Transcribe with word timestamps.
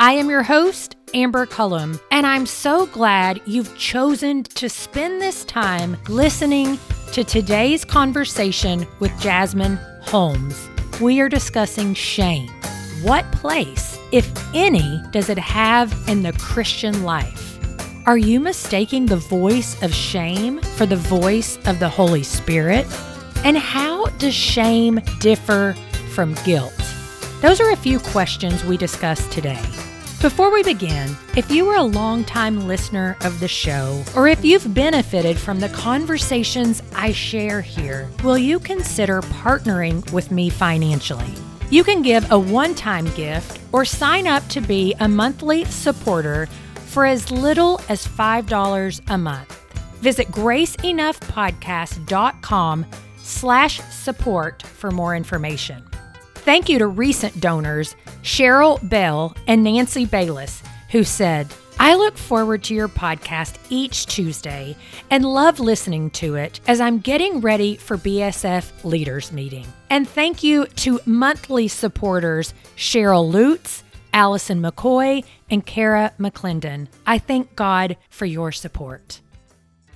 I 0.00 0.12
am 0.12 0.30
your 0.30 0.44
host, 0.44 0.94
Amber 1.12 1.44
Cullum, 1.44 1.98
and 2.12 2.24
I'm 2.24 2.46
so 2.46 2.86
glad 2.86 3.40
you've 3.46 3.76
chosen 3.76 4.44
to 4.44 4.68
spend 4.68 5.20
this 5.20 5.44
time 5.44 5.96
listening 6.08 6.78
to 7.10 7.24
today's 7.24 7.84
conversation 7.84 8.86
with 9.00 9.10
Jasmine 9.18 9.76
Holmes. 10.02 10.68
We 11.00 11.20
are 11.20 11.28
discussing 11.28 11.94
shame. 11.94 12.48
What 13.02 13.28
place, 13.32 13.98
if 14.12 14.30
any, 14.54 15.02
does 15.10 15.30
it 15.30 15.38
have 15.38 15.92
in 16.08 16.22
the 16.22 16.32
Christian 16.34 17.02
life? 17.02 17.58
Are 18.06 18.18
you 18.18 18.38
mistaking 18.38 19.06
the 19.06 19.16
voice 19.16 19.82
of 19.82 19.92
shame 19.92 20.60
for 20.60 20.86
the 20.86 20.94
voice 20.94 21.58
of 21.66 21.80
the 21.80 21.88
Holy 21.88 22.22
Spirit? 22.22 22.86
And 23.44 23.58
how 23.58 24.06
does 24.18 24.32
shame 24.32 25.00
differ 25.18 25.74
from 26.14 26.34
guilt? 26.44 26.72
Those 27.40 27.60
are 27.60 27.72
a 27.72 27.76
few 27.76 27.98
questions 27.98 28.62
we 28.64 28.76
discussed 28.76 29.32
today. 29.32 29.60
Before 30.20 30.52
we 30.52 30.64
begin, 30.64 31.16
if 31.36 31.48
you 31.48 31.68
are 31.68 31.76
a 31.76 31.82
longtime 31.82 32.66
listener 32.66 33.16
of 33.20 33.38
the 33.38 33.46
show, 33.46 34.02
or 34.16 34.26
if 34.26 34.44
you've 34.44 34.74
benefited 34.74 35.38
from 35.38 35.60
the 35.60 35.68
conversations 35.68 36.82
I 36.92 37.12
share 37.12 37.60
here, 37.60 38.10
will 38.24 38.36
you 38.36 38.58
consider 38.58 39.22
partnering 39.22 40.12
with 40.12 40.32
me 40.32 40.50
financially? 40.50 41.32
You 41.70 41.84
can 41.84 42.02
give 42.02 42.28
a 42.32 42.38
one 42.38 42.74
time 42.74 43.04
gift 43.14 43.60
or 43.70 43.84
sign 43.84 44.26
up 44.26 44.44
to 44.48 44.60
be 44.60 44.92
a 44.98 45.06
monthly 45.06 45.64
supporter 45.66 46.48
for 46.86 47.06
as 47.06 47.30
little 47.30 47.80
as 47.88 48.04
$5 48.04 49.00
a 49.06 49.18
month. 49.18 49.54
Visit 50.00 50.26
graceenoughpodcast.com 50.32 52.86
slash 53.18 53.80
support 53.82 54.64
for 54.64 54.90
more 54.90 55.14
information. 55.14 55.87
Thank 56.48 56.70
you 56.70 56.78
to 56.78 56.86
recent 56.86 57.38
donors, 57.42 57.94
Cheryl 58.22 58.80
Bell 58.88 59.36
and 59.46 59.62
Nancy 59.62 60.06
Bayless, 60.06 60.62
who 60.90 61.04
said, 61.04 61.46
I 61.78 61.94
look 61.94 62.16
forward 62.16 62.64
to 62.64 62.74
your 62.74 62.88
podcast 62.88 63.58
each 63.68 64.06
Tuesday 64.06 64.74
and 65.10 65.26
love 65.26 65.60
listening 65.60 66.08
to 66.12 66.36
it 66.36 66.60
as 66.66 66.80
I'm 66.80 67.00
getting 67.00 67.42
ready 67.42 67.76
for 67.76 67.98
BSF 67.98 68.82
Leaders 68.82 69.30
Meeting. 69.30 69.66
And 69.90 70.08
thank 70.08 70.42
you 70.42 70.64
to 70.64 71.00
monthly 71.04 71.68
supporters 71.68 72.54
Cheryl 72.78 73.30
Lutz, 73.30 73.84
Allison 74.14 74.62
McCoy, 74.62 75.26
and 75.50 75.66
Kara 75.66 76.14
McClendon. 76.18 76.88
I 77.06 77.18
thank 77.18 77.56
God 77.56 77.98
for 78.08 78.24
your 78.24 78.52
support. 78.52 79.20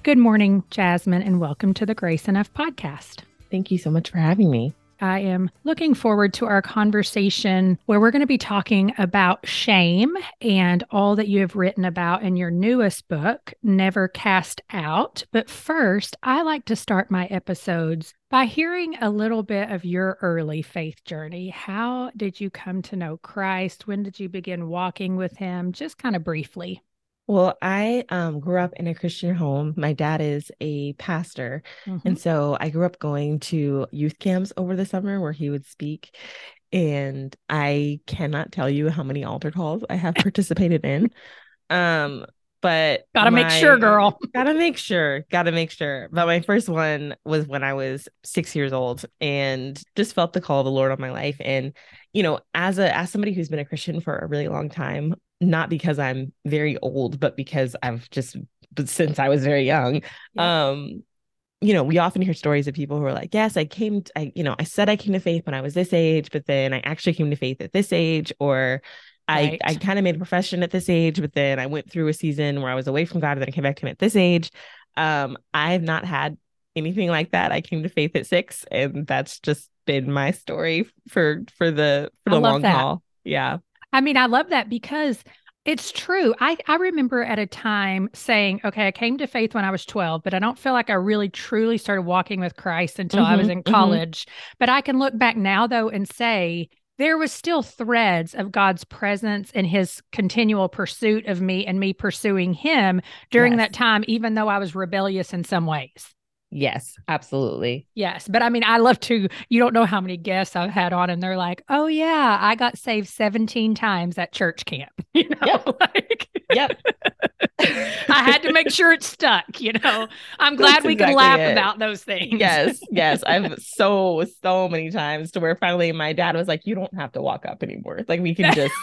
Good 0.02 0.18
morning, 0.18 0.64
Jasmine, 0.68 1.22
and 1.22 1.40
welcome 1.40 1.72
to 1.72 1.86
the 1.86 1.94
Grace 1.94 2.28
Enough 2.28 2.52
podcast. 2.52 3.20
Thank 3.50 3.70
you 3.70 3.78
so 3.78 3.90
much 3.90 4.10
for 4.10 4.18
having 4.18 4.50
me. 4.50 4.74
I 5.02 5.18
am 5.18 5.50
looking 5.64 5.94
forward 5.94 6.32
to 6.34 6.46
our 6.46 6.62
conversation 6.62 7.76
where 7.86 7.98
we're 7.98 8.12
going 8.12 8.20
to 8.20 8.26
be 8.26 8.38
talking 8.38 8.94
about 8.98 9.48
shame 9.48 10.16
and 10.40 10.84
all 10.92 11.16
that 11.16 11.26
you 11.26 11.40
have 11.40 11.56
written 11.56 11.84
about 11.84 12.22
in 12.22 12.36
your 12.36 12.52
newest 12.52 13.08
book, 13.08 13.52
Never 13.64 14.06
Cast 14.06 14.60
Out. 14.70 15.24
But 15.32 15.50
first, 15.50 16.16
I 16.22 16.42
like 16.42 16.66
to 16.66 16.76
start 16.76 17.10
my 17.10 17.26
episodes 17.26 18.14
by 18.30 18.44
hearing 18.44 18.94
a 19.00 19.10
little 19.10 19.42
bit 19.42 19.72
of 19.72 19.84
your 19.84 20.18
early 20.22 20.62
faith 20.62 21.02
journey. 21.04 21.48
How 21.48 22.12
did 22.16 22.40
you 22.40 22.48
come 22.48 22.80
to 22.82 22.96
know 22.96 23.16
Christ? 23.16 23.88
When 23.88 24.04
did 24.04 24.20
you 24.20 24.28
begin 24.28 24.68
walking 24.68 25.16
with 25.16 25.36
Him? 25.36 25.72
Just 25.72 25.98
kind 25.98 26.14
of 26.14 26.22
briefly. 26.22 26.80
Well, 27.26 27.56
I 27.62 28.04
um, 28.08 28.40
grew 28.40 28.58
up 28.58 28.72
in 28.74 28.88
a 28.88 28.94
Christian 28.94 29.34
home. 29.34 29.74
My 29.76 29.92
dad 29.92 30.20
is 30.20 30.50
a 30.60 30.92
pastor. 30.94 31.62
Mm-hmm. 31.86 32.08
And 32.08 32.18
so 32.18 32.56
I 32.60 32.70
grew 32.70 32.84
up 32.84 32.98
going 32.98 33.40
to 33.40 33.86
youth 33.92 34.18
camps 34.18 34.52
over 34.56 34.74
the 34.74 34.86
summer 34.86 35.20
where 35.20 35.32
he 35.32 35.48
would 35.48 35.64
speak. 35.64 36.16
And 36.72 37.34
I 37.48 38.00
cannot 38.06 38.50
tell 38.50 38.68
you 38.68 38.88
how 38.88 39.02
many 39.02 39.24
altar 39.24 39.50
calls 39.50 39.84
I 39.88 39.94
have 39.96 40.14
participated 40.16 40.84
in. 40.84 41.10
Um, 41.70 42.26
but 42.62 43.06
gotta 43.14 43.32
my, 43.32 43.42
make 43.42 43.50
sure, 43.50 43.76
girl. 43.76 44.18
gotta 44.34 44.54
make 44.54 44.76
sure, 44.78 45.26
gotta 45.30 45.50
make 45.50 45.72
sure. 45.72 46.08
But 46.12 46.26
my 46.26 46.40
first 46.40 46.68
one 46.68 47.16
was 47.24 47.46
when 47.46 47.64
I 47.64 47.74
was 47.74 48.08
six 48.24 48.54
years 48.54 48.72
old 48.72 49.04
and 49.20 49.80
just 49.96 50.14
felt 50.14 50.32
the 50.32 50.40
call 50.40 50.60
of 50.60 50.64
the 50.64 50.70
Lord 50.70 50.92
on 50.92 51.00
my 51.00 51.10
life. 51.10 51.36
And, 51.40 51.72
you 52.12 52.22
know, 52.22 52.38
as 52.54 52.78
a 52.78 52.96
as 52.96 53.10
somebody 53.10 53.32
who's 53.32 53.48
been 53.48 53.58
a 53.58 53.64
Christian 53.64 54.00
for 54.00 54.16
a 54.16 54.26
really 54.28 54.48
long 54.48 54.70
time, 54.70 55.16
not 55.42 55.68
because 55.68 55.98
I'm 55.98 56.32
very 56.44 56.78
old, 56.78 57.20
but 57.20 57.36
because 57.36 57.76
I've 57.82 58.08
just 58.10 58.36
since 58.84 59.18
I 59.18 59.28
was 59.28 59.44
very 59.44 59.64
young. 59.64 60.02
Yeah. 60.34 60.70
Um, 60.70 61.02
you 61.60 61.74
know, 61.74 61.84
we 61.84 61.98
often 61.98 62.22
hear 62.22 62.34
stories 62.34 62.66
of 62.66 62.74
people 62.74 62.98
who 62.98 63.04
are 63.04 63.12
like, 63.12 63.32
yes, 63.32 63.56
I 63.56 63.64
came, 63.64 64.02
to, 64.02 64.18
I, 64.18 64.32
you 64.34 64.42
know, 64.42 64.56
I 64.58 64.64
said 64.64 64.88
I 64.88 64.96
came 64.96 65.12
to 65.12 65.20
faith 65.20 65.46
when 65.46 65.54
I 65.54 65.60
was 65.60 65.74
this 65.74 65.92
age, 65.92 66.30
but 66.32 66.46
then 66.46 66.72
I 66.72 66.80
actually 66.80 67.14
came 67.14 67.30
to 67.30 67.36
faith 67.36 67.60
at 67.60 67.72
this 67.72 67.92
age, 67.92 68.32
or 68.40 68.82
right. 69.28 69.60
I, 69.64 69.70
I 69.70 69.74
kind 69.76 69.96
of 69.96 70.02
made 70.02 70.16
a 70.16 70.18
profession 70.18 70.64
at 70.64 70.72
this 70.72 70.88
age, 70.88 71.20
but 71.20 71.34
then 71.34 71.60
I 71.60 71.66
went 71.66 71.88
through 71.88 72.08
a 72.08 72.14
season 72.14 72.62
where 72.62 72.72
I 72.72 72.74
was 72.74 72.88
away 72.88 73.04
from 73.04 73.20
God 73.20 73.32
and 73.32 73.42
then 73.42 73.48
I 73.48 73.52
came 73.52 73.62
back 73.62 73.76
to 73.76 73.82
him 73.86 73.90
at 73.90 74.00
this 74.00 74.16
age. 74.16 74.50
Um, 74.96 75.38
I've 75.54 75.82
not 75.82 76.04
had 76.04 76.36
anything 76.74 77.08
like 77.08 77.30
that. 77.30 77.52
I 77.52 77.60
came 77.60 77.84
to 77.84 77.88
faith 77.88 78.16
at 78.16 78.26
six, 78.26 78.64
and 78.70 79.06
that's 79.06 79.38
just 79.38 79.70
been 79.86 80.12
my 80.12 80.32
story 80.32 80.88
for 81.08 81.44
for 81.56 81.70
the 81.70 82.10
for 82.24 82.30
the 82.30 82.40
long 82.40 82.62
that. 82.62 82.74
haul. 82.74 83.02
Yeah. 83.24 83.58
I 83.92 84.00
mean, 84.00 84.16
I 84.16 84.26
love 84.26 84.50
that 84.50 84.68
because 84.68 85.22
it's 85.64 85.92
true. 85.92 86.34
I, 86.40 86.56
I 86.66 86.76
remember 86.76 87.22
at 87.22 87.38
a 87.38 87.46
time 87.46 88.08
saying, 88.14 88.60
okay, 88.64 88.88
I 88.88 88.92
came 88.92 89.18
to 89.18 89.26
faith 89.28 89.54
when 89.54 89.64
I 89.64 89.70
was 89.70 89.86
12, 89.86 90.22
but 90.24 90.34
I 90.34 90.40
don't 90.40 90.58
feel 90.58 90.72
like 90.72 90.90
I 90.90 90.94
really 90.94 91.28
truly 91.28 91.78
started 91.78 92.02
walking 92.02 92.40
with 92.40 92.56
Christ 92.56 92.98
until 92.98 93.22
mm-hmm, 93.22 93.32
I 93.32 93.36
was 93.36 93.44
mm-hmm, 93.44 93.52
in 93.52 93.62
mm-hmm. 93.62 93.72
college. 93.72 94.22
Mm-hmm. 94.22 94.56
But 94.58 94.68
I 94.70 94.80
can 94.80 94.98
look 94.98 95.16
back 95.16 95.36
now, 95.36 95.68
though, 95.68 95.88
and 95.88 96.08
say, 96.08 96.68
there 96.98 97.16
was 97.16 97.32
still 97.32 97.62
threads 97.62 98.34
of 98.34 98.52
God's 98.52 98.84
presence 98.84 99.50
and 99.54 99.66
his 99.66 100.02
continual 100.12 100.68
pursuit 100.68 101.26
of 101.26 101.40
me 101.40 101.64
and 101.64 101.78
me 101.78 101.92
pursuing 101.92 102.54
him 102.54 103.00
during 103.30 103.52
yes. 103.52 103.60
that 103.60 103.72
time, 103.72 104.04
even 104.08 104.34
though 104.34 104.48
I 104.48 104.58
was 104.58 104.74
rebellious 104.74 105.32
in 105.32 105.44
some 105.44 105.66
ways. 105.66 106.14
Yes, 106.54 106.96
absolutely. 107.08 107.86
Yes. 107.94 108.28
But 108.28 108.42
I 108.42 108.50
mean, 108.50 108.62
I 108.62 108.76
love 108.76 109.00
to, 109.00 109.26
you 109.48 109.58
don't 109.58 109.72
know 109.72 109.86
how 109.86 110.02
many 110.02 110.18
guests 110.18 110.54
I've 110.54 110.70
had 110.70 110.92
on, 110.92 111.08
and 111.08 111.22
they're 111.22 111.36
like, 111.36 111.62
oh, 111.70 111.86
yeah, 111.86 112.38
I 112.40 112.54
got 112.56 112.76
saved 112.76 113.08
17 113.08 113.74
times 113.74 114.18
at 114.18 114.32
church 114.32 114.64
camp. 114.64 114.90
You 115.14 115.28
know, 115.28 115.36
yep. 115.44 115.66
like, 115.78 116.28
yep. 116.54 116.80
I 117.60 118.22
had 118.24 118.42
to 118.44 118.52
make 118.52 118.70
sure 118.70 118.92
it 118.92 119.02
stuck. 119.02 119.60
You 119.60 119.74
know, 119.74 120.08
I'm 120.38 120.56
glad 120.56 120.76
That's 120.76 120.86
we 120.86 120.94
exactly 120.94 121.12
can 121.12 121.16
laugh 121.16 121.38
it. 121.38 121.52
about 121.52 121.78
those 121.78 122.02
things. 122.02 122.40
Yes. 122.40 122.80
Yes. 122.90 123.22
I've 123.24 123.58
so, 123.62 124.24
so 124.42 124.70
many 124.70 124.90
times 124.90 125.32
to 125.32 125.40
where 125.40 125.54
finally 125.54 125.92
my 125.92 126.14
dad 126.14 126.34
was 126.34 126.48
like, 126.48 126.66
you 126.66 126.74
don't 126.74 126.94
have 126.94 127.12
to 127.12 127.20
walk 127.20 127.44
up 127.44 127.62
anymore. 127.62 128.00
Like, 128.08 128.20
we 128.20 128.34
can 128.34 128.54
just. 128.54 128.74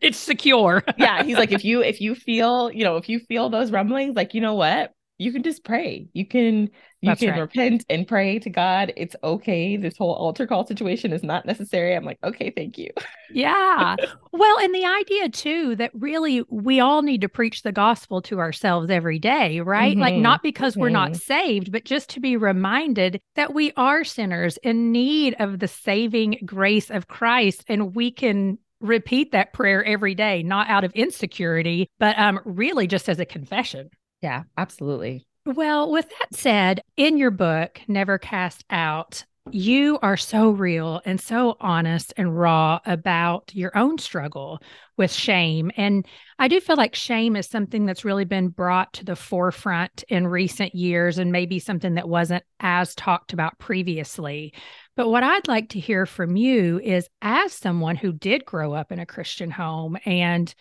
it's 0.00 0.18
secure. 0.18 0.82
yeah. 0.98 1.22
He's 1.22 1.36
like, 1.38 1.52
if 1.52 1.64
you, 1.64 1.80
if 1.80 2.00
you 2.00 2.16
feel, 2.16 2.72
you 2.72 2.82
know, 2.82 2.96
if 2.96 3.08
you 3.08 3.20
feel 3.20 3.48
those 3.48 3.70
rumblings, 3.70 4.16
like, 4.16 4.34
you 4.34 4.40
know 4.40 4.54
what? 4.54 4.92
You 5.18 5.32
can 5.32 5.42
just 5.42 5.64
pray. 5.64 6.08
You 6.12 6.24
can 6.24 6.70
you 7.00 7.10
That's 7.10 7.20
can 7.20 7.30
right. 7.30 7.40
repent 7.40 7.84
and 7.90 8.06
pray 8.06 8.38
to 8.38 8.50
God. 8.50 8.92
It's 8.96 9.14
okay. 9.22 9.76
This 9.76 9.96
whole 9.96 10.14
altar 10.14 10.46
call 10.46 10.66
situation 10.66 11.12
is 11.12 11.24
not 11.24 11.44
necessary. 11.44 11.94
I'm 11.94 12.04
like, 12.04 12.18
okay, 12.22 12.50
thank 12.50 12.78
you. 12.78 12.90
Yeah. 13.30 13.96
well, 14.32 14.58
and 14.60 14.74
the 14.74 14.84
idea 14.84 15.28
too 15.28 15.76
that 15.76 15.90
really 15.92 16.44
we 16.48 16.78
all 16.78 17.02
need 17.02 17.20
to 17.22 17.28
preach 17.28 17.62
the 17.62 17.72
gospel 17.72 18.22
to 18.22 18.38
ourselves 18.38 18.90
every 18.90 19.18
day, 19.18 19.60
right? 19.60 19.92
Mm-hmm. 19.92 20.00
Like 20.00 20.14
not 20.16 20.42
because 20.42 20.74
mm-hmm. 20.74 20.82
we're 20.82 20.88
not 20.90 21.10
mm-hmm. 21.10 21.18
saved, 21.18 21.72
but 21.72 21.84
just 21.84 22.10
to 22.10 22.20
be 22.20 22.36
reminded 22.36 23.20
that 23.34 23.52
we 23.52 23.72
are 23.76 24.04
sinners 24.04 24.56
in 24.58 24.92
need 24.92 25.34
of 25.40 25.58
the 25.58 25.68
saving 25.68 26.38
grace 26.44 26.90
of 26.90 27.08
Christ 27.08 27.64
and 27.68 27.94
we 27.94 28.12
can 28.12 28.58
repeat 28.80 29.32
that 29.32 29.52
prayer 29.52 29.84
every 29.84 30.14
day, 30.14 30.44
not 30.44 30.68
out 30.68 30.84
of 30.84 30.92
insecurity, 30.92 31.90
but 31.98 32.16
um 32.16 32.38
really 32.44 32.86
just 32.86 33.08
as 33.08 33.18
a 33.18 33.26
confession. 33.26 33.90
Yeah, 34.22 34.44
absolutely. 34.56 35.26
Well, 35.44 35.90
with 35.90 36.08
that 36.08 36.34
said, 36.34 36.82
in 36.96 37.16
your 37.16 37.30
book, 37.30 37.80
Never 37.88 38.18
Cast 38.18 38.64
Out, 38.68 39.24
you 39.50 39.98
are 40.02 40.16
so 40.16 40.50
real 40.50 41.00
and 41.06 41.18
so 41.18 41.56
honest 41.60 42.12
and 42.16 42.38
raw 42.38 42.80
about 42.84 43.54
your 43.54 43.76
own 43.76 43.96
struggle 43.96 44.60
with 44.98 45.10
shame. 45.10 45.70
And 45.76 46.06
I 46.38 46.48
do 46.48 46.60
feel 46.60 46.76
like 46.76 46.94
shame 46.94 47.34
is 47.34 47.48
something 47.48 47.86
that's 47.86 48.04
really 48.04 48.26
been 48.26 48.48
brought 48.48 48.92
to 48.94 49.04
the 49.04 49.16
forefront 49.16 50.04
in 50.08 50.26
recent 50.26 50.74
years 50.74 51.16
and 51.16 51.32
maybe 51.32 51.60
something 51.60 51.94
that 51.94 52.08
wasn't 52.08 52.44
as 52.60 52.94
talked 52.94 53.32
about 53.32 53.58
previously. 53.58 54.52
But 54.96 55.08
what 55.08 55.22
I'd 55.22 55.48
like 55.48 55.70
to 55.70 55.80
hear 55.80 56.04
from 56.04 56.36
you 56.36 56.80
is 56.80 57.08
as 57.22 57.52
someone 57.52 57.96
who 57.96 58.12
did 58.12 58.44
grow 58.44 58.74
up 58.74 58.92
in 58.92 58.98
a 58.98 59.06
Christian 59.06 59.50
home 59.50 59.96
and 60.04 60.52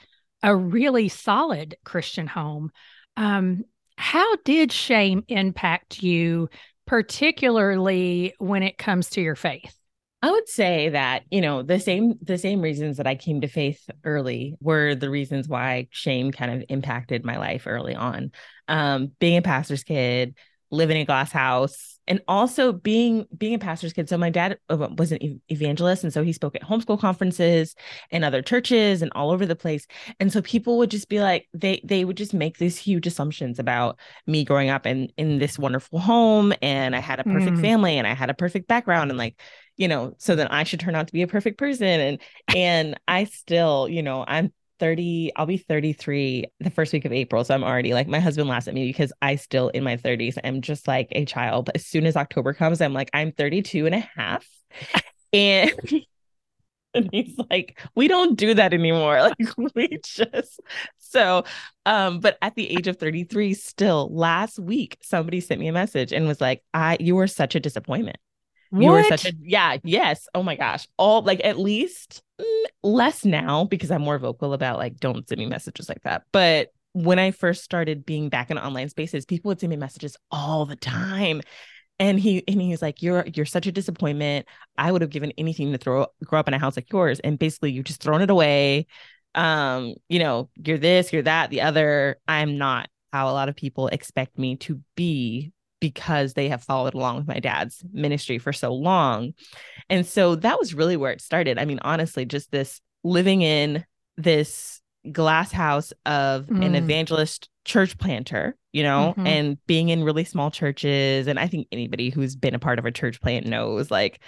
a 0.44 0.56
really 0.56 1.09
solid 1.09 1.75
Christian 1.83 2.27
home. 2.27 2.71
Um, 3.17 3.65
how 3.97 4.37
did 4.45 4.71
shame 4.71 5.25
impact 5.27 6.01
you, 6.01 6.49
particularly 6.85 8.33
when 8.37 8.63
it 8.63 8.77
comes 8.77 9.09
to 9.11 9.21
your 9.21 9.35
faith? 9.35 9.73
I 10.21 10.31
would 10.31 10.47
say 10.47 10.89
that, 10.89 11.23
you 11.29 11.41
know, 11.41 11.61
the 11.61 11.79
same 11.79 12.15
the 12.21 12.37
same 12.37 12.61
reasons 12.61 12.97
that 12.97 13.05
I 13.05 13.15
came 13.15 13.41
to 13.41 13.47
faith 13.47 13.87
early 14.03 14.55
were 14.59 14.95
the 14.95 15.09
reasons 15.09 15.47
why 15.47 15.87
shame 15.91 16.31
kind 16.31 16.51
of 16.51 16.65
impacted 16.69 17.23
my 17.23 17.37
life 17.37 17.67
early 17.67 17.93
on. 17.93 18.31
Um, 18.67 19.11
being 19.19 19.37
a 19.37 19.41
pastor's 19.41 19.83
kid, 19.83 20.35
living 20.71 20.97
in 20.97 21.03
a 21.03 21.05
glass 21.05 21.31
house, 21.31 21.96
and 22.07 22.21
also 22.27 22.71
being 22.71 23.25
being 23.38 23.54
a 23.54 23.59
pastor's 23.59 23.94
kid. 23.94 24.09
So 24.09 24.18
my 24.18 24.30
dad 24.30 24.57
was 24.69 25.12
an 25.12 25.42
evangelist, 25.50 26.04
and 26.04 26.13
so 26.13 26.24
he 26.24 26.33
spoke 26.33 26.56
at 26.56 26.63
homeschool 26.63 27.00
conferences 27.00 27.75
and 28.12 28.24
other 28.24 28.42
churches 28.42 29.01
and 29.01 29.12
all 29.13 29.31
over 29.31 29.45
the 29.45 29.56
place. 29.56 29.86
And 30.19 30.31
so 30.31 30.42
people 30.42 30.77
would 30.77 30.92
just 30.92 31.09
be 31.09 31.19
like, 31.19 31.48
they 31.54 31.81
they 31.83 32.06
would 32.06 32.18
just 32.18 32.33
make 32.33 32.57
these 32.57 32.77
huge 32.77 33.07
assumptions 33.07 33.59
about 33.59 34.00
me 34.25 34.44
growing 34.44 34.69
up 34.69 34.86
in 34.86 35.09
in 35.18 35.39
this 35.39 35.59
wonderful 35.59 36.00
home, 36.00 36.54
and 36.62 36.95
I 36.95 37.00
had 37.00 37.19
a 37.19 37.24
perfect 37.24 37.57
mm. 37.57 37.62
family, 37.62 37.98
and 37.98 38.07
I 38.07 38.13
had 38.13 38.30
a 38.30 38.36
perfect 38.36 38.68
background, 38.68 39.12
and 39.12 39.18
like 39.18 39.39
you 39.77 39.88
know, 39.88 40.13
so 40.18 40.36
then 40.36 40.48
I 40.48 40.63
should 40.63 40.80
turn 40.80 40.95
out 40.95 41.07
to 41.07 41.13
be 41.13 41.21
a 41.21 41.27
perfect 41.27 41.57
person. 41.57 41.88
And 41.88 42.21
and 42.56 43.00
I 43.07 43.25
still, 43.25 43.88
you 43.88 44.01
know, 44.01 44.25
I'm 44.27 44.51
30, 44.79 45.31
I'll 45.35 45.45
be 45.45 45.57
33 45.57 46.45
the 46.59 46.69
first 46.69 46.94
week 46.94 47.06
of 47.06 47.13
April. 47.13 47.44
So 47.44 47.53
I'm 47.53 47.63
already 47.63 47.94
like 47.94 48.07
my 48.07 48.19
husband 48.19 48.50
laughs 48.50 48.68
at 48.68 48.74
me 48.74 48.88
because 48.88 49.12
I 49.21 49.35
still 49.35 49.69
in 49.69 49.83
my 49.83 49.97
30s 49.97 50.38
am 50.44 50.62
just 50.62 50.88
like 50.88 51.07
a 51.12 51.25
child. 51.25 51.69
As 51.75 51.85
soon 51.85 52.06
as 52.06 52.15
October 52.15 52.53
comes, 52.53 52.81
I'm 52.81 52.94
like, 52.94 53.09
I'm 53.13 53.31
32 53.31 53.85
and 53.85 53.95
a 53.95 54.00
half. 54.00 54.47
and 55.33 55.71
and 56.94 57.09
he's 57.12 57.38
like, 57.50 57.79
we 57.95 58.07
don't 58.07 58.38
do 58.38 58.53
that 58.53 58.74
anymore. 58.74 59.31
Like 59.39 59.75
we 59.75 60.00
just 60.03 60.59
so 60.97 61.44
um, 61.85 62.19
but 62.19 62.38
at 62.41 62.56
the 62.56 62.69
age 62.69 62.88
of 62.88 62.97
33, 62.97 63.53
still 63.53 64.09
last 64.13 64.59
week, 64.59 64.97
somebody 65.01 65.39
sent 65.39 65.59
me 65.59 65.68
a 65.68 65.73
message 65.73 66.12
and 66.12 66.27
was 66.27 66.41
like, 66.41 66.63
I 66.73 66.97
you 67.00 67.15
were 67.15 67.27
such 67.27 67.56
a 67.56 67.59
disappointment. 67.59 68.18
What? 68.69 68.83
You 68.83 68.91
were 68.91 69.03
such 69.03 69.25
a 69.25 69.33
yeah, 69.41 69.77
yes. 69.83 70.27
Oh 70.35 70.43
my 70.43 70.55
gosh. 70.55 70.87
All 70.97 71.21
like 71.21 71.41
at 71.43 71.57
least 71.57 72.21
mm, 72.39 72.63
less 72.83 73.25
now 73.25 73.65
because 73.65 73.91
I'm 73.91 74.01
more 74.01 74.19
vocal 74.19 74.53
about 74.53 74.77
like 74.77 74.97
don't 74.97 75.27
send 75.27 75.39
me 75.39 75.45
messages 75.45 75.89
like 75.89 76.01
that. 76.03 76.23
But 76.31 76.69
when 76.93 77.19
I 77.19 77.31
first 77.31 77.63
started 77.63 78.05
being 78.05 78.29
back 78.29 78.49
in 78.49 78.57
online 78.57 78.89
spaces, 78.89 79.25
people 79.25 79.49
would 79.49 79.59
send 79.59 79.69
me 79.69 79.77
messages 79.77 80.17
all 80.31 80.65
the 80.65 80.75
time. 80.75 81.41
And 81.99 82.19
he 82.19 82.43
and 82.47 82.61
he 82.61 82.69
was 82.69 82.81
like, 82.81 83.01
You're 83.01 83.25
you're 83.33 83.45
such 83.45 83.67
a 83.67 83.71
disappointment. 83.71 84.47
I 84.77 84.91
would 84.91 85.01
have 85.01 85.09
given 85.09 85.33
anything 85.37 85.71
to 85.71 85.77
throw 85.77 86.07
grow 86.23 86.39
up 86.39 86.47
in 86.47 86.53
a 86.53 86.59
house 86.59 86.75
like 86.75 86.91
yours. 86.91 87.19
And 87.19 87.39
basically 87.39 87.71
you 87.71 87.83
just 87.83 88.01
thrown 88.01 88.21
it 88.21 88.29
away. 88.29 88.87
Um, 89.35 89.93
you 90.09 90.19
know, 90.19 90.49
you're 90.55 90.77
this, 90.77 91.13
you're 91.13 91.23
that, 91.23 91.49
the 91.49 91.61
other. 91.61 92.17
I'm 92.27 92.57
not 92.57 92.89
how 93.13 93.29
a 93.29 93.31
lot 93.31 93.49
of 93.49 93.55
people 93.55 93.87
expect 93.87 94.37
me 94.37 94.57
to 94.57 94.81
be 94.95 95.51
because 95.79 96.33
they 96.33 96.50
have 96.50 96.63
followed 96.63 96.94
along 96.94 97.18
with 97.18 97.27
my 97.27 97.39
dad's 97.39 97.83
ministry 97.91 98.38
for 98.38 98.53
so 98.53 98.74
long. 98.74 99.33
And 99.89 100.06
so 100.06 100.35
that 100.35 100.59
was 100.59 100.74
really 100.74 100.97
where 100.97 101.12
it 101.12 101.21
started. 101.21 101.59
I 101.59 101.65
mean, 101.65 101.79
honestly, 101.81 102.25
just 102.25 102.51
this 102.51 102.81
living 103.03 103.41
in 103.41 103.85
this 104.18 104.81
glass 105.12 105.51
house 105.51 105.94
of 106.06 106.47
mm. 106.47 106.65
an 106.65 106.75
evangelist 106.75 107.50
church 107.67 107.97
planter, 107.97 108.55
you 108.71 108.81
know, 108.81 109.13
mm-hmm. 109.17 109.27
and 109.27 109.65
being 109.67 109.89
in 109.89 110.03
really 110.03 110.23
small 110.23 110.49
churches. 110.49 111.27
And 111.27 111.37
I 111.37 111.47
think 111.47 111.67
anybody 111.71 112.09
who's 112.09 112.35
been 112.35 112.55
a 112.55 112.59
part 112.59 112.79
of 112.79 112.85
a 112.85 112.91
church 112.91 113.21
plant 113.21 113.45
knows 113.45 113.91
like 113.91 114.21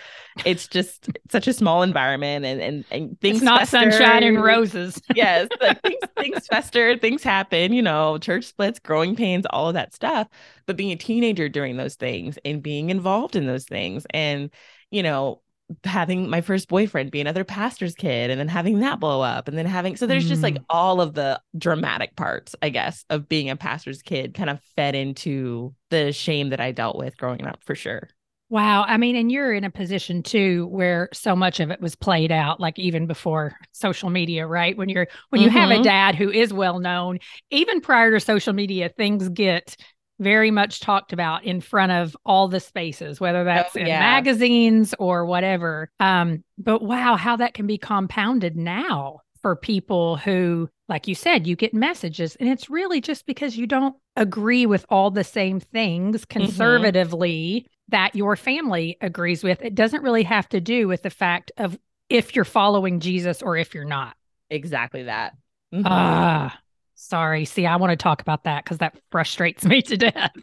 it's 0.45 0.68
just 0.68 1.09
such 1.31 1.47
a 1.47 1.53
small 1.53 1.81
environment 1.81 2.45
and 2.45 2.62
and, 2.62 2.86
and 2.91 3.21
things 3.21 3.38
it's 3.38 3.45
not 3.45 3.62
fester. 3.62 3.91
sunshine 3.91 4.24
and 4.24 4.44
roses. 4.44 5.01
yes. 5.15 5.47
Like 5.62 5.81
things, 5.81 6.01
things 6.18 6.47
fester, 6.47 6.97
things 6.97 7.24
happen, 7.24 7.71
you 7.71 7.81
know, 7.81 8.18
church 8.18 8.45
splits, 8.45 8.77
growing 8.77 9.15
pains, 9.15 9.45
all 9.50 9.69
of 9.69 9.74
that 9.74 9.95
stuff. 9.95 10.27
But 10.65 10.75
being 10.75 10.92
a 10.92 10.97
teenager 10.97 11.47
during 11.47 11.77
those 11.77 11.95
things 11.95 12.38
and 12.44 12.62
being 12.62 12.89
involved 12.89 13.38
in 13.38 13.47
those 13.47 13.65
things 13.65 14.06
and 14.13 14.51
you 14.92 15.01
know 15.01 15.42
having 15.83 16.30
my 16.30 16.42
first 16.42 16.68
boyfriend 16.68 17.12
be 17.12 17.21
another 17.21 17.44
pastor's 17.44 17.94
kid 17.94 18.31
and 18.31 18.39
then 18.39 18.48
having 18.48 18.80
that 18.80 19.00
blow 19.00 19.21
up 19.21 19.48
and 19.48 19.57
then 19.57 19.66
having 19.66 19.95
so 19.95 20.07
there's 20.07 20.25
mm. 20.25 20.30
just 20.30 20.42
like 20.42 20.56
mm. 20.56 20.66
all 20.69 21.00
of 21.00 21.13
the 21.13 21.39
dramatic 21.57 22.16
parts 22.16 22.56
i 22.62 22.69
guess 22.69 23.06
of 23.10 23.30
being 23.30 23.50
a 23.50 23.56
pastor's 23.56 24.01
kid 24.01 24.33
kind 24.33 24.50
of 24.50 24.60
fed 24.75 24.95
into 24.95 25.74
the 25.89 26.12
shame 26.12 26.50
that 26.50 26.60
i 26.60 26.71
dealt 26.71 26.98
with 26.98 27.16
growing 27.18 27.45
up 27.45 27.60
for 27.63 27.75
sure 27.75 28.10
wow 28.50 28.83
i 28.88 28.98
mean 28.98 29.16
and 29.16 29.31
you're 29.31 29.54
in 29.54 29.63
a 29.63 29.69
position 29.69 30.24
too 30.24 30.66
where 30.68 31.07
so 31.13 31.36
much 31.36 31.60
of 31.60 31.69
it 31.69 31.80
was 31.80 31.95
played 31.95 32.31
out 32.31 32.60
like 32.60 32.80
even 32.80 33.06
before 33.06 33.56
social 33.71 34.10
media 34.10 34.48
right 34.48 34.75
when 34.75 34.89
you're 34.89 35.07
when 35.30 35.39
you 35.39 35.50
mm-hmm. 35.50 35.57
have 35.57 35.69
a 35.69 35.74
mm-hmm. 35.75 35.83
dad 35.83 36.16
who 36.16 36.31
is 36.31 36.51
well 36.51 36.80
known 36.80 37.19
even 37.51 37.80
prior 37.80 38.12
to 38.12 38.19
social 38.19 38.54
media 38.54 38.89
things 38.89 39.30
get 39.30 39.75
very 40.19 40.51
much 40.51 40.81
talked 40.81 41.13
about 41.13 41.44
in 41.44 41.62
front 41.62 41.92
of 41.92 42.16
all 42.25 42.48
the 42.48 42.60
spaces, 42.60 43.19
whether 43.19 43.44
that's 43.44 43.75
oh, 43.75 43.80
yeah. 43.80 43.86
in 43.86 44.00
magazines 44.00 44.94
or 45.00 45.25
whatever. 45.25 45.89
Um, 46.00 46.44
but 46.57 46.81
wow, 46.81 47.16
how 47.16 47.38
that 47.38 47.54
can 47.54 47.68
be 47.68 47.77
compounded 47.77 48.56
now 48.56 49.21
for 49.42 49.56
people 49.56 50.18
who, 50.18 50.69
like 50.89 51.07
you 51.07 51.16
said, 51.16 51.48
you 51.48 51.56
get 51.56 51.74
messages, 51.74 52.36
and 52.36 52.50
it's 52.50 52.69
really 52.69 53.00
just 53.00 53.25
because 53.25 53.57
you 53.57 53.66
don't 53.66 53.95
agree 54.16 54.66
with 54.66 54.86
all 54.89 55.12
the 55.12 55.24
same 55.24 55.60
things 55.60 56.25
mm-hmm. 56.25 56.39
conservatively 56.39 57.62
mm-hmm. 57.62 57.68
that 57.89 58.16
your 58.16 58.36
family 58.36 58.98
agrees 59.01 59.44
with. 59.44 59.62
It 59.62 59.75
doesn't 59.75 60.04
really 60.04 60.24
have 60.24 60.50
to 60.50 60.60
do 60.60 60.88
with 60.88 61.04
the 61.04 61.10
fact 61.10 61.51
of 61.57 61.80
if 62.10 62.36
you're 62.36 62.45
following 62.45 63.00
Jesus 63.00 63.42
or 63.42 63.56
if 63.56 63.74
you're 63.74 63.86
not. 63.86 64.16
Exactly 64.50 65.04
that. 65.04 65.33
Mm-hmm. 65.74 65.86
Ah, 65.86 66.60
Sorry. 67.01 67.46
See, 67.46 67.66
I 67.66 67.78
want 67.78 67.92
to 67.92 67.96
talk 67.96 68.22
about 68.22 68.44
that 68.44 68.66
because 68.66 68.80
that 68.80 69.00
frustrates 69.10 69.63
me 69.66 69.81
to 69.84 69.96
death. 69.96 70.34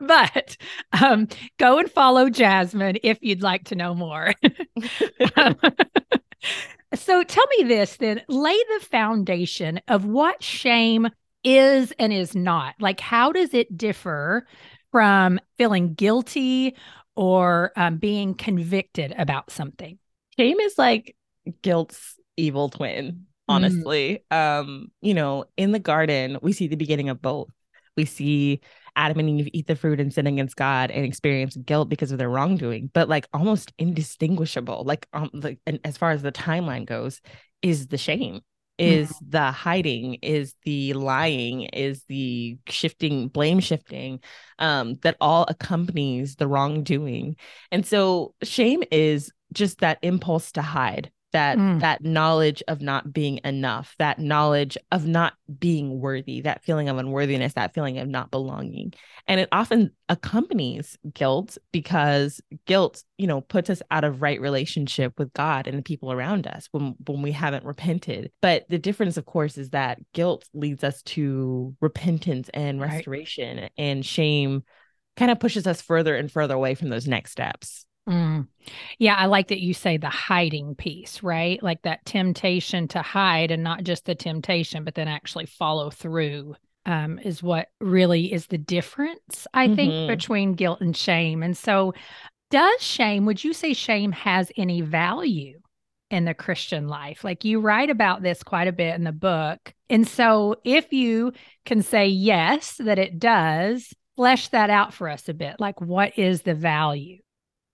but 0.00 0.56
um, 1.02 1.28
go 1.58 1.78
and 1.78 1.90
follow 1.90 2.30
Jasmine 2.30 2.96
if 3.02 3.18
you'd 3.20 3.42
like 3.42 3.64
to 3.64 3.74
know 3.74 3.94
more. 3.94 4.32
so 6.94 7.22
tell 7.22 7.46
me 7.58 7.64
this 7.64 7.98
then 7.98 8.22
lay 8.26 8.56
the 8.56 8.86
foundation 8.86 9.82
of 9.86 10.06
what 10.06 10.42
shame 10.42 11.08
is 11.44 11.92
and 11.98 12.10
is 12.10 12.34
not. 12.34 12.74
Like, 12.80 13.00
how 13.00 13.30
does 13.30 13.52
it 13.52 13.76
differ 13.76 14.46
from 14.90 15.38
feeling 15.58 15.92
guilty 15.92 16.74
or 17.16 17.70
um, 17.76 17.98
being 17.98 18.32
convicted 18.32 19.14
about 19.18 19.50
something? 19.50 19.98
Shame 20.38 20.58
is 20.58 20.78
like 20.78 21.14
guilt's 21.60 22.14
evil 22.38 22.70
twin. 22.70 23.26
Honestly. 23.48 24.24
Mm. 24.30 24.60
Um, 24.60 24.92
you 25.00 25.14
know, 25.14 25.44
in 25.56 25.72
the 25.72 25.78
garden, 25.78 26.38
we 26.42 26.52
see 26.52 26.68
the 26.68 26.76
beginning 26.76 27.08
of 27.08 27.20
both. 27.22 27.48
We 27.96 28.04
see 28.04 28.60
Adam 28.94 29.18
and 29.20 29.28
Eve 29.28 29.48
eat 29.52 29.66
the 29.66 29.76
fruit 29.76 30.00
and 30.00 30.12
sin 30.12 30.26
against 30.26 30.56
God 30.56 30.90
and 30.90 31.04
experience 31.04 31.56
guilt 31.56 31.88
because 31.88 32.12
of 32.12 32.18
their 32.18 32.28
wrongdoing, 32.28 32.90
but 32.92 33.08
like 33.08 33.28
almost 33.32 33.72
indistinguishable, 33.78 34.84
like 34.84 35.06
um, 35.12 35.30
like 35.32 35.60
and 35.66 35.80
as 35.84 35.96
far 35.96 36.10
as 36.10 36.22
the 36.22 36.32
timeline 36.32 36.84
goes, 36.84 37.20
is 37.62 37.88
the 37.88 37.98
shame, 37.98 38.40
is 38.78 39.10
mm. 39.10 39.30
the 39.30 39.50
hiding, 39.50 40.14
is 40.14 40.54
the 40.64 40.92
lying, 40.94 41.62
is 41.62 42.04
the 42.08 42.58
shifting, 42.68 43.28
blame 43.28 43.60
shifting, 43.60 44.20
um, 44.58 44.94
that 45.02 45.16
all 45.20 45.44
accompanies 45.48 46.36
the 46.36 46.48
wrongdoing. 46.48 47.36
And 47.70 47.86
so 47.86 48.34
shame 48.42 48.82
is 48.90 49.32
just 49.52 49.78
that 49.78 49.98
impulse 50.02 50.52
to 50.52 50.62
hide 50.62 51.10
that 51.32 51.58
mm. 51.58 51.80
that 51.80 52.02
knowledge 52.02 52.62
of 52.68 52.80
not 52.80 53.12
being 53.12 53.40
enough 53.44 53.94
that 53.98 54.18
knowledge 54.18 54.78
of 54.92 55.06
not 55.06 55.34
being 55.58 56.00
worthy 56.00 56.40
that 56.40 56.64
feeling 56.64 56.88
of 56.88 56.98
unworthiness 56.98 57.54
that 57.54 57.74
feeling 57.74 57.98
of 57.98 58.08
not 58.08 58.30
belonging 58.30 58.92
and 59.26 59.40
it 59.40 59.48
often 59.52 59.90
accompanies 60.08 60.96
guilt 61.12 61.58
because 61.72 62.40
guilt 62.66 63.02
you 63.18 63.26
know 63.26 63.40
puts 63.40 63.68
us 63.68 63.82
out 63.90 64.04
of 64.04 64.22
right 64.22 64.40
relationship 64.40 65.12
with 65.18 65.32
god 65.32 65.66
and 65.66 65.78
the 65.78 65.82
people 65.82 66.12
around 66.12 66.46
us 66.46 66.68
when 66.72 66.94
when 67.06 67.22
we 67.22 67.32
haven't 67.32 67.64
repented 67.64 68.30
but 68.40 68.64
the 68.68 68.78
difference 68.78 69.16
of 69.16 69.26
course 69.26 69.58
is 69.58 69.70
that 69.70 69.98
guilt 70.14 70.48
leads 70.54 70.82
us 70.82 71.02
to 71.02 71.74
repentance 71.80 72.48
and 72.54 72.80
restoration 72.80 73.58
right. 73.58 73.72
and 73.76 74.04
shame 74.04 74.62
kind 75.16 75.30
of 75.30 75.40
pushes 75.40 75.66
us 75.66 75.82
further 75.82 76.16
and 76.16 76.30
further 76.30 76.54
away 76.54 76.74
from 76.74 76.88
those 76.88 77.08
next 77.08 77.32
steps 77.32 77.84
Mm. 78.08 78.48
Yeah, 78.98 79.14
I 79.14 79.26
like 79.26 79.48
that 79.48 79.60
you 79.60 79.74
say 79.74 79.98
the 79.98 80.08
hiding 80.08 80.74
piece, 80.74 81.22
right? 81.22 81.62
Like 81.62 81.82
that 81.82 82.04
temptation 82.06 82.88
to 82.88 83.02
hide 83.02 83.50
and 83.50 83.62
not 83.62 83.84
just 83.84 84.06
the 84.06 84.14
temptation, 84.14 84.84
but 84.84 84.94
then 84.94 85.08
actually 85.08 85.46
follow 85.46 85.90
through 85.90 86.54
um, 86.86 87.18
is 87.18 87.42
what 87.42 87.68
really 87.80 88.32
is 88.32 88.46
the 88.46 88.58
difference, 88.58 89.46
I 89.52 89.66
mm-hmm. 89.66 89.76
think, 89.76 90.08
between 90.08 90.54
guilt 90.54 90.80
and 90.80 90.96
shame. 90.96 91.42
And 91.42 91.56
so, 91.56 91.92
does 92.50 92.80
shame, 92.80 93.26
would 93.26 93.44
you 93.44 93.52
say 93.52 93.74
shame 93.74 94.10
has 94.12 94.50
any 94.56 94.80
value 94.80 95.60
in 96.10 96.24
the 96.24 96.32
Christian 96.32 96.88
life? 96.88 97.24
Like 97.24 97.44
you 97.44 97.60
write 97.60 97.90
about 97.90 98.22
this 98.22 98.42
quite 98.42 98.68
a 98.68 98.72
bit 98.72 98.94
in 98.94 99.04
the 99.04 99.12
book. 99.12 99.74
And 99.90 100.08
so, 100.08 100.56
if 100.64 100.90
you 100.92 101.32
can 101.66 101.82
say 101.82 102.06
yes, 102.08 102.76
that 102.78 102.98
it 102.98 103.18
does, 103.18 103.92
flesh 104.16 104.48
that 104.48 104.70
out 104.70 104.94
for 104.94 105.10
us 105.10 105.28
a 105.28 105.34
bit. 105.34 105.56
Like, 105.58 105.82
what 105.82 106.18
is 106.18 106.40
the 106.42 106.54
value? 106.54 107.18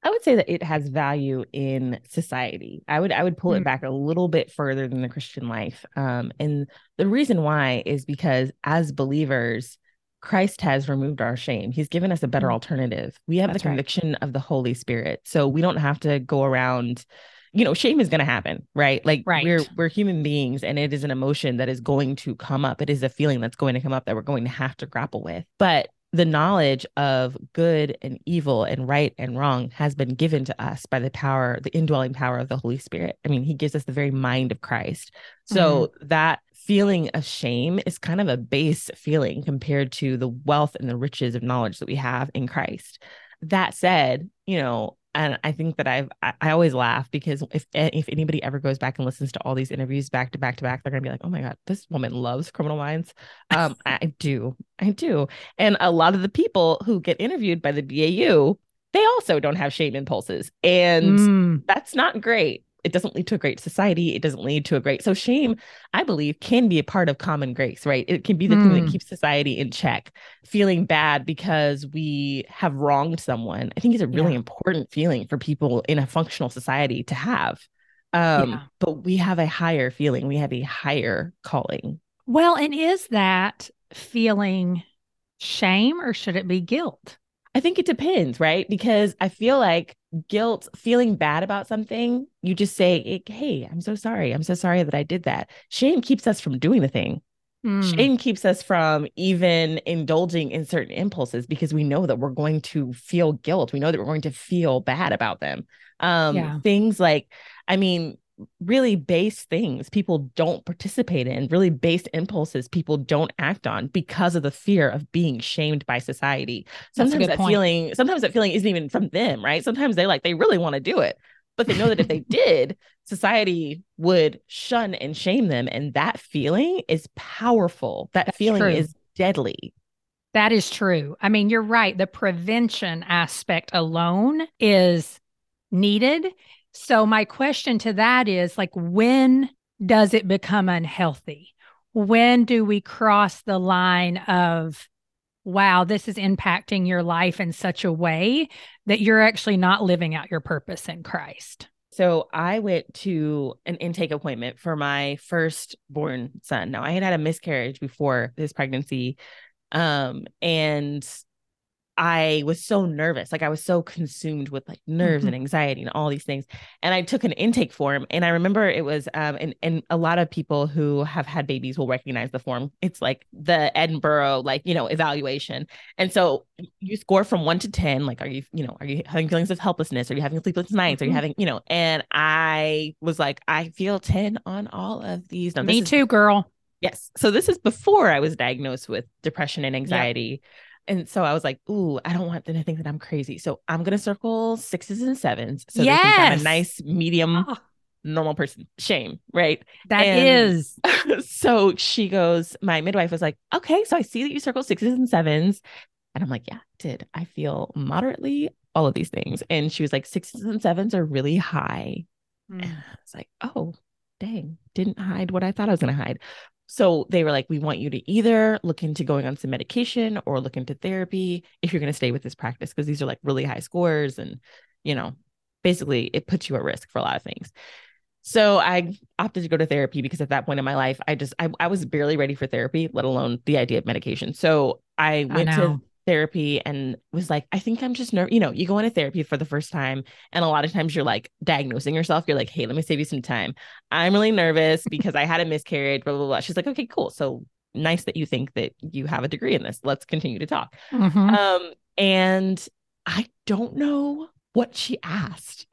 I 0.04 0.10
would 0.10 0.22
say 0.22 0.34
that 0.36 0.52
it 0.52 0.62
has 0.62 0.88
value 0.88 1.44
in 1.52 1.98
society. 2.08 2.84
I 2.86 3.00
would 3.00 3.10
I 3.10 3.24
would 3.24 3.38
pull 3.38 3.52
Mm. 3.52 3.58
it 3.58 3.64
back 3.64 3.82
a 3.82 3.90
little 3.90 4.28
bit 4.28 4.52
further 4.52 4.86
than 4.86 5.00
the 5.02 5.08
Christian 5.08 5.48
life. 5.48 5.84
Um, 5.96 6.30
and 6.38 6.68
the 6.98 7.08
reason 7.08 7.42
why 7.42 7.82
is 7.86 8.04
because 8.04 8.52
as 8.62 8.92
believers, 8.92 9.78
Christ 10.20 10.60
has 10.60 10.88
removed 10.88 11.20
our 11.20 11.36
shame. 11.36 11.72
He's 11.72 11.88
given 11.88 12.12
us 12.12 12.22
a 12.22 12.28
better 12.28 12.48
Mm. 12.48 12.52
alternative. 12.52 13.18
We 13.26 13.38
have 13.38 13.50
That's 13.50 13.62
the 13.62 13.68
right. 13.68 13.72
conviction 13.72 14.14
of 14.16 14.32
the 14.32 14.40
Holy 14.40 14.74
Spirit. 14.74 15.20
So 15.24 15.48
we 15.48 15.60
don't 15.62 15.76
have 15.76 16.00
to 16.00 16.18
go 16.18 16.44
around, 16.44 17.04
you 17.52 17.64
know, 17.64 17.74
shame 17.74 18.00
is 18.00 18.08
going 18.08 18.18
to 18.20 18.24
happen, 18.24 18.66
right? 18.74 19.04
Like 19.06 19.22
Right. 19.26 19.44
we're 19.44 19.64
we're 19.76 19.88
human 19.88 20.22
beings 20.22 20.62
and 20.64 20.78
it 20.78 20.92
is 20.92 21.04
an 21.04 21.10
emotion 21.10 21.58
that 21.58 21.68
is 21.68 21.80
going 21.80 22.16
to 22.16 22.34
come 22.36 22.64
up. 22.64 22.82
It 22.82 22.90
is 22.90 23.02
a 23.02 23.08
feeling 23.08 23.40
that's 23.40 23.56
going 23.56 23.74
to 23.74 23.80
come 23.80 23.92
up 23.92 24.04
that 24.06 24.14
we're 24.14 24.22
going 24.22 24.44
to 24.44 24.50
have 24.50 24.76
to 24.78 24.86
grapple 24.86 25.22
with. 25.22 25.44
But 25.58 25.88
the 26.14 26.24
knowledge 26.24 26.86
of 26.96 27.36
good 27.54 27.98
and 28.00 28.20
evil 28.24 28.62
and 28.62 28.88
right 28.88 29.12
and 29.18 29.36
wrong 29.36 29.72
has 29.72 29.96
been 29.96 30.14
given 30.14 30.44
to 30.44 30.62
us 30.62 30.86
by 30.86 31.00
the 31.00 31.10
power, 31.10 31.58
the 31.60 31.74
indwelling 31.74 32.12
power 32.12 32.38
of 32.38 32.48
the 32.48 32.56
Holy 32.56 32.78
Spirit. 32.78 33.18
I 33.24 33.28
mean, 33.28 33.42
he 33.42 33.52
gives 33.52 33.74
us 33.74 33.82
the 33.82 33.90
very 33.90 34.12
mind 34.12 34.52
of 34.52 34.60
Christ. 34.60 35.10
So 35.46 35.88
mm-hmm. 35.88 36.06
that 36.06 36.38
feeling 36.54 37.08
of 37.14 37.24
shame 37.24 37.80
is 37.84 37.98
kind 37.98 38.20
of 38.20 38.28
a 38.28 38.36
base 38.36 38.92
feeling 38.94 39.42
compared 39.42 39.90
to 39.92 40.16
the 40.16 40.28
wealth 40.28 40.76
and 40.78 40.88
the 40.88 40.96
riches 40.96 41.34
of 41.34 41.42
knowledge 41.42 41.80
that 41.80 41.88
we 41.88 41.96
have 41.96 42.30
in 42.32 42.46
Christ. 42.46 43.02
That 43.42 43.74
said, 43.74 44.30
you 44.46 44.60
know, 44.60 44.96
and 45.14 45.38
I 45.44 45.52
think 45.52 45.76
that 45.76 45.86
I've 45.86 46.08
I, 46.22 46.34
I 46.40 46.50
always 46.50 46.74
laugh 46.74 47.10
because 47.10 47.42
if 47.52 47.66
if 47.72 48.08
anybody 48.08 48.42
ever 48.42 48.58
goes 48.58 48.78
back 48.78 48.98
and 48.98 49.06
listens 49.06 49.32
to 49.32 49.40
all 49.42 49.54
these 49.54 49.70
interviews 49.70 50.10
back 50.10 50.32
to 50.32 50.38
back 50.38 50.56
to 50.56 50.62
back, 50.64 50.82
they're 50.82 50.90
gonna 50.90 51.00
be 51.02 51.10
like, 51.10 51.20
oh 51.24 51.28
my 51.30 51.40
god, 51.40 51.56
this 51.66 51.86
woman 51.90 52.12
loves 52.12 52.50
criminal 52.50 52.76
minds. 52.76 53.14
Um, 53.50 53.76
I, 53.86 53.98
I 54.02 54.06
do, 54.18 54.56
I 54.78 54.90
do, 54.90 55.28
and 55.58 55.76
a 55.80 55.90
lot 55.90 56.14
of 56.14 56.22
the 56.22 56.28
people 56.28 56.80
who 56.84 57.00
get 57.00 57.20
interviewed 57.20 57.62
by 57.62 57.72
the 57.72 57.82
BAU, 57.82 58.58
they 58.92 59.04
also 59.04 59.40
don't 59.40 59.56
have 59.56 59.72
shame 59.72 59.94
impulses, 59.94 60.50
and 60.62 61.20
Mm, 61.22 61.64
that's 61.66 61.94
not 61.94 62.20
great. 62.20 62.64
It 62.84 62.92
doesn't 62.92 63.14
lead 63.14 63.26
to 63.28 63.34
a 63.34 63.38
great 63.38 63.60
society. 63.60 64.14
It 64.14 64.22
doesn't 64.22 64.44
lead 64.44 64.64
to 64.66 64.76
a 64.76 64.80
great. 64.80 65.02
So 65.02 65.14
shame, 65.14 65.56
I 65.92 66.04
believe, 66.04 66.38
can 66.40 66.68
be 66.68 66.78
a 66.78 66.84
part 66.84 67.08
of 67.08 67.18
common 67.18 67.54
grace, 67.54 67.86
right? 67.86 68.04
It 68.06 68.24
can 68.24 68.36
be 68.36 68.46
the 68.46 68.56
thing 68.56 68.70
Mm. 68.70 68.84
that 68.84 68.92
keeps 68.92 69.08
society 69.08 69.58
in 69.58 69.70
check. 69.70 70.12
Feeling 70.44 70.84
bad 70.84 71.24
because 71.26 71.86
we 71.86 72.44
have 72.48 72.74
wronged 72.74 73.20
someone, 73.20 73.72
I 73.76 73.80
think 73.80 73.94
is 73.94 74.00
a 74.00 74.06
really 74.06 74.32
Yeah. 74.32 74.38
important 74.38 74.90
feeling 74.90 75.26
for 75.26 75.38
people 75.38 75.80
in 75.88 75.98
a 75.98 76.06
functional 76.06 76.50
society 76.50 77.02
to 77.04 77.14
have. 77.14 77.60
Um, 78.12 78.50
Yeah. 78.50 78.60
but 78.78 79.04
we 79.04 79.16
have 79.16 79.38
a 79.38 79.46
higher 79.46 79.90
feeling. 79.90 80.28
We 80.28 80.36
have 80.36 80.52
a 80.52 80.60
higher 80.60 81.32
calling. 81.42 82.00
Well, 82.26 82.54
and 82.54 82.72
is 82.74 83.08
that 83.08 83.70
feeling 83.92 84.82
shame 85.38 86.00
or 86.00 86.14
should 86.14 86.36
it 86.36 86.46
be 86.46 86.60
guilt? 86.60 87.18
I 87.54 87.60
think 87.60 87.78
it 87.78 87.86
depends, 87.86 88.40
right? 88.40 88.68
Because 88.68 89.14
I 89.20 89.28
feel 89.28 89.58
like 89.58 89.96
guilt, 90.28 90.68
feeling 90.76 91.16
bad 91.16 91.42
about 91.44 91.68
something, 91.68 92.26
you 92.42 92.54
just 92.54 92.76
say, 92.76 93.22
Hey, 93.26 93.68
I'm 93.70 93.80
so 93.80 93.94
sorry. 93.94 94.32
I'm 94.32 94.42
so 94.42 94.54
sorry 94.54 94.82
that 94.82 94.94
I 94.94 95.02
did 95.04 95.24
that. 95.24 95.50
Shame 95.68 96.00
keeps 96.00 96.26
us 96.26 96.40
from 96.40 96.58
doing 96.58 96.82
the 96.82 96.88
thing. 96.88 97.22
Mm, 97.64 97.96
Shame 97.96 98.16
keeps 98.18 98.44
us 98.44 98.62
from 98.62 99.06
even 99.16 99.80
indulging 99.86 100.50
in 100.50 100.64
certain 100.64 100.92
impulses 100.92 101.46
because 101.46 101.72
we 101.72 101.84
know 101.84 102.06
that 102.06 102.18
we're 102.18 102.30
going 102.30 102.60
to 102.62 102.92
feel 102.92 103.32
guilt. 103.34 103.72
We 103.72 103.80
know 103.80 103.90
that 103.90 103.98
we're 103.98 104.04
going 104.04 104.22
to 104.22 104.30
feel 104.30 104.80
bad 104.80 105.12
about 105.12 105.40
them. 105.40 105.66
Um, 106.00 106.36
Yeah. 106.36 106.58
Things 106.60 106.98
like, 107.00 107.32
I 107.68 107.76
mean, 107.76 108.18
really 108.60 108.96
base 108.96 109.44
things 109.44 109.88
people 109.88 110.30
don't 110.34 110.64
participate 110.64 111.26
in, 111.26 111.46
really 111.48 111.70
base 111.70 112.04
impulses 112.12 112.68
people 112.68 112.96
don't 112.96 113.32
act 113.38 113.66
on 113.66 113.86
because 113.88 114.34
of 114.34 114.42
the 114.42 114.50
fear 114.50 114.88
of 114.88 115.10
being 115.12 115.38
shamed 115.38 115.86
by 115.86 115.98
society. 115.98 116.66
Sometimes 116.94 117.26
that 117.26 117.36
point. 117.36 117.50
feeling, 117.50 117.94
sometimes 117.94 118.22
that 118.22 118.32
feeling 118.32 118.52
isn't 118.52 118.68
even 118.68 118.88
from 118.88 119.08
them, 119.08 119.44
right? 119.44 119.62
Sometimes 119.62 119.96
they 119.96 120.06
like 120.06 120.22
they 120.22 120.34
really 120.34 120.58
want 120.58 120.74
to 120.74 120.80
do 120.80 121.00
it, 121.00 121.16
but 121.56 121.66
they 121.66 121.78
know 121.78 121.88
that 121.88 122.00
if 122.00 122.08
they 122.08 122.20
did, 122.28 122.76
society 123.06 123.82
would 123.98 124.40
shun 124.46 124.94
and 124.94 125.16
shame 125.16 125.48
them. 125.48 125.68
And 125.70 125.94
that 125.94 126.18
feeling 126.18 126.82
is 126.88 127.08
powerful. 127.14 128.10
That 128.14 128.26
That's 128.26 128.38
feeling 128.38 128.60
true. 128.60 128.70
is 128.70 128.94
deadly. 129.14 129.74
That 130.32 130.50
is 130.50 130.68
true. 130.68 131.16
I 131.20 131.28
mean, 131.28 131.48
you're 131.48 131.62
right. 131.62 131.96
The 131.96 132.08
prevention 132.08 133.04
aspect 133.04 133.70
alone 133.72 134.42
is 134.58 135.20
needed. 135.70 136.26
So, 136.74 137.06
my 137.06 137.24
question 137.24 137.78
to 137.80 137.92
that 137.94 138.28
is 138.28 138.58
like, 138.58 138.70
when 138.74 139.48
does 139.84 140.12
it 140.12 140.28
become 140.28 140.68
unhealthy? 140.68 141.54
When 141.92 142.44
do 142.44 142.64
we 142.64 142.80
cross 142.80 143.42
the 143.42 143.58
line 143.58 144.18
of, 144.18 144.88
wow, 145.44 145.84
this 145.84 146.08
is 146.08 146.16
impacting 146.16 146.86
your 146.86 147.02
life 147.02 147.40
in 147.40 147.52
such 147.52 147.84
a 147.84 147.92
way 147.92 148.48
that 148.86 149.00
you're 149.00 149.22
actually 149.22 149.56
not 149.56 149.84
living 149.84 150.14
out 150.16 150.30
your 150.30 150.40
purpose 150.40 150.88
in 150.88 151.04
Christ? 151.04 151.68
So 151.92 152.28
I 152.32 152.58
went 152.58 152.92
to 152.94 153.54
an 153.64 153.76
intake 153.76 154.10
appointment 154.10 154.58
for 154.58 154.74
my 154.74 155.16
first 155.22 155.76
born 155.88 156.32
son. 156.42 156.72
Now 156.72 156.82
I 156.82 156.90
had 156.90 157.04
had 157.04 157.12
a 157.12 157.18
miscarriage 157.18 157.78
before 157.78 158.32
this 158.36 158.52
pregnancy. 158.52 159.16
Um, 159.70 160.24
and 160.42 161.08
I 161.96 162.42
was 162.44 162.64
so 162.64 162.86
nervous. 162.86 163.30
Like 163.30 163.42
I 163.42 163.48
was 163.48 163.62
so 163.62 163.82
consumed 163.82 164.48
with 164.48 164.68
like 164.68 164.80
nerves 164.86 165.24
and 165.24 165.34
anxiety 165.34 165.82
and 165.82 165.90
all 165.94 166.08
these 166.08 166.24
things. 166.24 166.44
And 166.82 166.92
I 166.92 167.02
took 167.02 167.22
an 167.24 167.32
intake 167.32 167.72
form 167.72 168.06
and 168.10 168.24
I 168.24 168.30
remember 168.30 168.68
it 168.68 168.84
was 168.84 169.08
um 169.14 169.36
and 169.40 169.54
and 169.62 169.82
a 169.90 169.96
lot 169.96 170.18
of 170.18 170.30
people 170.30 170.66
who 170.66 171.04
have 171.04 171.26
had 171.26 171.46
babies 171.46 171.78
will 171.78 171.86
recognize 171.86 172.30
the 172.32 172.38
form. 172.40 172.72
It's 172.82 173.00
like 173.00 173.26
the 173.32 173.76
Edinburgh 173.78 174.42
like, 174.44 174.62
you 174.64 174.74
know, 174.74 174.86
evaluation. 174.86 175.66
And 175.96 176.12
so 176.12 176.46
you 176.80 176.96
score 176.96 177.24
from 177.24 177.44
1 177.44 177.60
to 177.60 177.70
10 177.70 178.06
like 178.06 178.20
are 178.20 178.26
you, 178.28 178.42
you 178.52 178.66
know, 178.66 178.76
are 178.80 178.86
you 178.86 179.02
having 179.06 179.28
feelings 179.28 179.50
of 179.50 179.58
helplessness? 179.60 180.10
Are 180.10 180.14
you 180.14 180.22
having 180.22 180.40
sleepless 180.42 180.72
nights? 180.72 181.00
Are 181.00 181.04
you 181.04 181.12
Mhm. 181.12 181.14
having, 181.14 181.34
you 181.38 181.46
know, 181.46 181.60
and 181.68 182.04
I 182.10 182.94
was 183.00 183.18
like 183.18 183.40
I 183.46 183.68
feel 183.68 184.00
10 184.00 184.38
on 184.46 184.66
all 184.68 185.02
of 185.02 185.28
these. 185.28 185.54
This 185.54 185.64
Me 185.64 185.80
is 185.80 185.88
too, 185.88 186.06
girl. 186.06 186.50
Yes. 186.80 187.10
So 187.16 187.30
this 187.30 187.48
is 187.48 187.56
before 187.56 188.10
I 188.10 188.20
was 188.20 188.36
diagnosed 188.36 188.88
with 188.88 189.06
depression 189.22 189.64
and 189.64 189.74
anxiety. 189.74 190.42
And 190.86 191.08
so 191.08 191.24
I 191.24 191.32
was 191.32 191.44
like, 191.44 191.60
ooh, 191.70 191.98
I 192.04 192.12
don't 192.12 192.26
want 192.26 192.44
them 192.44 192.56
to 192.56 192.62
think 192.62 192.78
that 192.78 192.86
I'm 192.86 192.98
crazy. 192.98 193.38
So 193.38 193.60
I'm 193.68 193.82
going 193.84 193.92
to 193.96 194.02
circle 194.02 194.56
sixes 194.56 195.00
and 195.02 195.16
sevens. 195.16 195.64
So 195.70 195.82
they 195.82 195.88
think 195.88 196.18
I'm 196.18 196.40
a 196.40 196.42
nice, 196.42 196.82
medium, 196.82 197.44
Oh, 197.48 197.56
normal 198.02 198.34
person. 198.34 198.66
Shame. 198.78 199.18
Right. 199.32 199.62
that 199.88 200.02
And- 200.02 200.28
is. 200.28 200.78
so 201.26 201.74
she 201.76 202.08
goes, 202.08 202.56
my 202.60 202.80
midwife 202.82 203.10
was 203.10 203.22
like, 203.22 203.36
okay, 203.54 203.84
so 203.84 203.96
I 203.96 204.02
see 204.02 204.22
that 204.24 204.32
you 204.32 204.40
circle 204.40 204.62
sixes 204.62 204.92
and 204.92 205.08
sevens. 205.08 205.62
And 206.14 206.22
I'm 206.22 206.30
like, 206.30 206.44
yeah, 206.48 206.56
I 206.58 206.60
did. 206.78 207.06
I 207.14 207.24
feel 207.24 207.72
moderately 207.74 208.50
all 208.74 208.86
of 208.86 208.94
these 208.94 209.08
things. 209.08 209.42
And 209.48 209.72
she 209.72 209.82
was 209.82 209.92
like, 209.92 210.06
sixes 210.06 210.42
and 210.42 210.60
sevens 210.60 210.94
are 210.94 211.04
really 211.04 211.36
high. 211.36 212.04
Mm. 212.52 212.62
And 212.62 212.72
I 212.72 212.96
was 213.02 213.14
like, 213.14 213.28
oh, 213.40 213.72
dang, 214.20 214.58
didn't 214.74 214.98
hide 214.98 215.30
what 215.30 215.42
I 215.42 215.52
thought 215.52 215.68
I 215.68 215.72
was 215.72 215.80
going 215.80 215.96
to 215.96 216.02
hide. 216.02 216.20
So 216.66 217.06
they 217.10 217.24
were 217.24 217.30
like, 217.30 217.46
we 217.48 217.58
want 217.58 217.78
you 217.78 217.90
to 217.90 218.10
either 218.10 218.58
look 218.62 218.82
into 218.82 219.04
going 219.04 219.26
on 219.26 219.36
some 219.36 219.50
medication 219.50 220.20
or 220.26 220.40
look 220.40 220.56
into 220.56 220.74
therapy 220.74 221.44
if 221.60 221.72
you're 221.72 221.80
going 221.80 221.92
to 221.92 221.96
stay 221.96 222.10
with 222.10 222.22
this 222.22 222.34
practice, 222.34 222.70
because 222.70 222.86
these 222.86 223.02
are 223.02 223.06
like 223.06 223.18
really 223.22 223.44
high 223.44 223.60
scores. 223.60 224.18
And, 224.18 224.40
you 224.82 224.94
know, 224.94 225.12
basically 225.62 226.06
it 226.06 226.26
puts 226.26 226.48
you 226.48 226.56
at 226.56 226.62
risk 226.62 226.90
for 226.90 226.98
a 226.98 227.02
lot 227.02 227.16
of 227.16 227.22
things. 227.22 227.52
So 228.22 228.58
I 228.58 228.96
opted 229.18 229.42
to 229.42 229.48
go 229.50 229.58
to 229.58 229.66
therapy 229.66 230.00
because 230.00 230.22
at 230.22 230.30
that 230.30 230.46
point 230.46 230.58
in 230.58 230.64
my 230.64 230.76
life, 230.76 230.98
I 231.06 231.14
just, 231.14 231.34
I, 231.38 231.50
I 231.60 231.66
was 231.66 231.84
barely 231.84 232.16
ready 232.16 232.34
for 232.34 232.46
therapy, 232.46 232.88
let 232.90 233.04
alone 233.04 233.40
the 233.44 233.58
idea 233.58 233.76
of 233.76 233.84
medication. 233.84 234.32
So 234.32 234.80
I 234.96 235.16
I 235.18 235.24
went 235.26 235.50
to 235.50 235.56
know. 235.56 235.80
Therapy 236.06 236.60
and 236.64 236.96
was 237.12 237.30
like, 237.30 237.46
I 237.52 237.58
think 237.58 237.82
I'm 237.82 237.94
just 237.94 238.12
nervous. 238.12 238.32
You 238.32 238.40
know, 238.40 238.50
you 238.50 238.66
go 238.66 238.78
into 238.78 238.90
therapy 238.90 239.22
for 239.22 239.36
the 239.36 239.44
first 239.44 239.72
time, 239.72 240.04
and 240.32 240.44
a 240.44 240.48
lot 240.48 240.64
of 240.64 240.72
times 240.72 240.94
you're 240.94 241.04
like 241.04 241.30
diagnosing 241.42 241.94
yourself. 241.94 242.24
You're 242.26 242.36
like, 242.36 242.50
hey, 242.50 242.66
let 242.66 242.76
me 242.76 242.82
save 242.82 242.98
you 242.98 243.04
some 243.04 243.22
time. 243.22 243.54
I'm 243.90 244.12
really 244.12 244.32
nervous 244.32 244.84
because 244.90 245.14
I 245.14 245.24
had 245.24 245.40
a 245.40 245.44
miscarriage, 245.44 246.04
blah, 246.04 246.16
blah, 246.16 246.26
blah. 246.26 246.40
She's 246.40 246.56
like, 246.56 246.66
okay, 246.66 246.86
cool. 246.86 247.10
So 247.10 247.44
nice 247.74 248.04
that 248.04 248.16
you 248.16 248.26
think 248.26 248.52
that 248.54 248.72
you 248.80 249.06
have 249.06 249.24
a 249.24 249.28
degree 249.28 249.54
in 249.54 249.62
this. 249.62 249.80
Let's 249.82 250.04
continue 250.04 250.38
to 250.38 250.46
talk. 250.46 250.74
Mhm. 250.92 251.36
Um, 251.36 251.72
and 251.98 252.68
I 253.06 253.26
don't 253.46 253.76
know 253.76 254.28
what 254.52 254.76
she 254.76 254.98
asked, 255.02 255.66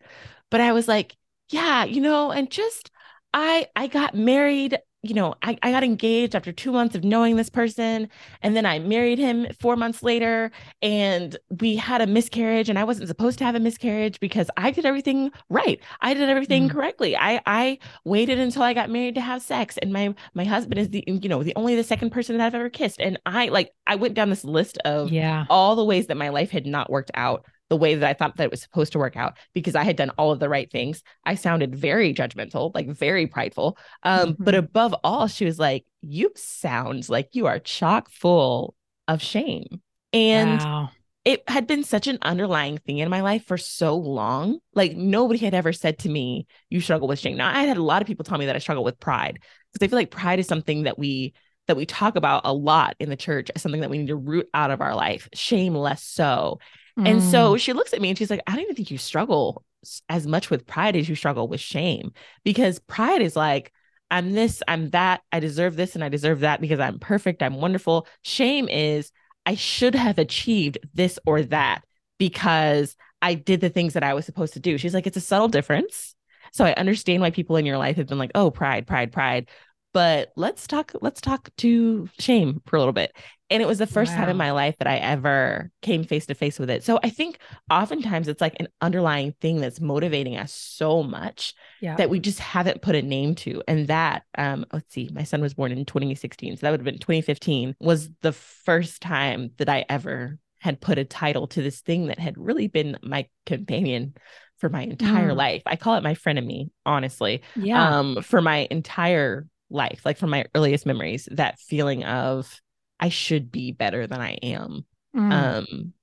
but 0.50 0.62
I 0.62 0.72
was 0.74 0.88
like, 0.88 1.16
yeah, 1.50 1.84
you 1.84 2.02
know, 2.02 2.32
and 2.32 2.50
just 2.50 2.90
I 3.34 3.68
I 3.76 3.88
got 3.88 4.16
married, 4.16 4.78
you 5.04 5.16
know, 5.16 5.34
I, 5.42 5.58
I 5.64 5.72
got 5.72 5.84
engaged 5.84 6.36
after 6.36 6.52
two 6.52 6.72
months 6.72 6.96
of 6.96 7.04
knowing 7.04 7.36
this 7.36 7.50
person, 7.50 8.08
and 8.44 8.56
then 8.56 8.66
I 8.68 8.78
married 8.80 9.18
him 9.18 9.48
four 9.60 9.76
months 9.76 10.04
later, 10.04 10.52
and 10.82 11.36
we 11.60 11.76
had 11.76 12.02
a 12.02 12.08
miscarriage, 12.08 12.70
and 12.70 12.78
I 12.78 12.84
wasn't 12.84 13.08
supposed 13.08 13.40
to 13.40 13.44
have 13.46 13.56
a 13.56 13.60
miscarriage 13.60 14.20
because 14.20 14.50
I 14.58 14.70
did 14.70 14.86
everything 14.86 15.32
right. 15.50 15.80
I 16.02 16.14
did 16.14 16.30
everything 16.30 16.70
Mm. 16.70 16.72
correctly. 16.72 17.18
I 17.18 17.42
I 17.48 17.80
waited 18.06 18.38
until 18.38 18.62
I 18.62 18.74
got 18.74 18.90
married 18.92 19.16
to 19.16 19.22
have 19.22 19.42
sex, 19.42 19.78
and 19.80 19.92
my 19.92 20.14
my 20.36 20.44
husband 20.44 20.80
is 20.80 20.90
the 20.90 21.04
you 21.08 21.30
know 21.30 21.42
the 21.42 21.56
only 21.56 21.76
the 21.76 21.84
second 21.84 22.12
person 22.12 22.38
that 22.38 22.46
I've 22.46 22.56
ever 22.56 22.70
kissed, 22.70 23.02
and 23.02 23.20
I 23.26 23.48
like 23.48 23.72
I 23.88 23.96
went 23.96 24.14
down 24.14 24.30
this 24.30 24.44
list 24.44 24.78
of 24.86 25.12
yeah. 25.12 25.46
all 25.50 25.76
the 25.76 25.86
ways 25.86 26.08
that 26.08 26.18
my 26.18 26.30
life 26.30 26.52
had 26.52 26.66
not 26.68 26.90
worked 26.92 27.12
out 27.16 27.46
the 27.72 27.78
way 27.78 27.96
that 27.96 28.08
I 28.08 28.14
thought 28.14 28.38
that 28.38 28.44
it 28.46 28.52
was 28.52 28.62
supposed 28.62 28.94
to 28.94 29.00
work 29.00 29.18
out 29.18 29.38
because 29.56 29.76
I 29.76 29.86
had 29.86 29.96
done 29.98 30.12
all 30.20 30.32
of 30.32 30.40
the 30.40 30.50
right 30.50 30.72
things. 30.72 31.04
I 31.26 31.36
sounded 31.36 31.76
very 31.76 32.14
judgmental, 32.14 32.72
like 32.76 32.90
very 32.90 33.28
prideful. 33.28 33.80
Um, 34.04 34.38
but 34.44 34.54
Mhm. 34.54 34.60
above 34.60 34.94
all, 35.04 35.28
she 35.28 35.46
was 35.46 35.60
like, 35.60 35.86
You 36.02 36.32
sound 36.36 37.10
like 37.10 37.30
you 37.34 37.48
are 37.48 37.60
chock 37.60 38.12
full 38.12 38.76
of 39.08 39.24
shame. 39.24 39.82
And 40.14 40.64
wow. 40.64 40.92
it 41.24 41.44
had 41.48 41.68
been 41.68 41.84
such 41.84 42.08
an 42.08 42.18
underlying 42.24 42.80
thing 42.80 42.98
in 42.98 43.10
my 43.10 43.22
life 43.22 43.46
for 43.46 43.58
so 43.58 43.96
long. 43.96 44.60
Like 44.74 44.96
nobody 44.96 45.40
had 45.40 45.54
ever 45.54 45.72
said 45.74 46.00
to 46.00 46.10
me, 46.10 46.48
you 46.70 46.82
struggle 46.82 47.08
with 47.08 47.20
shame. 47.20 47.38
Now 47.38 47.50
I 47.50 47.64
had 47.64 47.78
a 47.78 47.84
lot 47.84 48.02
of 48.02 48.08
people 48.08 48.26
tell 48.26 48.40
me 48.40 48.48
that 48.48 48.56
I 48.56 48.60
struggle 48.60 48.84
with 48.84 49.00
pride 49.00 49.40
because 49.72 49.86
I 49.86 49.90
feel 49.90 50.00
like 50.00 50.12
pride 50.12 50.40
is 50.40 50.48
something 50.48 50.84
that 50.84 50.98
we 50.98 51.34
that 51.68 51.78
we 51.78 51.86
talk 51.86 52.16
about 52.16 52.42
a 52.44 52.54
lot 52.54 52.96
in 53.00 53.10
the 53.10 53.16
church 53.16 53.52
as 53.56 53.62
something 53.62 53.82
that 53.82 53.90
we 53.90 54.00
need 54.00 54.08
to 54.08 54.16
root 54.16 54.50
out 54.54 54.72
of 54.72 54.82
our 54.82 54.96
life, 54.96 55.30
shame 55.34 55.76
less 55.76 56.04
so. 56.04 56.60
Mm. 56.98 57.10
And 57.10 57.24
so 57.24 57.56
mm. 57.56 57.60
she 57.60 57.74
looks 57.74 57.94
at 57.94 58.02
me 58.02 58.10
and 58.10 58.18
she's 58.18 58.30
like, 58.30 58.42
I 58.48 58.54
don't 58.54 58.62
even 58.62 58.76
think 58.76 58.92
you 58.92 58.98
struggle 58.98 59.64
as 60.10 60.28
much 60.28 60.50
with 60.50 60.68
pride 60.68 60.96
as 60.96 61.10
you 61.10 61.16
struggle 61.16 61.48
with 61.48 61.60
shame 61.60 62.12
because 62.44 62.80
pride 62.80 63.22
is 63.22 63.36
like, 63.36 63.72
I'm 64.12 64.34
this, 64.34 64.62
I'm 64.68 64.90
that, 64.90 65.22
I 65.32 65.40
deserve 65.40 65.76
this 65.76 65.96
and 65.96 66.04
I 66.04 66.10
deserve 66.10 66.42
that 66.42 66.62
because 66.62 66.80
I'm 66.80 67.00
perfect, 67.00 67.42
I'm 67.42 67.56
wonderful. 67.56 68.08
Shame 68.24 68.68
is, 68.68 69.12
I 69.46 69.56
should 69.56 69.96
have 69.96 70.20
achieved 70.20 70.78
this 70.94 71.18
or 71.26 71.44
that 71.44 71.84
because 72.20 72.96
I 73.22 73.36
did 73.36 73.62
the 73.62 73.70
things 73.70 73.94
that 73.94 74.04
I 74.04 74.14
was 74.14 74.26
supposed 74.26 74.54
to 74.54 74.60
do. 74.60 74.78
She's 74.78 74.94
like, 74.94 75.08
it's 75.08 75.18
a 75.18 75.22
subtle 75.22 75.48
difference. 75.48 76.16
So 76.52 76.66
I 76.66 76.74
understand 76.74 77.22
why 77.22 77.32
people 77.32 77.56
in 77.56 77.66
your 77.66 77.78
life 77.78 77.96
have 77.96 78.08
been 78.08 78.18
like, 78.18 78.32
oh, 78.36 78.52
pride, 78.52 78.86
pride, 78.86 79.12
pride. 79.12 79.50
But 79.94 80.32
let's 80.36 80.68
talk, 80.68 80.94
let's 81.02 81.22
talk 81.22 81.50
to 81.58 82.10
shame 82.18 82.62
for 82.66 82.76
a 82.76 82.80
little 82.80 82.94
bit. 82.94 83.12
And 83.50 83.62
it 83.62 83.68
was 83.68 83.80
the 83.80 83.88
first 83.88 84.14
wow. 84.14 84.20
time 84.20 84.30
in 84.30 84.38
my 84.38 84.52
life 84.52 84.78
that 84.80 84.88
I 84.88 84.96
ever 84.96 85.72
came 85.82 86.06
face 86.06 86.26
to 86.28 86.34
face 86.34 86.58
with 86.58 86.70
it. 86.70 86.86
So 86.86 87.00
I 87.04 87.10
think 87.10 87.38
oftentimes 87.70 88.30
it's 88.30 88.40
like 88.40 88.56
an 88.62 88.70
underlying 88.80 89.34
thing 89.42 89.60
that's 89.60 89.82
motivating 89.82 90.38
us 90.38 90.54
so 90.54 91.04
much 91.04 91.54
yeah. 91.82 91.98
that 91.98 92.10
we 92.10 92.22
just 92.22 92.40
haven't 92.40 92.82
put 92.82 92.96
a 92.96 93.02
name 93.02 93.36
to. 93.36 93.62
And 93.68 93.88
that, 93.90 94.24
um, 94.38 94.66
let's 94.72 94.94
see, 94.94 95.10
my 95.12 95.24
son 95.24 95.42
was 95.42 95.54
born 95.54 95.74
in 95.74 95.84
2016. 95.84 96.56
So 96.56 96.62
that 96.62 96.72
would 96.72 96.80
have 96.80 96.86
been 96.86 97.00
2015 97.00 97.76
was 97.82 98.10
the 98.22 98.32
first 98.32 99.02
time 99.02 99.52
that 99.58 99.68
I 99.68 99.84
ever 99.90 100.38
had 100.60 100.80
put 100.80 100.98
a 100.98 101.04
title 101.04 101.48
to 101.48 101.62
this 101.62 101.82
thing 101.82 102.06
that 102.08 102.20
had 102.20 102.38
really 102.38 102.68
been 102.68 102.98
my 103.02 103.28
companion 103.46 104.14
for 104.60 104.70
my 104.70 104.84
entire 104.84 105.32
mm. 105.32 105.36
life. 105.36 105.64
I 105.66 105.76
call 105.76 105.96
it 105.96 106.04
my 106.04 106.14
frenemy, 106.14 106.70
honestly. 106.86 107.42
Yeah. 107.56 107.98
Um, 107.98 108.22
for 108.22 108.42
my 108.42 108.68
entire 108.72 109.48
life, 109.72 110.02
like 110.06 110.18
from 110.18 110.30
my 110.30 110.46
earliest 110.56 110.86
memories, 110.86 111.28
that 111.32 111.60
feeling 111.60 112.04
of 112.04 112.62
I 113.00 113.10
should 113.10 113.52
be 113.52 113.72
better 113.72 114.06
than 114.08 114.22
I 114.22 114.34
am. 114.44 114.86
Mm. 115.16 115.32
Um, 115.32 115.94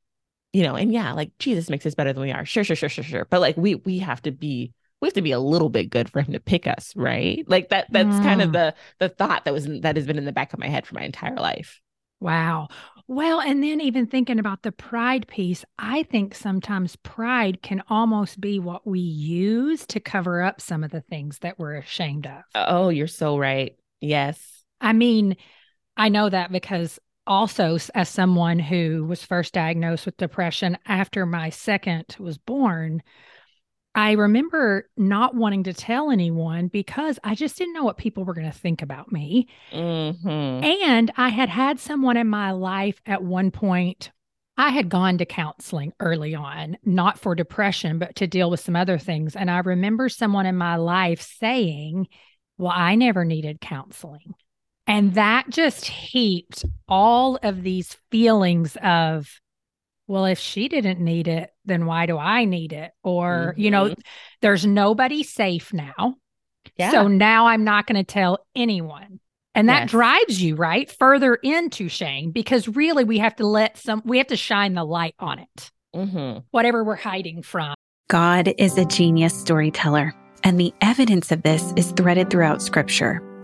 you 0.53 0.63
know, 0.63 0.75
and 0.75 0.93
yeah, 0.93 1.13
like 1.13 1.31
Jesus 1.39 1.71
makes 1.71 1.87
us 1.87 1.95
better 1.95 2.13
than 2.13 2.23
we 2.23 2.33
are. 2.33 2.45
Sure, 2.45 2.65
sure, 2.65 2.77
sure, 2.77 2.89
sure, 2.89 3.05
sure. 3.05 3.27
But 3.31 3.41
like 3.41 3.57
we 3.57 3.77
we 3.77 3.99
have 3.99 4.23
to 4.23 4.33
be 4.33 4.73
we 5.01 5.07
have 5.07 5.15
to 5.15 5.23
be 5.23 5.33
a 5.33 5.39
little 5.39 5.69
bit 5.69 5.91
good 5.91 6.11
for 6.11 6.21
him 6.21 6.33
to 6.33 6.41
pick 6.41 6.67
us, 6.67 6.93
right? 6.97 7.45
Like 7.47 7.69
that 7.69 7.87
that's 7.91 8.17
mm. 8.17 8.23
kind 8.23 8.43
of 8.43 8.51
mm. 8.51 8.55
the 8.55 8.75
the 8.99 9.09
thought 9.09 9.45
that 9.45 9.55
was 9.55 9.67
that 9.83 9.97
has 9.97 10.07
been 10.07 10.19
in 10.19 10.25
the 10.25 10.33
back 10.33 10.53
of 10.53 10.59
my 10.59 10.69
head 10.69 10.87
for 10.87 10.95
my 10.95 11.03
entire 11.03 11.37
life. 11.37 11.81
Wow. 12.21 12.69
Well, 13.07 13.41
and 13.41 13.63
then 13.63 13.81
even 13.81 14.07
thinking 14.07 14.39
about 14.39 14.63
the 14.63 14.73
pride 14.73 15.27
piece, 15.29 15.65
I 15.79 16.03
think 16.03 16.35
sometimes 16.35 16.97
pride 16.97 17.63
can 17.63 17.83
almost 17.89 18.41
be 18.41 18.59
what 18.59 18.87
we 18.87 19.01
use 19.01 19.87
to 19.87 20.01
cover 20.01 20.43
up 20.43 20.61
some 20.61 20.85
of 20.85 20.91
the 20.91 21.01
things 21.01 21.39
that 21.39 21.59
we're 21.59 21.77
ashamed 21.77 22.27
of. 22.27 22.43
Oh, 22.55 22.89
you're 22.89 23.07
so 23.07 23.39
right. 23.39 23.77
Yes. 24.01 24.65
I 24.81 24.93
mean, 24.93 25.37
I 25.97 26.09
know 26.09 26.29
that 26.29 26.53
because 26.53 26.99
also, 27.27 27.79
as 27.95 28.09
someone 28.09 28.59
who 28.59 29.05
was 29.05 29.23
first 29.23 29.55
diagnosed 29.55 30.07
with 30.07 30.17
depression 30.17 30.79
after 30.87 31.25
my 31.27 31.51
second 31.51 32.17
was 32.19 32.39
born, 32.39 33.03
I 33.95 34.13
remember 34.13 34.89
not 34.97 35.35
wanting 35.35 35.65
to 35.65 35.73
tell 35.73 36.11
anyone 36.11 36.69
because 36.69 37.19
I 37.25 37.35
just 37.35 37.57
didn't 37.57 37.75
know 37.75 37.85
what 37.85 37.97
people 37.97 38.25
were 38.25 38.35
going 38.35 38.51
to 38.51 38.57
think 38.57 38.83
about 38.83 39.11
me. 39.11 39.49
Mm-hmm. 39.73 40.65
And 40.65 41.11
I 41.17 41.31
had 41.31 41.49
had 41.49 41.81
someone 41.81 42.17
in 42.17 42.29
my 42.29 42.53
life 42.53 43.01
at 43.07 43.23
one 43.23 43.51
point. 43.51 44.11
I 44.57 44.71
had 44.71 44.89
gone 44.89 45.19
to 45.19 45.25
counseling 45.25 45.93
early 46.01 46.35
on, 46.35 46.79
not 46.85 47.19
for 47.19 47.35
depression, 47.35 47.99
but 47.99 48.17
to 48.17 48.27
deal 48.27 48.51
with 48.51 48.61
some 48.61 48.77
other 48.77 48.99
things. 48.99 49.37
And 49.37 49.51
I 49.51 49.59
remember 49.59 50.09
someone 50.09 50.47
in 50.47 50.57
my 50.57 50.77
life 50.77 51.23
saying, 51.23 52.09
Well, 52.57 52.73
I 52.75 52.95
never 52.95 53.25
needed 53.25 53.61
counseling. 53.61 54.35
And 54.87 55.15
that 55.15 55.51
just 55.51 55.85
heaped 55.87 56.65
all 56.89 57.39
of 57.43 57.63
these 57.63 57.97
feelings 58.11 58.77
of, 58.83 59.41
well, 60.09 60.25
if 60.25 60.39
she 60.39 60.69
didn't 60.69 60.99
need 60.99 61.29
it, 61.29 61.53
then 61.67 61.87
why 61.87 62.07
do 62.07 62.19
I 62.19 62.47
need 62.47 62.73
it? 62.73 62.91
Or, 63.05 63.53
mm-hmm. 63.53 63.61
you 63.61 63.71
know, 63.71 63.85
mm-hmm. 63.85 64.01
there's 64.41 64.67
nobody 64.67 65.23
safe 65.23 65.73
now. 65.73 66.17
Yeah. 66.77 66.91
So 66.91 67.09
now 67.09 67.47
I'm 67.47 67.63
not 67.63 67.87
going 67.87 67.97
to 67.97 68.05
tell 68.05 68.45
anyone. 68.57 69.21
And 69.55 69.69
that 69.69 69.83
yes. 69.83 69.91
drives 69.91 70.43
you 70.43 70.57
right 70.57 70.91
further 70.91 71.35
into 71.35 71.89
shame 71.89 72.31
because 72.31 72.69
really 72.69 73.05
we 73.05 73.19
have 73.19 73.37
to 73.37 73.47
let 73.47 73.77
some, 73.77 74.03
we 74.05 74.19
have 74.19 74.29
to 74.29 74.37
shine 74.37 74.75
the 74.75 74.85
light 74.85 75.15
on 75.19 75.41
it, 75.41 75.71
mm-hmm. 75.95 76.39
whatever 76.51 76.85
we're 76.85 76.97
hiding 76.97 77.43
from. 77.43 77.75
God 78.09 78.55
is 78.57 78.79
a 78.79 78.85
genius 78.85 79.39
storyteller, 79.39 80.15
and 80.45 80.59
the 80.59 80.73
evidence 80.81 81.31
of 81.33 81.43
this 81.43 81.75
is 81.77 81.93
threaded 81.93 82.31
throughout 82.31 82.63
scripture. 82.63 83.21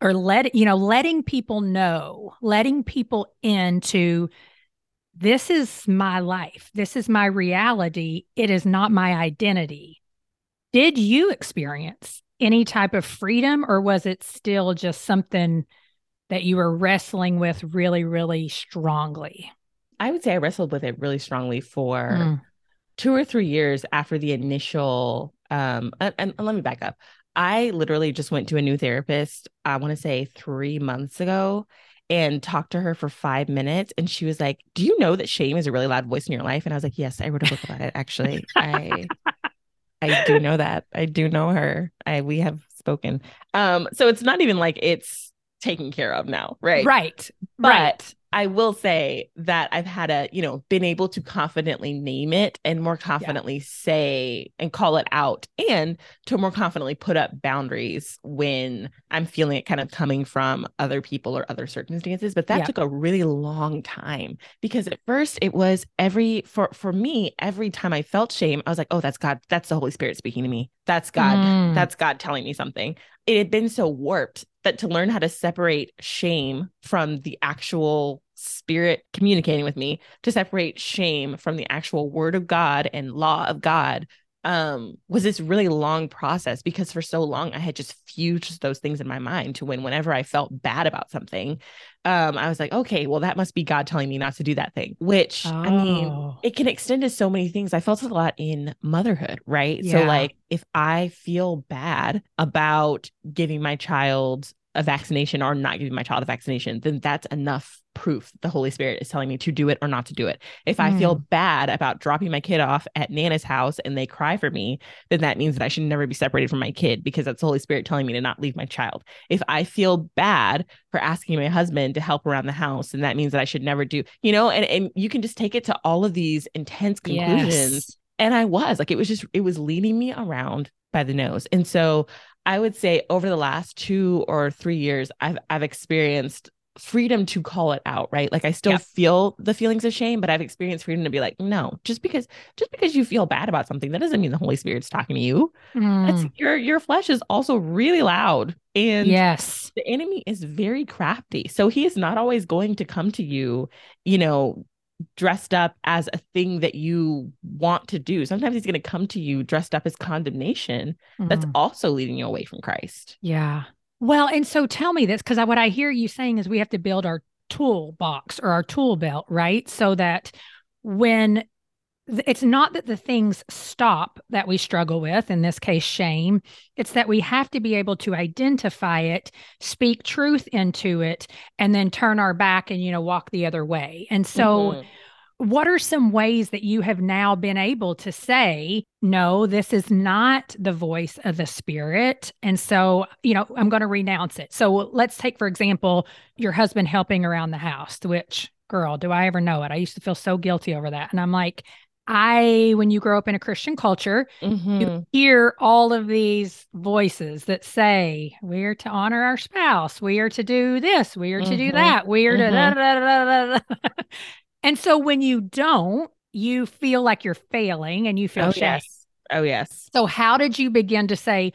or 0.00 0.14
let 0.14 0.54
you 0.54 0.64
know 0.64 0.76
letting 0.76 1.22
people 1.22 1.60
know, 1.60 2.34
letting 2.42 2.82
people 2.82 3.28
into 3.42 4.28
this 5.14 5.50
is 5.50 5.88
my 5.88 6.20
life. 6.20 6.70
This 6.74 6.96
is 6.96 7.08
my 7.08 7.26
reality. 7.26 8.24
It 8.36 8.50
is 8.50 8.66
not 8.66 8.92
my 8.92 9.14
identity. 9.14 10.02
Did 10.72 10.98
you 10.98 11.30
experience 11.30 12.22
any 12.38 12.64
type 12.64 12.92
of 12.92 13.04
freedom 13.04 13.64
or 13.66 13.80
was 13.80 14.04
it 14.04 14.22
still 14.22 14.74
just 14.74 15.02
something 15.02 15.64
that 16.28 16.42
you 16.42 16.56
were 16.56 16.76
wrestling 16.76 17.38
with 17.38 17.62
really 17.64 18.04
really 18.04 18.48
strongly? 18.48 19.50
I 19.98 20.10
would 20.10 20.22
say 20.22 20.34
I 20.34 20.38
wrestled 20.38 20.72
with 20.72 20.84
it 20.84 20.98
really 20.98 21.18
strongly 21.18 21.60
for 21.60 22.00
mm. 22.00 22.40
2 22.98 23.14
or 23.14 23.24
3 23.24 23.46
years 23.46 23.86
after 23.90 24.18
the 24.18 24.32
initial 24.32 25.32
um 25.50 25.92
and, 26.00 26.14
and 26.18 26.34
let 26.38 26.54
me 26.54 26.60
back 26.60 26.82
up 26.82 26.96
i 27.36 27.70
literally 27.70 28.10
just 28.10 28.30
went 28.30 28.48
to 28.48 28.56
a 28.56 28.62
new 28.62 28.76
therapist 28.76 29.48
i 29.64 29.76
want 29.76 29.90
to 29.92 29.96
say 29.96 30.24
three 30.34 30.78
months 30.78 31.20
ago 31.20 31.66
and 32.08 32.42
talked 32.42 32.72
to 32.72 32.80
her 32.80 32.94
for 32.94 33.08
five 33.08 33.48
minutes 33.48 33.92
and 33.98 34.08
she 34.08 34.24
was 34.24 34.40
like 34.40 34.60
do 34.74 34.84
you 34.84 34.98
know 34.98 35.16
that 35.16 35.28
shame 35.28 35.56
is 35.56 35.66
a 35.66 35.72
really 35.72 35.86
loud 35.86 36.06
voice 36.06 36.26
in 36.26 36.32
your 36.32 36.42
life? 36.42 36.64
And 36.64 36.72
i 36.72 36.76
was 36.76 36.84
like 36.84 36.98
yes 36.98 37.20
i 37.20 37.28
wrote 37.28 37.42
a 37.42 37.50
book 37.50 37.64
about 37.64 37.80
it 37.80 37.92
actually. 37.94 38.44
I 38.54 39.08
i 40.02 40.24
do 40.26 40.38
know 40.38 40.56
that. 40.56 40.84
I 40.94 41.06
do 41.06 41.28
know 41.28 41.50
her. 41.50 41.90
I 42.04 42.20
we 42.20 42.38
have 42.40 42.60
spoken. 42.76 43.22
Um 43.54 43.88
so 43.92 44.08
it's 44.08 44.22
not 44.22 44.40
even 44.40 44.58
like 44.58 44.78
it's 44.82 45.32
taken 45.60 45.90
care 45.90 46.12
of 46.14 46.26
now 46.26 46.56
right? 46.60 46.86
Right 46.86 47.30
but 47.58 47.68
right. 47.68 48.14
I 48.32 48.46
will 48.46 48.72
say 48.72 49.30
that 49.36 49.68
I've 49.72 49.86
had 49.86 50.10
a, 50.10 50.28
you 50.32 50.42
know, 50.42 50.64
been 50.68 50.84
able 50.84 51.08
to 51.10 51.20
confidently 51.20 51.92
name 51.92 52.32
it 52.32 52.58
and 52.64 52.82
more 52.82 52.96
confidently 52.96 53.56
yeah. 53.56 53.64
say 53.64 54.52
and 54.58 54.72
call 54.72 54.96
it 54.96 55.06
out 55.12 55.46
and 55.68 55.96
to 56.26 56.36
more 56.36 56.50
confidently 56.50 56.94
put 56.94 57.16
up 57.16 57.40
boundaries 57.40 58.18
when 58.22 58.90
I'm 59.10 59.26
feeling 59.26 59.58
it 59.58 59.66
kind 59.66 59.80
of 59.80 59.90
coming 59.90 60.24
from 60.24 60.66
other 60.78 61.00
people 61.00 61.36
or 61.36 61.46
other 61.48 61.66
circumstances. 61.66 62.34
But 62.34 62.48
that 62.48 62.58
yeah. 62.58 62.64
took 62.64 62.78
a 62.78 62.88
really 62.88 63.22
long 63.22 63.82
time 63.82 64.38
because 64.60 64.86
at 64.88 64.98
first 65.06 65.38
it 65.40 65.54
was 65.54 65.86
every 65.98 66.42
for 66.46 66.68
for 66.72 66.92
me, 66.92 67.34
every 67.38 67.70
time 67.70 67.92
I 67.92 68.02
felt 68.02 68.32
shame, 68.32 68.62
I 68.66 68.70
was 68.70 68.78
like, 68.78 68.88
oh, 68.90 69.00
that's 69.00 69.18
God, 69.18 69.40
that's 69.48 69.68
the 69.68 69.78
Holy 69.78 69.90
Spirit 69.90 70.16
speaking 70.16 70.42
to 70.42 70.48
me. 70.48 70.70
That's 70.86 71.10
God, 71.10 71.36
mm. 71.36 71.74
that's 71.74 71.94
God 71.94 72.20
telling 72.20 72.44
me 72.44 72.52
something. 72.52 72.96
It 73.26 73.38
had 73.38 73.50
been 73.50 73.68
so 73.68 73.88
warped 73.88 74.44
that 74.66 74.78
to 74.78 74.88
learn 74.88 75.08
how 75.08 75.20
to 75.20 75.28
separate 75.28 75.92
shame 76.00 76.70
from 76.82 77.20
the 77.20 77.38
actual 77.40 78.20
spirit 78.34 79.04
communicating 79.12 79.64
with 79.64 79.76
me 79.76 80.00
to 80.24 80.32
separate 80.32 80.78
shame 80.78 81.36
from 81.36 81.56
the 81.56 81.70
actual 81.70 82.10
word 82.10 82.34
of 82.34 82.46
God 82.46 82.90
and 82.92 83.12
law 83.12 83.46
of 83.46 83.60
God 83.60 84.08
um 84.46 84.96
was 85.08 85.24
this 85.24 85.40
really 85.40 85.68
long 85.68 86.08
process 86.08 86.62
because 86.62 86.92
for 86.92 87.02
so 87.02 87.22
long 87.24 87.52
I 87.52 87.58
had 87.58 87.74
just 87.74 87.94
fused 88.08 88.62
those 88.62 88.78
things 88.78 89.00
in 89.00 89.08
my 89.08 89.18
mind 89.18 89.56
to 89.56 89.64
when 89.64 89.82
whenever 89.82 90.12
I 90.12 90.22
felt 90.22 90.62
bad 90.62 90.86
about 90.86 91.10
something, 91.10 91.60
um, 92.04 92.38
I 92.38 92.48
was 92.48 92.60
like, 92.60 92.72
okay, 92.72 93.08
well, 93.08 93.20
that 93.20 93.36
must 93.36 93.54
be 93.54 93.64
God 93.64 93.88
telling 93.88 94.08
me 94.08 94.18
not 94.18 94.36
to 94.36 94.44
do 94.44 94.54
that 94.54 94.72
thing, 94.72 94.96
which 95.00 95.44
oh. 95.46 95.50
I 95.50 95.70
mean, 95.70 96.06
oh. 96.06 96.38
it 96.44 96.54
can 96.54 96.68
extend 96.68 97.02
to 97.02 97.10
so 97.10 97.28
many 97.28 97.48
things. 97.48 97.74
I 97.74 97.80
felt 97.80 98.04
it 98.04 98.10
a 98.12 98.14
lot 98.14 98.34
in 98.38 98.74
motherhood, 98.80 99.40
right? 99.46 99.82
Yeah. 99.82 99.92
So, 99.92 100.04
like, 100.04 100.36
if 100.48 100.64
I 100.72 101.08
feel 101.08 101.56
bad 101.56 102.22
about 102.38 103.10
giving 103.30 103.60
my 103.60 103.74
child 103.74 104.52
a 104.76 104.84
vaccination 104.84 105.42
or 105.42 105.56
not 105.56 105.78
giving 105.78 105.94
my 105.94 106.04
child 106.04 106.22
a 106.22 106.26
vaccination, 106.26 106.78
then 106.78 107.00
that's 107.00 107.26
enough 107.26 107.82
proof 107.96 108.30
the 108.42 108.48
Holy 108.48 108.70
Spirit 108.70 109.00
is 109.00 109.08
telling 109.08 109.28
me 109.28 109.38
to 109.38 109.50
do 109.50 109.70
it 109.70 109.78
or 109.80 109.88
not 109.88 110.04
to 110.06 110.14
do 110.14 110.26
it. 110.26 110.42
If 110.66 110.76
mm. 110.76 110.84
I 110.84 110.98
feel 110.98 111.16
mm. 111.16 111.28
bad 111.30 111.70
about 111.70 111.98
dropping 111.98 112.30
my 112.30 112.40
kid 112.40 112.60
off 112.60 112.86
at 112.94 113.10
Nana's 113.10 113.42
house 113.42 113.78
and 113.80 113.96
they 113.96 114.06
cry 114.06 114.36
for 114.36 114.50
me, 114.50 114.78
then 115.08 115.22
that 115.22 115.38
means 115.38 115.56
that 115.56 115.64
I 115.64 115.68
should 115.68 115.84
never 115.84 116.06
be 116.06 116.14
separated 116.14 116.50
from 116.50 116.58
my 116.58 116.70
kid 116.70 117.02
because 117.02 117.24
that's 117.24 117.40
the 117.40 117.46
Holy 117.46 117.58
Spirit 117.58 117.86
telling 117.86 118.06
me 118.06 118.12
to 118.12 118.20
not 118.20 118.38
leave 118.38 118.54
my 118.54 118.66
child. 118.66 119.02
If 119.30 119.42
I 119.48 119.64
feel 119.64 119.96
bad 120.14 120.66
for 120.92 121.00
asking 121.00 121.38
my 121.38 121.48
husband 121.48 121.94
to 121.94 122.00
help 122.00 122.26
around 122.26 122.46
the 122.46 122.52
house, 122.52 122.92
and 122.92 123.02
that 123.02 123.16
means 123.16 123.32
that 123.32 123.40
I 123.40 123.46
should 123.46 123.62
never 123.62 123.86
do, 123.86 124.04
you 124.22 124.30
know, 124.30 124.50
and, 124.50 124.66
and 124.66 124.90
you 124.94 125.08
can 125.08 125.22
just 125.22 125.38
take 125.38 125.54
it 125.54 125.64
to 125.64 125.78
all 125.82 126.04
of 126.04 126.12
these 126.12 126.46
intense 126.54 127.00
conclusions. 127.00 127.72
Yes. 127.72 127.96
And 128.18 128.34
I 128.34 128.44
was 128.44 128.78
like, 128.78 128.90
it 128.90 128.96
was 128.96 129.08
just, 129.08 129.24
it 129.32 129.40
was 129.40 129.58
leading 129.58 129.98
me 129.98 130.12
around 130.12 130.70
by 130.92 131.02
the 131.02 131.14
nose. 131.14 131.46
And 131.52 131.66
so 131.66 132.06
I 132.46 132.60
would 132.60 132.76
say 132.76 133.02
over 133.10 133.28
the 133.28 133.36
last 133.36 133.76
two 133.76 134.24
or 134.28 134.52
three 134.52 134.76
years, 134.76 135.10
I've 135.20 135.36
I've 135.50 135.64
experienced 135.64 136.48
freedom 136.78 137.26
to 137.26 137.42
call 137.42 137.72
it 137.72 137.82
out, 137.86 138.08
right? 138.12 138.30
Like 138.30 138.44
I 138.44 138.50
still 138.50 138.78
feel 138.78 139.36
the 139.38 139.54
feelings 139.54 139.84
of 139.84 139.92
shame, 139.92 140.20
but 140.20 140.30
I've 140.30 140.40
experienced 140.40 140.84
freedom 140.84 141.04
to 141.04 141.10
be 141.10 141.20
like, 141.20 141.38
no, 141.40 141.78
just 141.84 142.02
because 142.02 142.26
just 142.56 142.70
because 142.70 142.94
you 142.94 143.04
feel 143.04 143.26
bad 143.26 143.48
about 143.48 143.66
something, 143.66 143.92
that 143.92 144.00
doesn't 144.00 144.20
mean 144.20 144.30
the 144.30 144.38
Holy 144.38 144.56
Spirit's 144.56 144.88
talking 144.88 145.16
to 145.16 145.22
you. 145.22 145.52
Mm. 145.74 146.30
your 146.36 146.56
your 146.56 146.80
flesh 146.80 147.10
is 147.10 147.22
also 147.28 147.56
really 147.56 148.02
loud. 148.02 148.54
And 148.74 149.08
yes, 149.08 149.72
the 149.74 149.86
enemy 149.86 150.22
is 150.26 150.42
very 150.42 150.84
crafty. 150.84 151.48
So 151.48 151.68
he 151.68 151.86
is 151.86 151.96
not 151.96 152.18
always 152.18 152.44
going 152.44 152.76
to 152.76 152.84
come 152.84 153.10
to 153.12 153.22
you, 153.22 153.68
you 154.04 154.18
know, 154.18 154.64
dressed 155.16 155.54
up 155.54 155.74
as 155.84 156.08
a 156.12 156.18
thing 156.34 156.60
that 156.60 156.74
you 156.74 157.32
want 157.42 157.88
to 157.88 157.98
do. 157.98 158.24
Sometimes 158.26 158.54
he's 158.54 158.66
going 158.66 158.74
to 158.74 158.80
come 158.80 159.06
to 159.08 159.20
you 159.20 159.42
dressed 159.42 159.74
up 159.74 159.82
as 159.86 159.96
condemnation. 159.96 160.96
Mm. 161.20 161.28
That's 161.28 161.46
also 161.54 161.90
leading 161.90 162.16
you 162.16 162.26
away 162.26 162.44
from 162.44 162.60
Christ. 162.60 163.18
Yeah. 163.20 163.64
Well, 164.00 164.28
and 164.28 164.46
so 164.46 164.66
tell 164.66 164.92
me 164.92 165.06
this 165.06 165.22
because 165.22 165.38
what 165.46 165.58
I 165.58 165.68
hear 165.68 165.90
you 165.90 166.08
saying 166.08 166.38
is 166.38 166.48
we 166.48 166.58
have 166.58 166.68
to 166.70 166.78
build 166.78 167.06
our 167.06 167.22
toolbox 167.48 168.38
or 168.40 168.50
our 168.50 168.62
tool 168.62 168.96
belt, 168.96 169.26
right? 169.28 169.68
So 169.68 169.94
that 169.94 170.32
when 170.82 171.44
it's 172.08 172.42
not 172.42 172.74
that 172.74 172.86
the 172.86 172.96
things 172.96 173.42
stop 173.48 174.20
that 174.30 174.46
we 174.46 174.58
struggle 174.58 175.00
with, 175.00 175.30
in 175.30 175.42
this 175.42 175.58
case, 175.58 175.82
shame, 175.82 176.40
it's 176.76 176.92
that 176.92 177.08
we 177.08 177.20
have 177.20 177.50
to 177.50 177.60
be 177.60 177.74
able 177.74 177.96
to 177.96 178.14
identify 178.14 179.00
it, 179.00 179.30
speak 179.60 180.02
truth 180.02 180.46
into 180.48 181.00
it, 181.00 181.26
and 181.58 181.74
then 181.74 181.90
turn 181.90 182.20
our 182.20 182.34
back 182.34 182.70
and, 182.70 182.84
you 182.84 182.92
know, 182.92 183.00
walk 183.00 183.30
the 183.30 183.46
other 183.46 183.64
way. 183.64 184.06
And 184.10 184.26
so, 184.26 184.72
mm-hmm 184.72 184.88
what 185.38 185.68
are 185.68 185.78
some 185.78 186.12
ways 186.12 186.50
that 186.50 186.62
you 186.62 186.80
have 186.80 187.00
now 187.00 187.36
been 187.36 187.56
able 187.56 187.94
to 187.96 188.10
say, 188.10 188.84
no, 189.02 189.46
this 189.46 189.72
is 189.72 189.90
not 189.90 190.56
the 190.58 190.72
voice 190.72 191.18
of 191.24 191.36
the 191.36 191.46
spirit? 191.46 192.32
And 192.42 192.58
so, 192.58 193.06
you 193.22 193.34
know, 193.34 193.46
I'm 193.56 193.68
going 193.68 193.82
to 193.82 193.86
renounce 193.86 194.38
it. 194.38 194.52
So 194.52 194.72
let's 194.72 195.18
take, 195.18 195.38
for 195.38 195.46
example, 195.46 196.06
your 196.36 196.52
husband 196.52 196.88
helping 196.88 197.24
around 197.24 197.50
the 197.50 197.58
house, 197.58 197.98
which, 198.02 198.50
girl, 198.68 198.96
do 198.96 199.12
I 199.12 199.26
ever 199.26 199.40
know 199.40 199.62
it? 199.62 199.70
I 199.70 199.76
used 199.76 199.94
to 199.96 200.00
feel 200.00 200.14
so 200.14 200.38
guilty 200.38 200.74
over 200.74 200.90
that. 200.90 201.12
And 201.12 201.20
I'm 201.20 201.32
like, 201.32 201.64
I, 202.08 202.72
when 202.76 202.90
you 202.90 203.00
grow 203.00 203.18
up 203.18 203.26
in 203.26 203.34
a 203.34 203.40
Christian 203.40 203.74
culture, 203.74 204.28
mm-hmm. 204.40 204.80
you 204.80 205.06
hear 205.12 205.54
all 205.58 205.92
of 205.92 206.06
these 206.06 206.66
voices 206.72 207.46
that 207.46 207.64
say, 207.64 208.36
we 208.42 208.62
are 208.64 208.76
to 208.76 208.88
honor 208.88 209.22
our 209.24 209.36
spouse, 209.36 210.00
we 210.00 210.20
are 210.20 210.28
to 210.30 210.44
do 210.44 210.78
this, 210.78 211.16
we 211.16 211.32
are 211.32 211.40
mm-hmm. 211.40 211.50
to 211.50 211.56
do 211.56 211.66
mm-hmm. 211.68 211.76
that, 211.76 212.06
we 212.06 212.26
are 212.28 212.38
mm-hmm. 212.38 212.74
to 212.74 212.74
da, 212.74 213.56
da, 213.56 213.58
da, 213.58 213.76
and 214.66 214.78
so 214.78 214.98
when 214.98 215.22
you 215.22 215.40
don't, 215.40 216.10
you 216.32 216.66
feel 216.66 217.02
like 217.02 217.24
you're 217.24 217.34
failing 217.34 218.08
and 218.08 218.18
you 218.18 218.28
feel 218.28 218.46
oh, 218.46 218.50
shame. 218.50 218.62
Yes. 218.62 219.06
Oh, 219.30 219.42
yes. 219.42 219.88
So, 219.92 220.06
how 220.06 220.36
did 220.36 220.58
you 220.58 220.70
begin 220.70 221.08
to 221.08 221.16
say, 221.16 221.52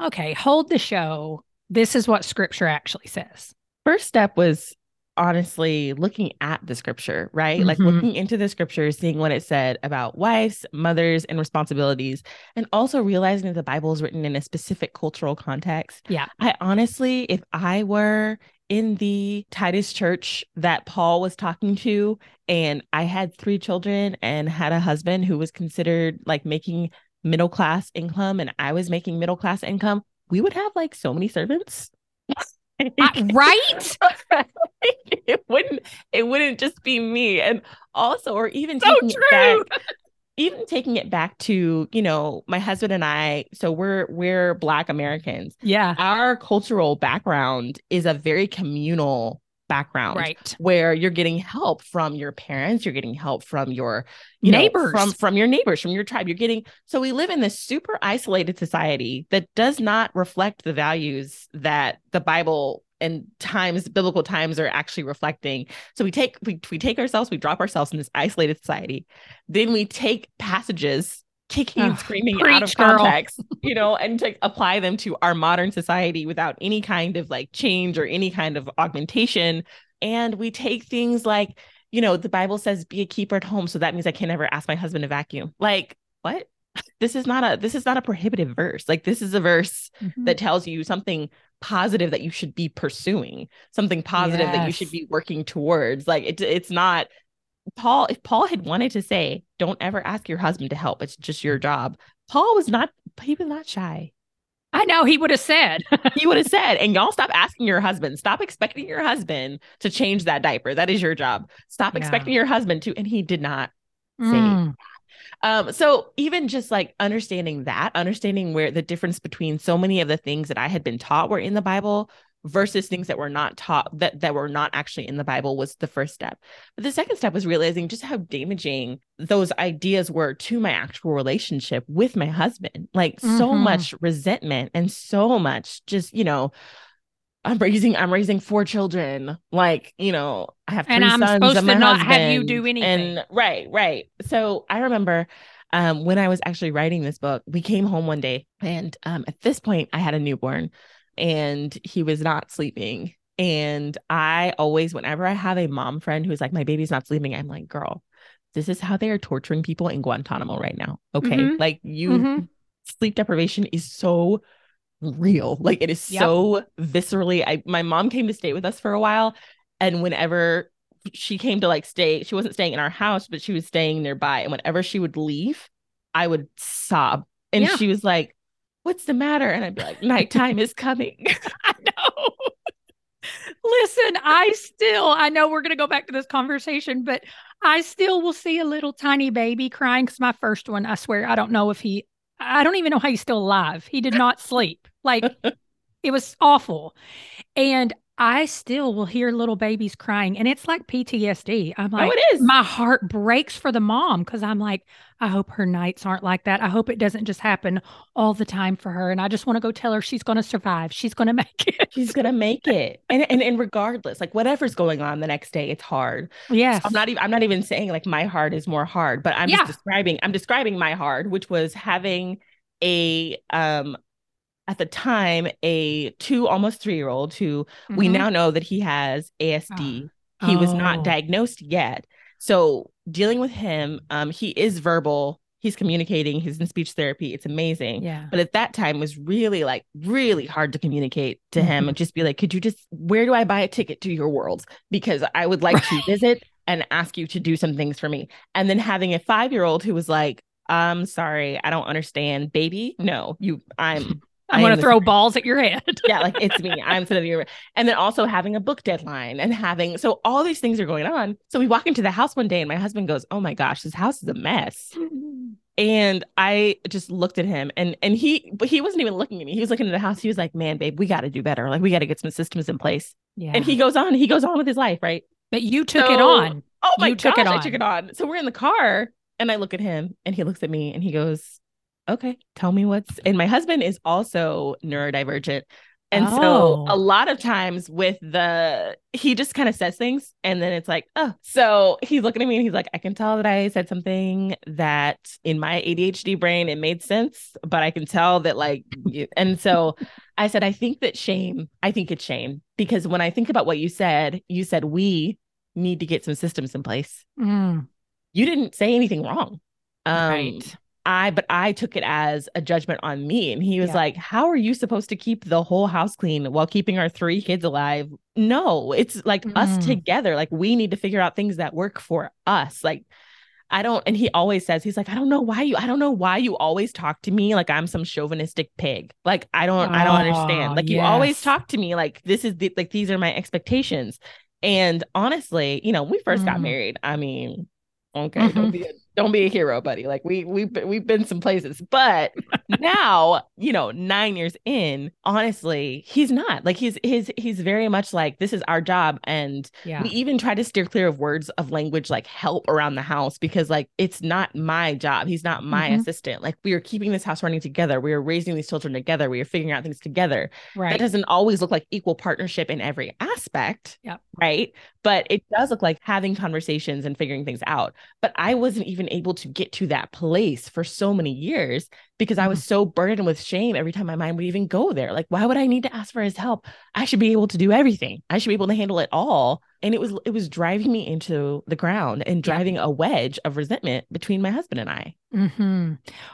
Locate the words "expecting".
108.40-108.88, 112.00-112.34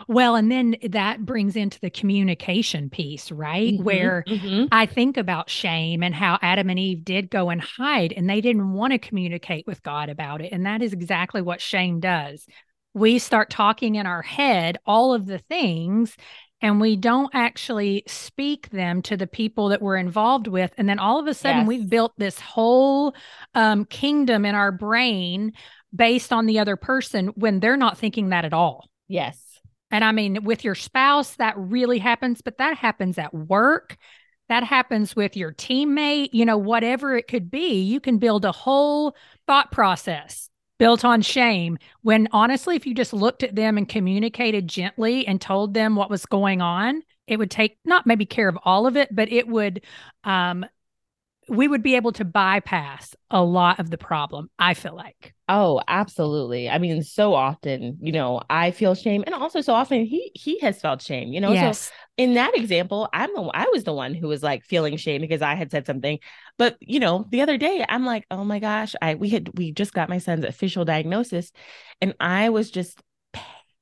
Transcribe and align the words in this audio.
Well, 0.09 0.37
and 0.37 0.53
then 0.53 0.77
that 0.91 1.27
brings 1.27 1.57
into 1.57 1.81
the 1.81 1.91
communication 1.91 2.91
piece, 2.91 3.33
right? 3.33 3.75
Mhm, 3.75 3.85
Where 3.85 4.25
mhm. 4.29 4.69
I 4.71 4.87
think 4.87 5.17
about 5.17 5.51
shame 5.51 6.05
and 6.05 6.15
how 6.15 6.39
Adam 6.43 6.71
and 6.71 6.79
Eve 6.79 7.05
did 7.05 7.29
go 7.29 7.51
and 7.51 7.61
hide 7.61 8.13
and 8.13 8.31
they 8.31 8.41
didn't 8.41 8.73
want 8.73 8.93
to 8.93 8.99
communicate 8.99 9.67
with 9.67 9.83
God 9.83 10.11
about 10.11 10.43
it. 10.43 10.53
And 10.53 10.65
that 10.67 10.81
is 10.81 10.93
exactly 10.93 11.43
what 11.43 11.61
shame 11.61 11.99
does. 11.99 12.47
We 12.95 13.19
start 13.19 13.51
talking 13.51 13.97
in 13.97 14.07
our 14.07 14.23
head 14.23 14.79
all 14.87 15.13
of 15.13 15.27
the 15.27 15.39
things 15.39 16.17
and 16.63 16.81
we 16.81 16.97
don't 16.97 17.31
actually 17.35 18.03
speak 18.07 18.71
them 18.71 19.03
to 19.03 19.17
the 19.17 19.27
people 19.27 19.69
that 19.69 19.81
we're 19.81 19.97
involved 19.97 20.47
with. 20.47 20.73
And 20.77 20.89
then 20.89 20.99
all 20.99 21.19
of 21.19 21.27
a 21.27 21.35
sudden, 21.35 21.61
Yes. 21.61 21.69
we've 21.69 21.89
built 21.89 22.13
this 22.19 22.39
whole 22.39 23.15
um, 23.55 23.85
kingdom 23.87 24.45
in 24.45 24.55
our 24.55 24.73
brain 24.73 25.53
based 25.95 26.33
on 26.33 26.47
the 26.47 26.59
other 26.59 26.77
person 26.77 27.29
when 27.29 27.61
they're 27.61 27.77
not 27.77 27.99
thinking 27.99 28.29
that 28.29 28.45
at 28.45 28.53
all. 28.53 28.89
Yes. 29.09 29.61
And 29.91 30.05
I 30.05 30.13
mean, 30.13 30.45
with 30.45 30.63
your 30.65 30.75
spouse, 30.75 31.35
that 31.37 31.55
really 31.57 31.99
happens, 31.99 32.43
but 32.43 32.59
that 32.59 32.77
happens 32.77 33.19
at 33.19 33.35
work. 33.35 33.97
That 34.49 34.63
happens 34.65 35.17
with 35.17 35.37
your 35.37 35.53
teammate, 35.53 36.31
you 36.33 36.45
know, 36.45 36.59
whatever 36.59 37.17
it 37.17 37.27
could 37.27 37.51
be. 37.51 37.83
You 37.83 38.01
can 38.01 38.19
build 38.19 38.45
a 38.45 38.53
whole 38.53 39.17
thought 39.47 39.73
process 39.73 40.50
built 40.81 41.05
on 41.05 41.21
shame 41.21 41.77
when 42.01 42.27
honestly, 42.33 42.75
if 42.75 42.87
you 42.87 42.95
just 42.95 43.13
looked 43.13 43.43
at 43.43 43.55
them 43.55 43.77
and 43.77 43.87
communicated 43.87 44.67
gently 44.67 45.27
and 45.27 45.39
told 45.39 45.75
them 45.75 45.95
what 45.95 46.09
was 46.09 46.25
going 46.25 46.63
on, 46.63 47.03
it 47.27 47.39
would 47.39 47.51
take 47.51 47.77
not 47.85 48.07
maybe 48.07 48.25
care 48.25 48.49
of 48.49 48.59
all 48.65 48.87
of 48.87 48.97
it, 48.97 49.15
but 49.15 49.31
it 49.31 49.47
would 49.47 49.83
um, 50.25 50.65
we 51.51 51.69
would 51.69 51.83
be 51.83 51.97
able 51.97 52.13
to 52.13 52.25
bypass 52.25 53.15
a 53.31 53.43
lot 53.43 53.81
of 53.81 53.91
the 53.91 53.99
problem, 53.99 54.51
I 54.59 54.75
feel 54.75 54.97
like. 54.97 55.35
Oh, 55.53 55.81
absolutely. 55.89 56.71
I 56.71 56.79
mean, 56.79 57.03
so 57.03 57.35
often, 57.35 57.99
you 58.01 58.13
know, 58.13 58.41
I 58.49 58.71
feel 58.71 58.95
shame 58.95 59.25
and 59.27 59.35
also 59.35 59.61
so 59.61 59.75
often 59.75 60.05
he 60.05 60.31
he 60.35 60.61
has 60.61 60.81
felt 60.81 61.03
shame, 61.03 61.33
you 61.33 61.41
know. 61.41 61.57
Yes. 61.57 61.91
So 61.91 62.17
in 62.17 62.35
that 62.35 62.57
example, 62.57 63.09
I'm 63.13 63.35
the 63.35 63.43
I 63.53 63.67
was 63.73 63.83
the 63.83 63.93
one 63.93 64.15
who 64.15 64.29
was 64.29 64.45
like 64.45 64.63
feeling 64.65 64.97
shame 64.97 65.21
because 65.21 65.43
I 65.43 65.57
had 65.57 65.73
said 65.73 65.87
something. 65.87 66.21
But, 66.57 66.77
you 66.81 67.01
know, 67.01 67.27
the 67.33 67.41
other 67.41 67.57
day 67.59 67.85
I'm 67.89 68.05
like, 68.07 68.27
"Oh 68.31 68.45
my 68.45 68.61
gosh, 68.61 68.95
I 69.03 69.17
we 69.17 69.29
had 69.31 69.51
we 69.59 69.73
just 69.73 69.93
got 69.93 70.09
my 70.09 70.19
son's 70.19 70.45
official 70.45 70.85
diagnosis 70.85 71.51
and 72.01 72.15
I 72.21 72.51
was 72.51 72.71
just 72.71 73.03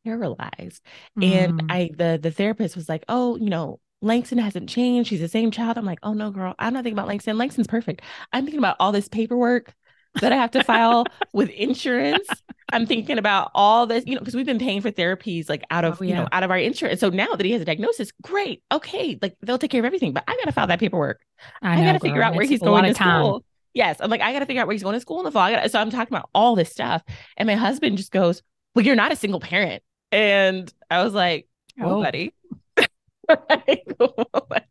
paralyzed." 0.04 0.80
And 1.20 1.52
Mm. 1.52 1.68
I 1.68 1.90
the 1.96 2.18
the 2.22 2.30
therapist 2.30 2.76
was 2.76 2.88
like, 2.88 3.04
"Oh, 3.10 3.36
you 3.36 3.50
know, 3.50 3.78
Langston 4.00 4.38
hasn't 4.38 4.68
changed. 4.68 5.10
He's 5.10 5.20
the 5.20 5.28
same 5.28 5.50
child." 5.50 5.76
I'm 5.78 5.84
like, 5.84 5.98
"Oh 6.02 6.12
no, 6.12 6.30
girl. 6.30 6.54
I'm 6.58 6.72
not 6.74 6.84
thinking 6.84 6.98
about 6.98 7.08
Langston. 7.08 7.38
Langston's 7.38 7.66
perfect. 7.66 8.02
I'm 8.32 8.44
thinking 8.44 8.58
about 8.58 8.76
all 8.80 8.92
this 8.92 9.08
paperwork 9.08 9.74
that 10.20 10.32
I 10.32 10.36
have 10.36 10.50
to 10.52 10.64
file 10.64 11.04
with 11.32 11.50
insurance. 11.50 12.26
I'm 12.72 12.86
thinking 12.86 13.18
about 13.18 13.50
all 13.54 13.86
this, 13.86 14.04
you 14.06 14.14
know, 14.14 14.20
because 14.20 14.34
we've 14.34 14.46
been 14.46 14.58
paying 14.58 14.80
for 14.80 14.90
therapies 14.90 15.48
like 15.48 15.62
out 15.70 15.84
of, 15.84 16.00
Oh, 16.00 16.04
you 16.04 16.14
know, 16.14 16.26
out 16.32 16.42
of 16.42 16.50
our 16.50 16.58
insurance. 16.58 17.00
So 17.00 17.08
now 17.10 17.28
that 17.34 17.44
he 17.44 17.52
has 17.52 17.62
a 17.62 17.64
diagnosis, 17.64 18.10
great. 18.22 18.62
Okay. 18.72 19.18
Like 19.22 19.36
they'll 19.42 19.58
take 19.58 19.70
care 19.70 19.80
of 19.80 19.84
everything, 19.84 20.12
but 20.12 20.24
I 20.26 20.34
got 20.36 20.44
to 20.46 20.52
file 20.52 20.66
that 20.66 20.80
paperwork. 20.80 21.20
I, 21.62 21.76
know, 21.76 21.84
got 21.84 21.92
to 21.92 21.98
figure 22.00 22.22
out 22.22 22.32
where 22.34 22.42
it's 22.42 22.50
he's 22.50 22.60
going 22.60 22.84
to 22.84 22.94
time. 22.94 23.22
school. 23.22 23.44
Yes. 23.74 23.98
I'm 24.00 24.10
like, 24.10 24.20
I 24.22 24.32
got 24.32 24.40
to 24.40 24.46
figure 24.46 24.60
out 24.62 24.66
where 24.66 24.74
he's 24.74 24.82
going 24.82 24.94
to 24.94 25.00
school 25.00 25.18
in 25.20 25.24
the 25.24 25.30
fall. 25.30 25.42
I 25.42 25.52
gotta, 25.52 25.68
so 25.68 25.78
I'm 25.78 25.90
talking 25.90 26.14
about 26.14 26.28
all 26.34 26.56
this 26.56 26.70
stuff. 26.70 27.02
And 27.36 27.46
my 27.46 27.54
husband 27.54 27.96
just 27.96 28.10
goes, 28.10 28.42
Well, 28.74 28.84
you're 28.84 28.96
not 28.96 29.12
a 29.12 29.16
single 29.16 29.40
parent. 29.40 29.82
And 30.10 30.72
I 30.90 31.04
was 31.04 31.12
like, 31.14 31.46
Oh, 31.80 31.98
Oh. 31.98 32.02
buddy. 32.02 32.34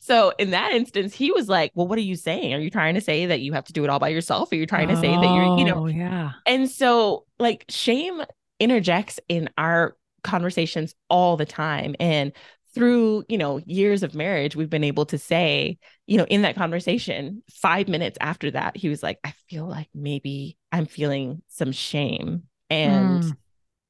So 0.00 0.32
in 0.38 0.50
that 0.50 0.72
instance, 0.72 1.14
he 1.14 1.32
was 1.32 1.48
like, 1.48 1.72
Well, 1.74 1.88
what 1.88 1.96
are 1.96 2.02
you 2.02 2.14
saying? 2.14 2.52
Are 2.52 2.58
you 2.60 2.68
trying 2.68 2.94
to 2.94 3.00
say 3.00 3.24
that 3.24 3.40
you 3.40 3.54
have 3.54 3.64
to 3.64 3.72
do 3.72 3.84
it 3.84 3.90
all 3.90 3.98
by 3.98 4.08
yourself? 4.10 4.52
Are 4.52 4.56
you 4.56 4.66
trying 4.66 4.88
to 4.88 4.96
say 4.96 5.16
that 5.16 5.30
you're, 5.30 5.58
you 5.58 5.64
know, 5.64 5.84
Oh, 5.84 5.86
yeah. 5.86 6.32
and 6.46 6.70
so, 6.70 7.24
like, 7.38 7.64
shame 7.70 8.22
interjects 8.60 9.18
in 9.30 9.48
our 9.56 9.96
conversations 10.22 10.94
all 11.08 11.38
the 11.38 11.46
time. 11.46 11.94
And 12.00 12.32
through, 12.74 13.24
you 13.30 13.38
know, 13.38 13.60
years 13.64 14.02
of 14.02 14.14
marriage, 14.14 14.54
we've 14.54 14.68
been 14.68 14.84
able 14.84 15.06
to 15.06 15.16
say, 15.16 15.78
you 16.06 16.18
know, 16.18 16.26
in 16.26 16.42
that 16.42 16.56
conversation, 16.56 17.42
five 17.50 17.88
minutes 17.88 18.18
after 18.20 18.50
that, 18.50 18.76
he 18.76 18.90
was 18.90 19.02
like, 19.02 19.18
I 19.24 19.32
feel 19.48 19.66
like 19.66 19.88
maybe 19.94 20.58
I'm 20.70 20.84
feeling 20.84 21.40
some 21.48 21.72
shame. 21.72 22.42
And, 22.68 23.22
Mm. 23.22 23.36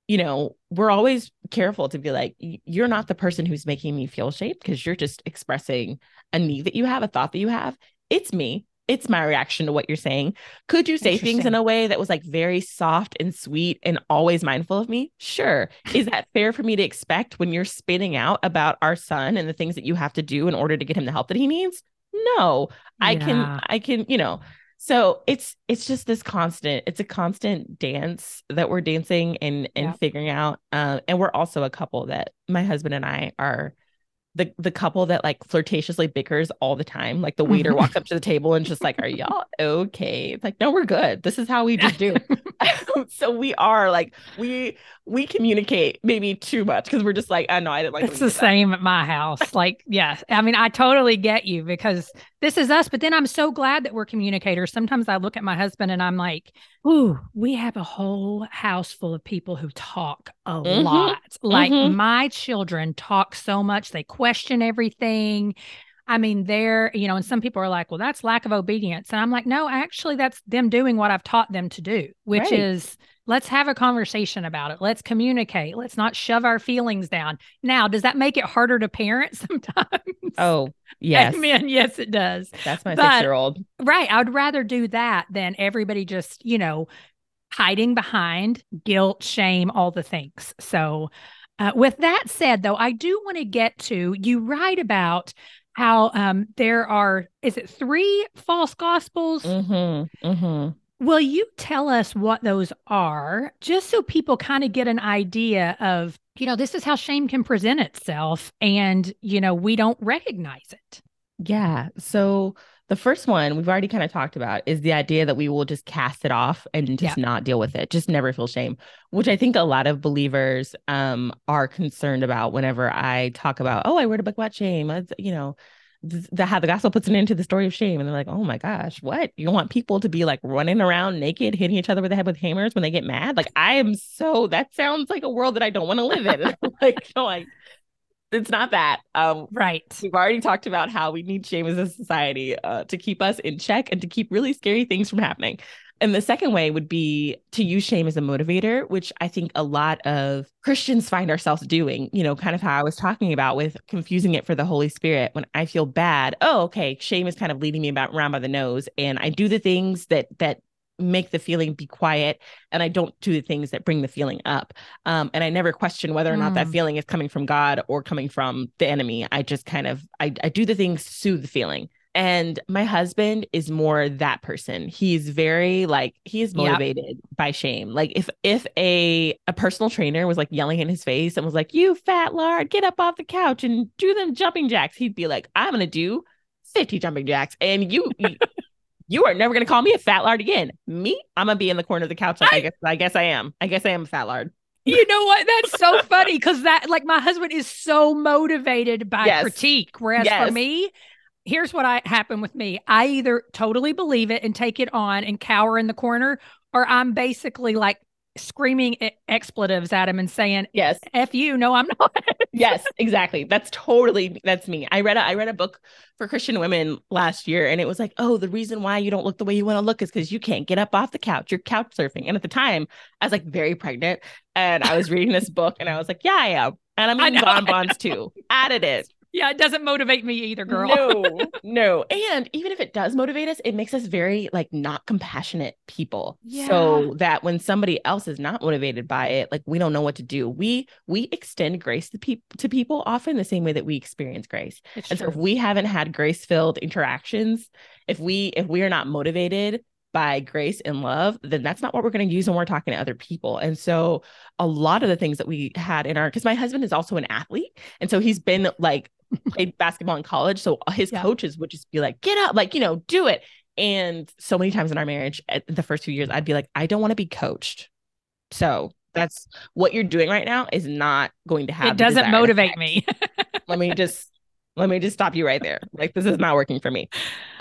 You 0.07 0.19
know, 0.19 0.57
we're 0.71 0.91
always 0.91 1.31
careful 1.51 1.89
to 1.89 1.99
be 1.99 2.11
like, 2.11 2.37
you're 2.39 2.89
not 2.89 3.09
the 3.09 3.15
person 3.15 3.47
who's 3.47 3.67
making 3.67 3.97
me 3.97 4.07
feel 4.07 4.31
shame 4.31 4.55
because 4.61 4.85
you're 4.85 4.97
just 4.97 5.23
expressing 5.25 5.99
a 6.33 6.39
need 6.39 6.67
that 6.67 6.75
you 6.75 6.85
have, 6.85 7.03
a 7.03 7.09
thought 7.09 7.33
that 7.33 7.39
you 7.39 7.49
have. 7.49 7.77
It's 8.11 8.33
me. 8.33 8.67
It's 8.87 9.09
my 9.09 9.25
reaction 9.25 9.65
to 9.65 9.73
what 9.73 9.89
you're 9.89 9.97
saying. 9.97 10.35
Could 10.69 10.91
you 10.91 10.99
say 10.99 11.17
things 11.17 11.47
in 11.47 11.55
a 11.55 11.63
way 11.63 11.87
that 11.87 11.99
was 11.99 12.11
like 12.11 12.23
very 12.23 12.61
soft 12.61 13.17
and 13.19 13.35
sweet 13.35 13.79
and 13.83 13.99
always 14.11 14.45
mindful 14.45 14.79
of 14.79 14.91
me? 14.91 15.11
Sure. 15.19 15.71
Is 15.95 16.05
that 16.07 16.29
fair 16.35 16.53
for 16.53 16.63
me 16.63 16.77
to 16.77 16.83
expect 16.83 17.39
when 17.39 17.51
you're 17.51 17.65
spinning 17.65 18.15
out 18.15 18.41
about 18.43 18.77
our 18.83 18.95
son 18.95 19.39
and 19.39 19.49
the 19.49 19.55
things 19.55 19.77
that 19.77 19.87
you 19.87 19.95
have 19.95 20.13
to 20.15 20.23
do 20.23 20.49
in 20.49 20.55
order 20.55 20.77
to 20.77 20.85
get 20.85 20.99
him 20.99 21.07
the 21.07 21.13
help 21.13 21.29
that 21.29 21.39
he 21.39 21.47
needs? 21.47 21.83
No. 22.13 22.69
I 23.01 23.17
can, 23.17 23.61
I 23.67 23.79
can, 23.79 24.05
you 24.07 24.19
know, 24.19 24.41
so 24.87 25.23
it's 25.27 25.57
it's 25.67 25.87
just 25.87 26.07
this 26.07 26.23
constant 26.23 26.85
it's 26.87 27.01
a 27.01 27.05
constant 27.05 27.79
dance 27.79 28.43
that 28.51 28.69
we're 28.69 28.83
dancing 28.83 29.37
and 29.39 29.69
and 29.75 29.87
Yep. 29.87 29.99
figuring 29.99 30.29
out 30.29 30.61
um 30.73 31.01
and 31.09 31.19
we're 31.19 31.31
also 31.31 31.63
a 31.63 31.71
couple 31.71 32.07
that 32.07 32.33
my 32.49 32.63
husband 32.63 32.95
and 32.95 33.05
i 33.05 33.33
are 33.39 33.73
the 34.35 34.53
the 34.59 34.71
couple 34.71 35.07
that 35.07 35.23
like 35.25 35.39
flirtatiously 35.45 36.13
bickers 36.13 36.51
all 36.61 36.77
the 36.77 36.85
time. 36.85 37.23
Like 37.23 37.37
the 37.37 37.45
waiter 37.45 37.73
walks 37.75 37.95
up 37.97 38.05
to 38.07 38.15
the 38.15 38.21
table 38.21 38.55
and 38.55 38.67
just 38.67 38.83
like 38.83 39.01
are 39.01 39.09
y'all 39.09 39.45
okay? 39.61 40.33
It's 40.33 40.43
like 40.45 40.59
no 40.61 40.73
we're 40.73 40.85
good. 40.85 41.23
This 41.23 41.39
is 41.39 41.49
how 41.49 41.65
we 41.65 41.77
just 41.77 41.99
do 41.99 42.17
so 43.09 43.31
we 43.31 43.55
are 43.55 43.91
like 43.91 44.15
we 44.39 44.77
we 45.07 45.27
communicate 45.27 45.99
maybe 46.03 46.35
too 46.35 46.65
much 46.65 46.85
because 46.85 47.03
we're 47.05 47.13
just 47.13 47.31
like 47.31 47.47
i 47.51 47.61
know 47.61 47.71
i 47.71 47.83
didn't 47.83 47.95
like 47.95 48.05
It's 48.05 48.19
the 48.19 48.31
same 48.31 48.73
at 48.73 48.81
my 48.83 49.05
house. 49.05 49.55
Like, 49.55 49.83
yes. 49.87 50.23
I 50.29 50.41
mean, 50.43 50.55
I 50.55 50.69
totally 50.69 51.17
get 51.17 51.45
you 51.45 51.63
because 51.63 52.11
this 52.41 52.57
is 52.57 52.71
us, 52.71 52.89
but 52.89 53.01
then 53.01 53.13
I'm 53.15 53.27
so 53.27 53.51
glad 53.53 53.85
that 53.85 53.95
we're 53.95 54.05
communicators. 54.07 54.73
Sometimes 54.73 55.09
I 55.09 55.17
look 55.17 55.37
at 55.37 55.45
my 55.45 55.57
husband 55.57 55.91
and 55.91 56.03
I'm 56.03 56.17
like, 56.17 56.53
ooh, 56.87 57.19
we 57.35 57.55
have 57.55 57.77
a 57.77 57.83
whole 57.83 58.47
house 58.51 58.93
full 58.93 59.15
of 59.15 59.23
people 59.25 59.57
who 59.57 59.69
talk 59.71 60.31
a 60.47 60.53
Mhm. 60.55 60.85
lot. 60.85 61.19
Like, 61.43 61.73
Mhm. 61.73 61.95
my 61.95 62.29
children 62.29 62.95
talk 62.95 63.35
so 63.35 63.63
much, 63.63 63.91
they 63.91 64.03
question 64.03 64.63
everything. 64.63 65.55
I 66.07 66.19
mean, 66.19 66.45
they're, 66.45 66.91
you 66.95 67.09
know, 67.09 67.17
and 67.17 67.25
some 67.25 67.41
people 67.41 67.63
are 67.63 67.69
like, 67.69 67.91
well, 67.91 67.99
that's 67.99 68.23
lack 68.25 68.45
of 68.45 68.53
obedience. 68.53 69.09
And 69.11 69.21
I'm 69.21 69.31
like, 69.31 69.47
no, 69.47 69.69
actually, 69.69 70.17
that's 70.17 70.41
them 70.47 70.69
doing 70.69 70.97
what 70.97 71.11
I've 71.11 71.23
taught 71.25 71.51
them 71.51 71.69
to 71.71 71.81
do, 71.83 72.09
which 72.25 72.53
Right. 72.53 72.53
is 72.53 72.97
let's 73.27 73.49
have 73.49 73.69
a 73.69 73.75
conversation 73.75 74.45
about 74.45 74.71
it. 74.71 74.79
Let's 74.83 75.01
communicate. 75.01 75.77
Let's 75.77 75.97
not 75.97 76.15
shove 76.15 76.45
our 76.45 76.59
feelings 76.59 77.09
down. 77.09 77.39
Now, 77.63 77.89
does 77.89 78.03
that 78.03 78.19
make 78.19 78.37
it 78.37 78.45
harder 78.45 78.79
to 78.79 78.89
parent 78.89 79.35
sometimes? 79.37 79.89
oh 80.39 80.75
yes 81.01 81.35
Amen. 81.35 81.69
Yes, 81.69 81.99
it 81.99 82.11
does. 82.11 82.51
that's 82.63 82.85
my 82.85 82.97
six 82.97 83.21
year 83.21 83.33
old 83.33 83.59
Right. 83.81 84.11
I'd 84.11 84.33
rather 84.33 84.63
do 84.65 84.89
that 84.89 85.27
than 85.31 85.57
everybody 85.59 86.05
just, 86.05 86.45
you 86.45 86.59
know, 86.59 86.89
hiding 87.53 87.95
behind 87.95 88.63
guilt, 88.85 89.23
shame, 89.23 89.71
all 89.71 89.91
the 89.91 90.03
things. 90.03 90.55
So, 90.61 91.11
uh, 91.59 91.73
with 91.75 91.99
that 91.99 92.25
said, 92.27 92.63
though, 92.63 92.77
I 92.77 92.93
do 92.93 93.21
want 93.25 93.39
to 93.39 93.45
get 93.45 93.79
to 93.81 94.15
you 94.21 94.41
write 94.41 94.79
about 94.79 95.35
how 95.75 96.11
um, 96.15 96.49
there 96.57 96.87
are, 96.87 97.29
is 97.43 97.57
it 97.57 97.69
three 97.69 98.27
false 98.35 98.75
gospels? 98.75 99.45
mm-hmm, 99.45 100.27
mm-hmm. 100.27 100.71
Will 101.05 101.21
you 101.21 101.45
tell 101.57 101.89
us 101.89 102.15
what 102.15 102.43
those 102.43 102.73
are, 102.87 103.53
just 103.61 103.91
so 103.91 104.01
people 104.03 104.37
kind 104.37 104.65
of 104.65 104.73
get 104.73 104.89
an 104.89 105.01
idea 105.01 105.77
of, 105.81 106.19
you 106.39 106.47
know, 106.47 106.57
this 106.57 106.75
is 106.75 106.85
how 106.85 106.95
shame 106.95 107.29
can 107.29 107.45
present 107.45 107.81
itself, 107.81 108.53
and, 108.61 109.13
you 109.21 109.41
know, 109.41 109.55
we 109.55 109.77
don't 109.77 109.99
recognize 110.01 110.73
it? 110.73 111.03
Yeah. 111.39 111.89
So 111.99 112.55
the 112.89 112.97
first 112.97 113.27
one 113.27 113.57
we've 113.57 113.69
already 113.69 113.89
kind 113.89 114.03
of 114.03 114.13
talked 114.13 114.37
about 114.37 114.63
is 114.67 114.83
the 114.83 114.93
idea 114.93 115.25
that 115.25 115.37
we 115.37 115.49
will 115.49 115.65
just 115.65 115.87
cast 115.87 116.25
it 116.25 116.31
off 116.31 116.67
and 116.75 116.99
just 116.99 117.17
not 117.17 117.45
deal 117.45 117.59
with 117.59 117.75
it, 117.75 117.91
just 117.91 118.09
never 118.09 118.33
feel 118.33 118.47
shame, 118.47 118.77
which 119.11 119.29
I 119.29 119.37
think 119.37 119.57
a 119.57 119.63
lot 119.63 119.87
of 119.87 120.01
believers 120.01 120.75
um 120.89 121.33
are 121.49 121.67
concerned 121.67 122.23
about 122.23 122.53
whenever 122.53 122.91
I 122.93 123.31
talk 123.31 123.61
about, 123.61 123.83
oh, 123.87 123.97
I 123.97 124.05
wrote 124.05 124.21
a 124.21 124.23
book 124.23 124.35
about 124.35 124.55
shame. 124.55 124.91
It's, 124.91 125.13
you 125.19 125.33
know, 125.33 125.57
th- 126.09 126.27
the 126.31 126.45
how 126.47 126.61
the 126.61 126.67
gospel 126.67 126.91
puts 126.91 127.09
an 127.09 127.17
end 127.17 127.29
to 127.29 127.35
the 127.35 127.43
story 127.43 127.67
of 127.67 127.75
shame. 127.75 128.01
And 128.01 128.09
they're 128.09 128.15
like, 128.15 128.29
oh 128.29 128.45
my 128.45 128.59
gosh, 128.59 129.03
what? 129.03 129.31
You 129.37 129.51
want 129.51 129.71
people 129.71 130.01
to 130.01 130.09
be 130.09 130.25
like 130.25 130.41
running 130.43 130.81
around 130.81 131.21
naked, 131.21 131.55
hitting 131.55 131.77
each 131.77 131.89
other 131.89 132.03
with 132.03 132.11
the 132.11 132.17
head 132.17 132.27
with 132.27 132.37
hammers 132.37 132.75
when 132.75 132.83
they 132.83 132.91
get 132.91 133.05
mad? 133.05 133.37
Like 133.37 133.49
I 133.57 133.75
am 133.75 133.95
so 133.95 134.47
that 134.49 134.75
sounds 134.75 135.11
like 135.11 135.23
a 135.23 135.31
world 135.31 135.57
that 135.57 135.63
I 135.63 135.71
don't 135.71 135.89
want 135.89 136.01
to 136.01 136.07
live 136.07 136.27
in. 136.27 136.55
Like, 136.83 137.13
no, 137.17 137.27
I 137.27 137.47
it's 138.35 138.51
not 138.51 138.73
that. 138.73 139.01
Um 139.15 139.47
Right. 139.53 139.83
We've 140.03 140.15
already 140.15 140.41
talked 140.41 140.67
about 140.67 140.91
how 140.91 141.11
we 141.11 141.23
need 141.23 141.47
shame 141.47 141.67
as 141.67 141.79
a 141.79 141.87
society 141.87 142.57
uh, 142.59 142.85
to 142.85 142.97
keep 142.97 143.23
us 143.23 143.39
in 143.39 143.59
check 143.59 143.91
and 143.93 144.01
to 144.01 144.07
keep 144.07 144.31
really 144.31 144.53
scary 144.53 144.85
things 144.85 145.09
from 145.11 145.21
happening. 145.21 145.59
And 146.01 146.15
the 146.15 146.21
second 146.21 146.53
way 146.53 146.71
would 146.71 146.89
be 146.89 147.37
to 147.53 147.65
use 147.65 147.85
shame 147.85 148.09
as 148.09 148.17
a 148.17 148.21
motivator, 148.21 148.89
which 148.91 149.13
I 149.21 149.29
think 149.29 149.53
a 149.55 149.63
lot 149.63 150.05
of 150.05 150.47
Christians 150.63 151.09
find 151.09 151.31
ourselves 151.31 151.65
doing, 151.67 152.11
you 152.13 152.25
know, 152.25 152.35
kind 152.35 152.55
of 152.55 152.61
how 152.61 152.79
I 152.79 152.83
was 152.83 152.97
talking 152.97 153.33
about 153.33 153.57
with 153.57 153.77
confusing 153.87 154.35
it 154.35 154.45
for 154.45 154.57
the 154.57 154.65
Holy 154.65 154.89
Spirit. 154.89 155.31
When 155.35 155.47
I 155.55 155.67
feel 155.67 155.87
bad, 155.87 156.35
oh, 156.41 156.63
okay, 156.63 156.99
shame 157.01 157.29
is 157.29 157.37
kind 157.37 157.53
of 157.53 157.59
leading 157.63 157.81
me 157.81 157.89
about 157.89 158.13
around 158.13 158.33
by 158.33 158.41
the 158.41 158.49
nose. 158.49 158.89
And 158.99 159.19
I 159.21 159.31
do 159.31 159.49
the 159.49 159.61
things 159.61 160.07
that, 160.07 160.27
that, 160.41 160.59
make 160.99 161.31
the 161.31 161.39
feeling 161.39 161.75
be 161.75 161.87
quiet 161.87 162.41
and 162.73 162.83
i 162.83 162.89
don't 162.89 163.19
do 163.21 163.33
the 163.33 163.41
things 163.41 163.71
that 163.71 163.85
bring 163.85 164.01
the 164.03 164.09
feeling 164.09 164.41
up. 164.45 164.75
Um, 165.07 165.31
and 165.35 165.43
i 165.45 165.51
never 165.51 165.73
question 165.73 166.15
whether 166.15 166.33
or 166.33 166.37
not 166.37 166.55
that 166.55 166.69
Mm. 166.69 166.73
feeling 166.73 166.97
is 166.97 167.05
coming 167.05 167.29
from 167.29 167.47
god 167.47 167.83
or 167.89 168.03
coming 168.03 168.29
from 168.29 168.71
the 168.79 168.87
enemy. 168.87 169.27
I 169.33 169.43
just 169.43 169.67
kind 169.67 169.87
of 169.87 170.03
i, 170.21 170.33
I 170.43 170.49
do 170.49 170.65
the 170.65 170.75
things 170.75 171.05
to 171.05 171.13
soothe 171.13 171.43
the 171.43 171.49
feeling. 171.49 171.89
And 172.17 172.61
my 172.69 172.85
husband 172.85 173.47
is 173.53 173.73
more 173.73 174.09
that 174.09 174.41
person. 174.43 174.87
He's 174.87 175.29
very 175.31 175.87
like 175.87 176.15
he 176.25 176.43
is 176.43 176.55
Yep. 176.55 176.57
motivated 176.57 177.21
by 177.37 177.51
shame. 177.51 177.89
Like 177.89 178.13
if 178.15 178.31
if 178.45 178.67
a 178.77 179.37
a 179.49 179.53
personal 179.53 179.91
trainer 179.91 180.25
was 180.29 180.39
like 180.39 180.47
yelling 180.53 180.79
in 180.79 180.89
his 180.89 181.03
face 181.03 181.37
and 181.37 181.45
was 181.45 181.55
like 181.57 181.75
you 181.75 181.97
fat 181.97 182.33
lard 182.33 182.71
get 182.71 182.85
up 182.85 183.01
off 183.01 183.17
the 183.17 183.25
couch 183.25 183.65
and 183.65 183.89
do 183.97 184.15
them 184.15 184.33
jumping 184.35 184.69
jacks 184.69 184.97
he'd 184.97 185.15
be 185.17 185.27
like 185.27 185.49
i'm 185.57 185.73
gonna 185.73 185.87
do 185.89 186.23
50 186.75 186.99
jumping 187.01 187.27
jacks 187.27 187.57
and 187.61 187.93
you 187.93 188.15
you, 189.09 189.25
are 189.25 189.35
never 189.35 189.53
gonna 189.55 189.67
call 189.67 189.83
me 189.83 189.93
a 189.93 189.99
fat 189.99 190.25
lard 190.25 190.41
again 190.41 190.73
me 190.87 191.21
i'm 191.37 191.47
gonna 191.47 191.59
be 191.59 191.71
in 191.71 191.77
the 191.77 191.85
corner 191.85 192.05
of 192.05 192.09
the 192.09 192.15
couch 192.15 192.41
like 192.41 192.53
i, 192.53 192.57
I- 192.57 192.61
guess 192.61 192.73
i 192.85 192.97
guess 192.97 193.17
i 193.17 193.23
am 193.25 193.55
i 193.61 193.67
guess 193.67 193.85
i 193.87 193.91
am 193.91 194.03
a 194.03 194.07
fat 194.07 194.27
lard 194.27 194.53
You 194.87 195.07
know 195.07 195.25
what? 195.25 195.47
That's 195.47 195.79
so 195.81 196.03
funny 196.03 196.35
because 196.37 196.63
that, 196.65 196.91
like, 196.91 197.07
my 197.07 197.19
husband 197.19 197.53
is 197.53 197.67
so 197.67 198.13
motivated 198.13 199.09
by 199.09 199.25
Yes. 199.25 199.41
critique. 199.43 199.99
Whereas 199.99 200.27
Yes. 200.27 200.47
for 200.47 200.53
me, 200.53 200.91
here's 201.47 201.73
what 201.73 201.87
I 201.87 202.03
happened 202.05 202.43
with 202.43 202.55
me. 202.55 202.81
I 202.87 203.07
either 203.07 203.45
totally 203.55 203.95
believe 203.95 204.31
it 204.31 204.43
and 204.45 204.55
take 204.55 204.79
it 204.81 204.93
on 204.93 205.25
and 205.25 205.41
cower 205.41 205.79
in 205.79 205.87
the 205.87 205.95
corner, 205.95 206.39
or 206.75 206.87
I'm 206.87 207.15
basically 207.15 207.73
like 207.75 207.97
screaming 208.37 208.97
expletives 209.29 209.93
at 209.93 210.09
him 210.09 210.19
and 210.19 210.31
saying, 210.31 210.67
Yes. 210.73 210.99
F 211.13 211.35
you, 211.35 211.57
no, 211.57 211.75
I'm 211.75 211.89
not. 211.99 212.17
yes, 212.53 212.85
exactly. 212.99 213.45
That's 213.45 213.71
totally 213.73 214.41
that's 214.45 214.69
me. 214.69 214.89
I 214.91 215.01
read 215.01 215.17
a 215.17 215.21
I 215.21 215.35
read 215.35 215.49
a 215.49 215.55
book 215.55 215.81
for 216.19 216.29
Christian 216.29 216.59
women 216.59 216.99
last 217.11 217.47
year 217.49 217.69
and 217.69 217.81
it 217.81 217.87
was 217.87 217.99
like, 217.99 218.13
"Oh, 218.19 218.37
the 218.37 218.49
reason 218.49 218.83
why 218.83 218.99
you 218.99 219.11
don't 219.11 219.25
look 219.25 219.39
the 219.39 219.45
way 219.45 219.55
you 219.55 219.65
want 219.65 219.77
to 219.77 219.81
look 219.81 220.03
is 220.03 220.11
cuz 220.11 220.33
you 220.33 220.41
can't 220.41 220.67
get 220.67 220.79
up 220.79 220.95
off 220.95 221.13
the 221.13 221.19
couch. 221.19 221.51
You're 221.51 221.61
couch 221.61 221.95
surfing." 221.99 222.27
And 222.27 222.37
at 222.37 222.43
the 222.43 222.49
time, 222.49 222.89
I 223.21 223.27
was 223.27 223.33
like 223.33 223.45
very 223.45 223.75
pregnant 223.75 224.21
and 224.55 224.85
I 224.85 224.97
was 224.97 225.11
reading 225.11 225.33
this 225.33 225.49
book 225.49 225.77
and 225.81 225.89
I 225.89 225.99
was 225.99 226.09
like, 226.09 226.21
"Yeah, 226.25 226.37
I 226.39 226.49
am." 226.49 226.79
And 226.97 227.11
I'm 227.11 227.21
eating 227.21 227.41
bonbons 227.41 227.97
too. 227.97 228.33
Added 228.51 228.85
it. 228.85 229.13
Yeah, 229.35 229.51
it 229.51 229.59
doesn't 229.59 229.83
motivate 229.83 230.25
me 230.25 230.35
either, 230.35 230.65
girl. 230.65 230.89
No, 230.89 231.41
no. 231.65 232.05
And 232.05 232.49
even 232.53 232.71
if 232.71 232.79
it 232.79 232.93
does 232.93 233.17
motivate 233.17 233.49
us, 233.49 233.61
it 233.65 233.75
makes 233.75 233.93
us 233.93 234.07
very 234.07 234.49
like 234.53 234.69
not 234.73 235.05
compassionate 235.07 235.75
people. 235.89 236.39
Yeah. 236.45 236.69
So 236.69 237.15
that 237.19 237.43
when 237.43 237.59
somebody 237.59 238.03
else 238.05 238.29
is 238.29 238.39
not 238.39 238.63
motivated 238.63 239.09
by 239.09 239.27
it, 239.27 239.49
like 239.51 239.63
we 239.67 239.81
don't 239.81 239.93
know 239.93 240.03
what 240.03 240.15
to 240.17 240.23
do. 240.23 240.49
We 240.49 240.87
we 241.09 241.29
extend 241.33 241.81
grace 241.81 242.11
to 242.11 242.19
people 242.19 242.45
to 242.59 242.69
people 242.69 243.03
often 243.07 243.37
the 243.37 243.43
same 243.43 243.65
way 243.65 243.73
that 243.73 243.85
we 243.85 243.97
experience 243.97 244.47
grace. 244.47 244.81
It's 244.95 245.11
And 245.11 245.19
so 245.19 245.27
if 245.27 245.35
we 245.35 245.57
haven't 245.57 245.87
had 245.87 246.13
grace-filled 246.13 246.79
interactions, 246.79 247.69
if 248.07 248.21
we 248.21 248.53
if 248.57 248.69
we 248.69 248.83
are 248.83 248.89
not 248.89 249.09
motivated 249.09 249.85
by 250.13 250.39
grace 250.39 250.81
and 250.83 251.03
love, 251.03 251.37
then 251.43 251.65
that's 251.65 251.83
not 251.83 251.93
what 251.93 252.05
we're 252.05 252.11
going 252.11 252.29
to 252.29 252.35
use 252.35 252.47
when 252.47 252.57
we're 252.57 252.65
talking 252.65 252.93
to 252.95 253.01
other 253.01 253.17
people. 253.17 253.59
And 253.59 253.77
so 253.77 254.23
a 254.61 254.67
lot 254.67 255.03
of 255.03 255.09
the 255.09 255.17
things 255.17 255.39
that 255.39 255.49
we 255.49 255.73
had 255.75 256.07
in 256.07 256.17
our 256.17 256.29
because 256.29 256.45
my 256.45 256.55
husband 256.55 256.85
is 256.85 256.93
also 256.93 257.17
an 257.17 257.27
athlete. 257.31 257.77
And 258.01 258.09
so 258.09 258.21
he's 258.21 258.39
been 258.39 258.71
like 258.79 259.11
played 259.51 259.77
basketball 259.79 260.17
in 260.17 260.23
college. 260.23 260.61
So 260.61 260.79
his 260.93 261.13
Yeah. 261.13 261.23
coaches 261.23 261.59
would 261.59 261.71
just 261.71 261.91
be 261.91 262.01
like, 262.01 262.21
get 262.21 262.37
up, 262.39 262.55
like, 262.55 262.75
you 262.75 262.81
know, 262.81 262.97
do 263.07 263.27
it. 263.27 263.43
And 263.77 264.33
so 264.39 264.57
many 264.59 264.71
times 264.71 264.93
in 264.93 264.99
our 264.99 265.07
marriage, 265.07 265.43
the 265.67 265.83
first 265.83 266.05
few 266.05 266.15
years, 266.15 266.29
I'd 266.31 266.45
be 266.45 266.55
like, 266.55 266.69
I 266.75 266.87
don't 266.87 267.01
want 267.01 267.11
to 267.11 267.17
be 267.17 267.27
coached. 267.27 267.89
So 268.51 268.93
that's 269.15 269.49
what 269.75 269.95
you're 269.95 270.05
doing 270.05 270.29
right 270.29 270.45
now 270.45 270.67
is 270.73 270.87
not 270.87 271.31
going 271.49 271.67
to 271.69 271.73
have 271.73 271.93
it 271.93 271.97
doesn't 271.97 272.31
motivate 272.31 272.71
effect. 272.71 272.79
me. 272.79 273.07
let 273.69 273.79
me 273.79 273.95
just 273.95 274.31
let 274.77 274.89
me 274.89 274.99
just 274.99 275.15
stop 275.15 275.35
you 275.35 275.47
right 275.47 275.63
there. 275.63 275.81
Like 275.93 276.15
this 276.15 276.27
is 276.27 276.39
not 276.39 276.55
working 276.55 276.81
for 276.81 276.91
me. 276.91 277.09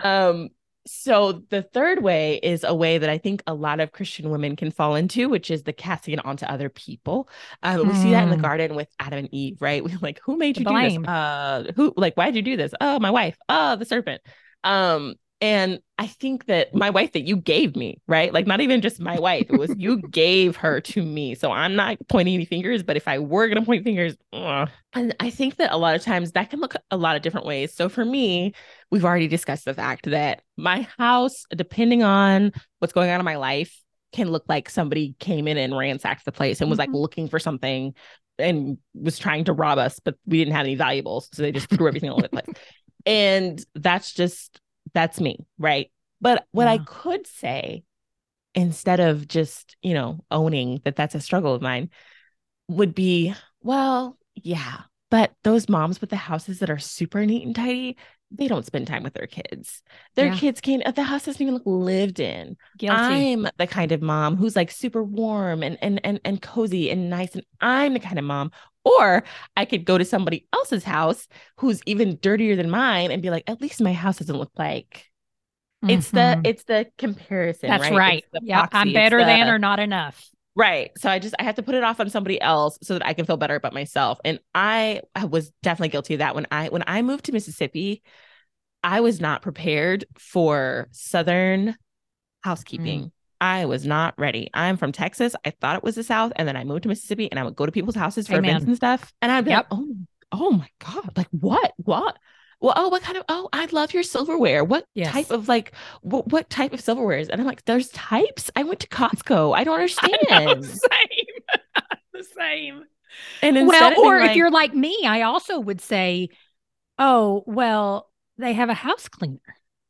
Um 0.03 0.49
so 0.85 1.43
the 1.49 1.61
third 1.61 2.03
way 2.03 2.39
is 2.43 2.63
a 2.63 2.75
way 2.75 2.97
that 2.97 3.09
I 3.09 3.17
think 3.17 3.41
a 3.47 3.53
lot 3.53 3.79
of 3.79 3.91
Christian 3.91 4.29
women 4.29 4.55
can 4.55 4.71
fall 4.71 4.95
into, 4.95 5.29
which 5.29 5.49
is 5.49 5.63
the 5.63 5.73
casting 5.73 6.13
it 6.15 6.25
onto 6.25 6.45
other 6.45 6.69
people. 6.69 7.29
Um, 7.63 7.85
we 7.85 7.93
see 7.93 8.11
that 8.11 8.23
in 8.23 8.29
the 8.29 8.35
Mm. 8.35 8.41
garden 8.41 8.75
with 8.75 8.89
Adam 8.99 9.19
and 9.19 9.29
Eve, 9.33 9.61
right? 9.61 9.83
We're 9.83 9.97
like, 10.01 10.19
who 10.25 10.37
made 10.37 10.59
you 10.59 10.65
do 10.65 10.79
this? 10.79 10.97
Uh, 11.05 11.71
who 11.75 11.93
like 11.95 12.15
why'd 12.15 12.35
you 12.35 12.41
do 12.41 12.57
this? 12.57 12.73
Oh, 12.81 12.99
my 12.99 13.11
wife. 13.11 13.37
Oh, 13.49 13.75
the 13.75 13.85
serpent. 13.85 14.21
Um, 14.63 15.15
and 15.41 15.79
I 15.97 16.07
think 16.07 16.45
that 16.45 16.73
my 16.73 16.89
wife 16.89 17.11
that 17.13 17.27
you 17.27 17.35
gave 17.35 17.75
me, 17.75 17.99
right? 18.07 18.33
Like 18.33 18.47
not 18.47 18.61
even 18.61 18.81
just 18.81 18.99
my 19.01 19.19
wife, 19.19 19.47
it 19.49 19.53
was 19.55 19.73
you 19.75 19.97
gave 19.97 20.55
her 20.57 20.79
to 20.81 21.03
me. 21.03 21.35
So 21.35 21.51
I'm 21.51 21.75
not 21.75 21.97
pointing 22.07 22.33
any 22.35 22.45
fingers, 22.45 22.81
but 22.83 22.95
if 22.97 23.07
I 23.07 23.19
were 23.19 23.47
gonna 23.49 23.65
point 23.65 23.83
fingers, 23.83 24.15
ugh. 24.33 24.69
and 24.95 25.15
I 25.19 25.31
think 25.31 25.55
that 25.55 25.71
a 25.71 25.77
lot 25.77 25.95
of 25.95 26.03
times 26.03 26.33
that 26.33 26.51
can 26.51 26.59
look 26.59 26.75
a 26.91 26.97
lot 26.97 27.15
of 27.15 27.23
different 27.23 27.47
ways. 27.47 27.73
So 27.73 27.89
for 27.89 28.05
me, 28.05 28.53
we've 28.93 29.05
already 29.05 29.27
discussed 29.27 29.65
the 29.65 29.73
fact 29.73 30.05
that 30.05 30.43
my 30.55 30.87
house, 30.99 31.45
depending 31.49 32.03
on 32.03 32.51
what's 32.77 32.93
going 32.93 33.09
on 33.09 33.19
in 33.19 33.25
my 33.25 33.37
life, 33.37 33.75
can 34.11 34.29
look 34.29 34.43
like 34.47 34.69
somebody 34.69 35.15
came 35.19 35.47
in 35.47 35.57
and 35.57 35.75
ransacked 35.75 36.23
the 36.25 36.31
place 36.31 36.61
and 36.61 36.69
was 36.69 36.77
like 36.77 36.91
Mhm. 36.91 37.01
looking 37.01 37.27
for 37.27 37.39
something 37.39 37.95
and 38.37 38.77
was 38.93 39.17
trying 39.17 39.45
to 39.45 39.53
rob 39.53 39.79
us, 39.79 39.99
but 39.99 40.15
we 40.27 40.37
didn't 40.37 40.53
have 40.53 40.67
any 40.67 40.75
valuables. 40.75 41.27
So 41.33 41.41
they 41.41 41.51
just 41.51 41.71
threw 41.71 41.87
everything 41.87 42.11
all 42.11 42.17
over 42.17 42.27
the 42.27 42.29
place. 42.29 42.45
And 43.07 43.65
that's 43.73 44.13
just, 44.13 44.61
that's 44.93 45.19
me. 45.19 45.39
Right. 45.57 45.91
But 46.21 46.45
what 46.51 46.67
I 46.67 46.77
could 46.77 47.25
say, 47.25 47.83
instead 48.53 48.99
of 48.99 49.27
just, 49.27 49.75
you 49.81 49.95
know, 49.95 50.23
owning 50.29 50.81
that 50.85 50.95
that's 50.95 51.15
a 51.15 51.19
struggle 51.19 51.55
of 51.55 51.63
mine, 51.63 51.89
would 52.67 52.93
be, 52.93 53.33
well, 53.59 54.19
yeah, 54.35 54.81
but 55.09 55.31
those 55.43 55.67
moms 55.67 55.99
with 55.99 56.11
the 56.11 56.15
houses 56.15 56.59
that 56.59 56.69
are 56.69 56.77
super 56.77 57.25
neat 57.25 57.45
and 57.45 57.55
tidy, 57.55 57.97
they 58.35 58.47
don't 58.47 58.65
spend 58.65 58.87
time 58.87 59.03
with 59.03 59.13
their 59.13 59.27
kids. 59.27 59.83
Their 60.15 60.27
Yeah. 60.27 60.35
kids 60.35 60.59
can't, 60.61 60.83
the 60.95 61.03
house 61.03 61.25
doesn't 61.25 61.41
even 61.41 61.53
look 61.53 61.63
lived 61.65 62.19
in. 62.19 62.57
Guilty. 62.77 62.97
I'm 62.97 63.47
the 63.57 63.67
kind 63.67 63.91
of 63.91 64.01
mom 64.01 64.37
who's 64.37 64.55
like 64.55 64.71
super 64.71 65.03
warm 65.03 65.63
and 65.63 65.77
and 65.81 66.01
and 66.03 66.19
and 66.25 66.41
cozy 66.41 66.89
and 66.89 67.09
nice, 67.09 67.33
and 67.35 67.45
I'm 67.61 67.93
the 67.93 67.99
kind 67.99 68.19
of 68.19 68.25
mom. 68.25 68.51
Or 68.85 69.23
I 69.55 69.65
could 69.65 69.85
go 69.85 69.97
to 69.97 70.03
somebody 70.05 70.47
else's 70.51 70.83
house 70.83 71.27
who's 71.57 71.81
even 71.85 72.17
dirtier 72.21 72.55
than 72.55 72.69
mine 72.69 73.11
and 73.11 73.21
be 73.21 73.29
like, 73.29 73.43
at 73.47 73.61
least 73.61 73.81
my 73.81 73.93
house 73.93 74.17
doesn't 74.17 74.37
look 74.37 74.51
like. 74.57 75.05
It's 75.87 76.11
the 76.11 76.37
Mhm. 76.37 76.47
it's 76.47 76.63
the 76.63 76.87
comparison. 76.97 77.69
That's 77.69 77.89
right. 77.89 77.93
right. 77.93 78.25
Yeah, 78.41 78.67
I'm 78.71 78.93
better 78.93 79.23
than 79.23 79.49
or 79.49 79.59
not 79.59 79.79
enough. 79.79 80.29
Right. 80.55 80.91
So 80.97 81.09
I 81.09 81.17
just 81.19 81.33
I 81.39 81.43
have 81.43 81.55
to 81.55 81.63
put 81.63 81.75
it 81.75 81.83
off 81.83 81.99
on 81.99 82.09
somebody 82.09 82.39
else 82.39 82.77
so 82.83 82.93
that 82.93 83.05
I 83.05 83.13
can 83.13 83.25
feel 83.25 83.37
better 83.37 83.55
about 83.55 83.73
myself. 83.73 84.19
And 84.23 84.39
I, 84.53 85.01
I 85.15 85.25
was 85.25 85.51
definitely 85.63 85.89
guilty 85.89 86.13
of 86.13 86.19
that 86.19 86.35
when 86.35 86.45
I 86.51 86.69
when 86.69 86.83
I 86.85 87.01
moved 87.01 87.25
to 87.25 87.31
Mississippi, 87.31 88.03
I 88.83 88.99
was 89.01 89.21
not 89.21 89.41
prepared 89.41 90.05
for 90.17 90.87
southern 90.91 91.75
housekeeping. 92.41 93.01
Mm. 93.05 93.11
I 93.41 93.65
was 93.65 93.85
not 93.85 94.13
ready. 94.17 94.49
I'm 94.53 94.77
from 94.77 94.91
Texas. 94.91 95.35
I 95.45 95.51
thought 95.51 95.75
it 95.77 95.83
was 95.83 95.95
the 95.95 96.03
South, 96.03 96.31
and 96.37 96.47
then 96.47 96.55
I 96.55 96.63
moved 96.63 96.83
to 96.83 96.89
Mississippi, 96.89 97.29
and 97.29 97.39
I 97.39 97.43
would 97.43 97.55
go 97.55 97.65
to 97.65 97.71
people's 97.71 97.95
houses 97.95 98.27
for 98.27 98.37
events 98.37 98.65
and 98.65 98.75
stuff, 98.75 99.11
and 99.21 99.31
I'd 99.31 99.45
be 99.45 99.51
Yep. 99.51 99.67
like, 99.71 99.79
"Oh, 99.79 99.95
oh 100.31 100.51
my 100.51 100.69
god! 100.79 101.17
Like 101.17 101.27
what? 101.31 101.73
What? 101.77 102.17
Well, 102.61 102.73
oh, 102.77 102.87
what 102.87 103.01
kind 103.01 103.17
of? 103.17 103.25
Oh, 103.27 103.49
I 103.51 103.65
love 103.73 103.93
your 103.93 104.03
silverware. 104.03 104.63
What 104.63 104.85
Yes. 104.95 105.11
type 105.11 105.31
of 105.31 105.49
like? 105.49 105.73
What 106.01 106.27
what 106.31 106.49
type 106.49 106.71
of 106.71 106.79
silverware 106.79 107.17
is?" 107.17 107.27
And 107.27 107.41
I'm 107.41 107.47
like, 107.47 107.65
"There's 107.65 107.89
types. 107.89 108.49
I 108.55 108.63
went 108.63 108.79
to 108.81 108.87
Costco. 108.87 109.53
I 109.53 109.65
don't 109.65 109.75
understand." 109.75 110.15
I 110.31 110.45
know, 110.45 110.61
same. 110.61 110.79
the 112.13 112.23
same. 112.23 112.83
And 113.41 113.57
instead 113.57 113.95
Well, 113.97 114.05
or 114.05 114.17
if 114.19 114.27
like- 114.27 114.37
you're 114.37 114.51
like 114.51 114.73
me, 114.73 114.97
I 115.05 115.23
also 115.23 115.59
would 115.59 115.81
say, 115.81 116.29
oh, 116.97 117.43
well, 117.45 118.09
they 118.37 118.53
have 118.53 118.69
a 118.69 118.73
house 118.73 119.07
cleaner. 119.07 119.39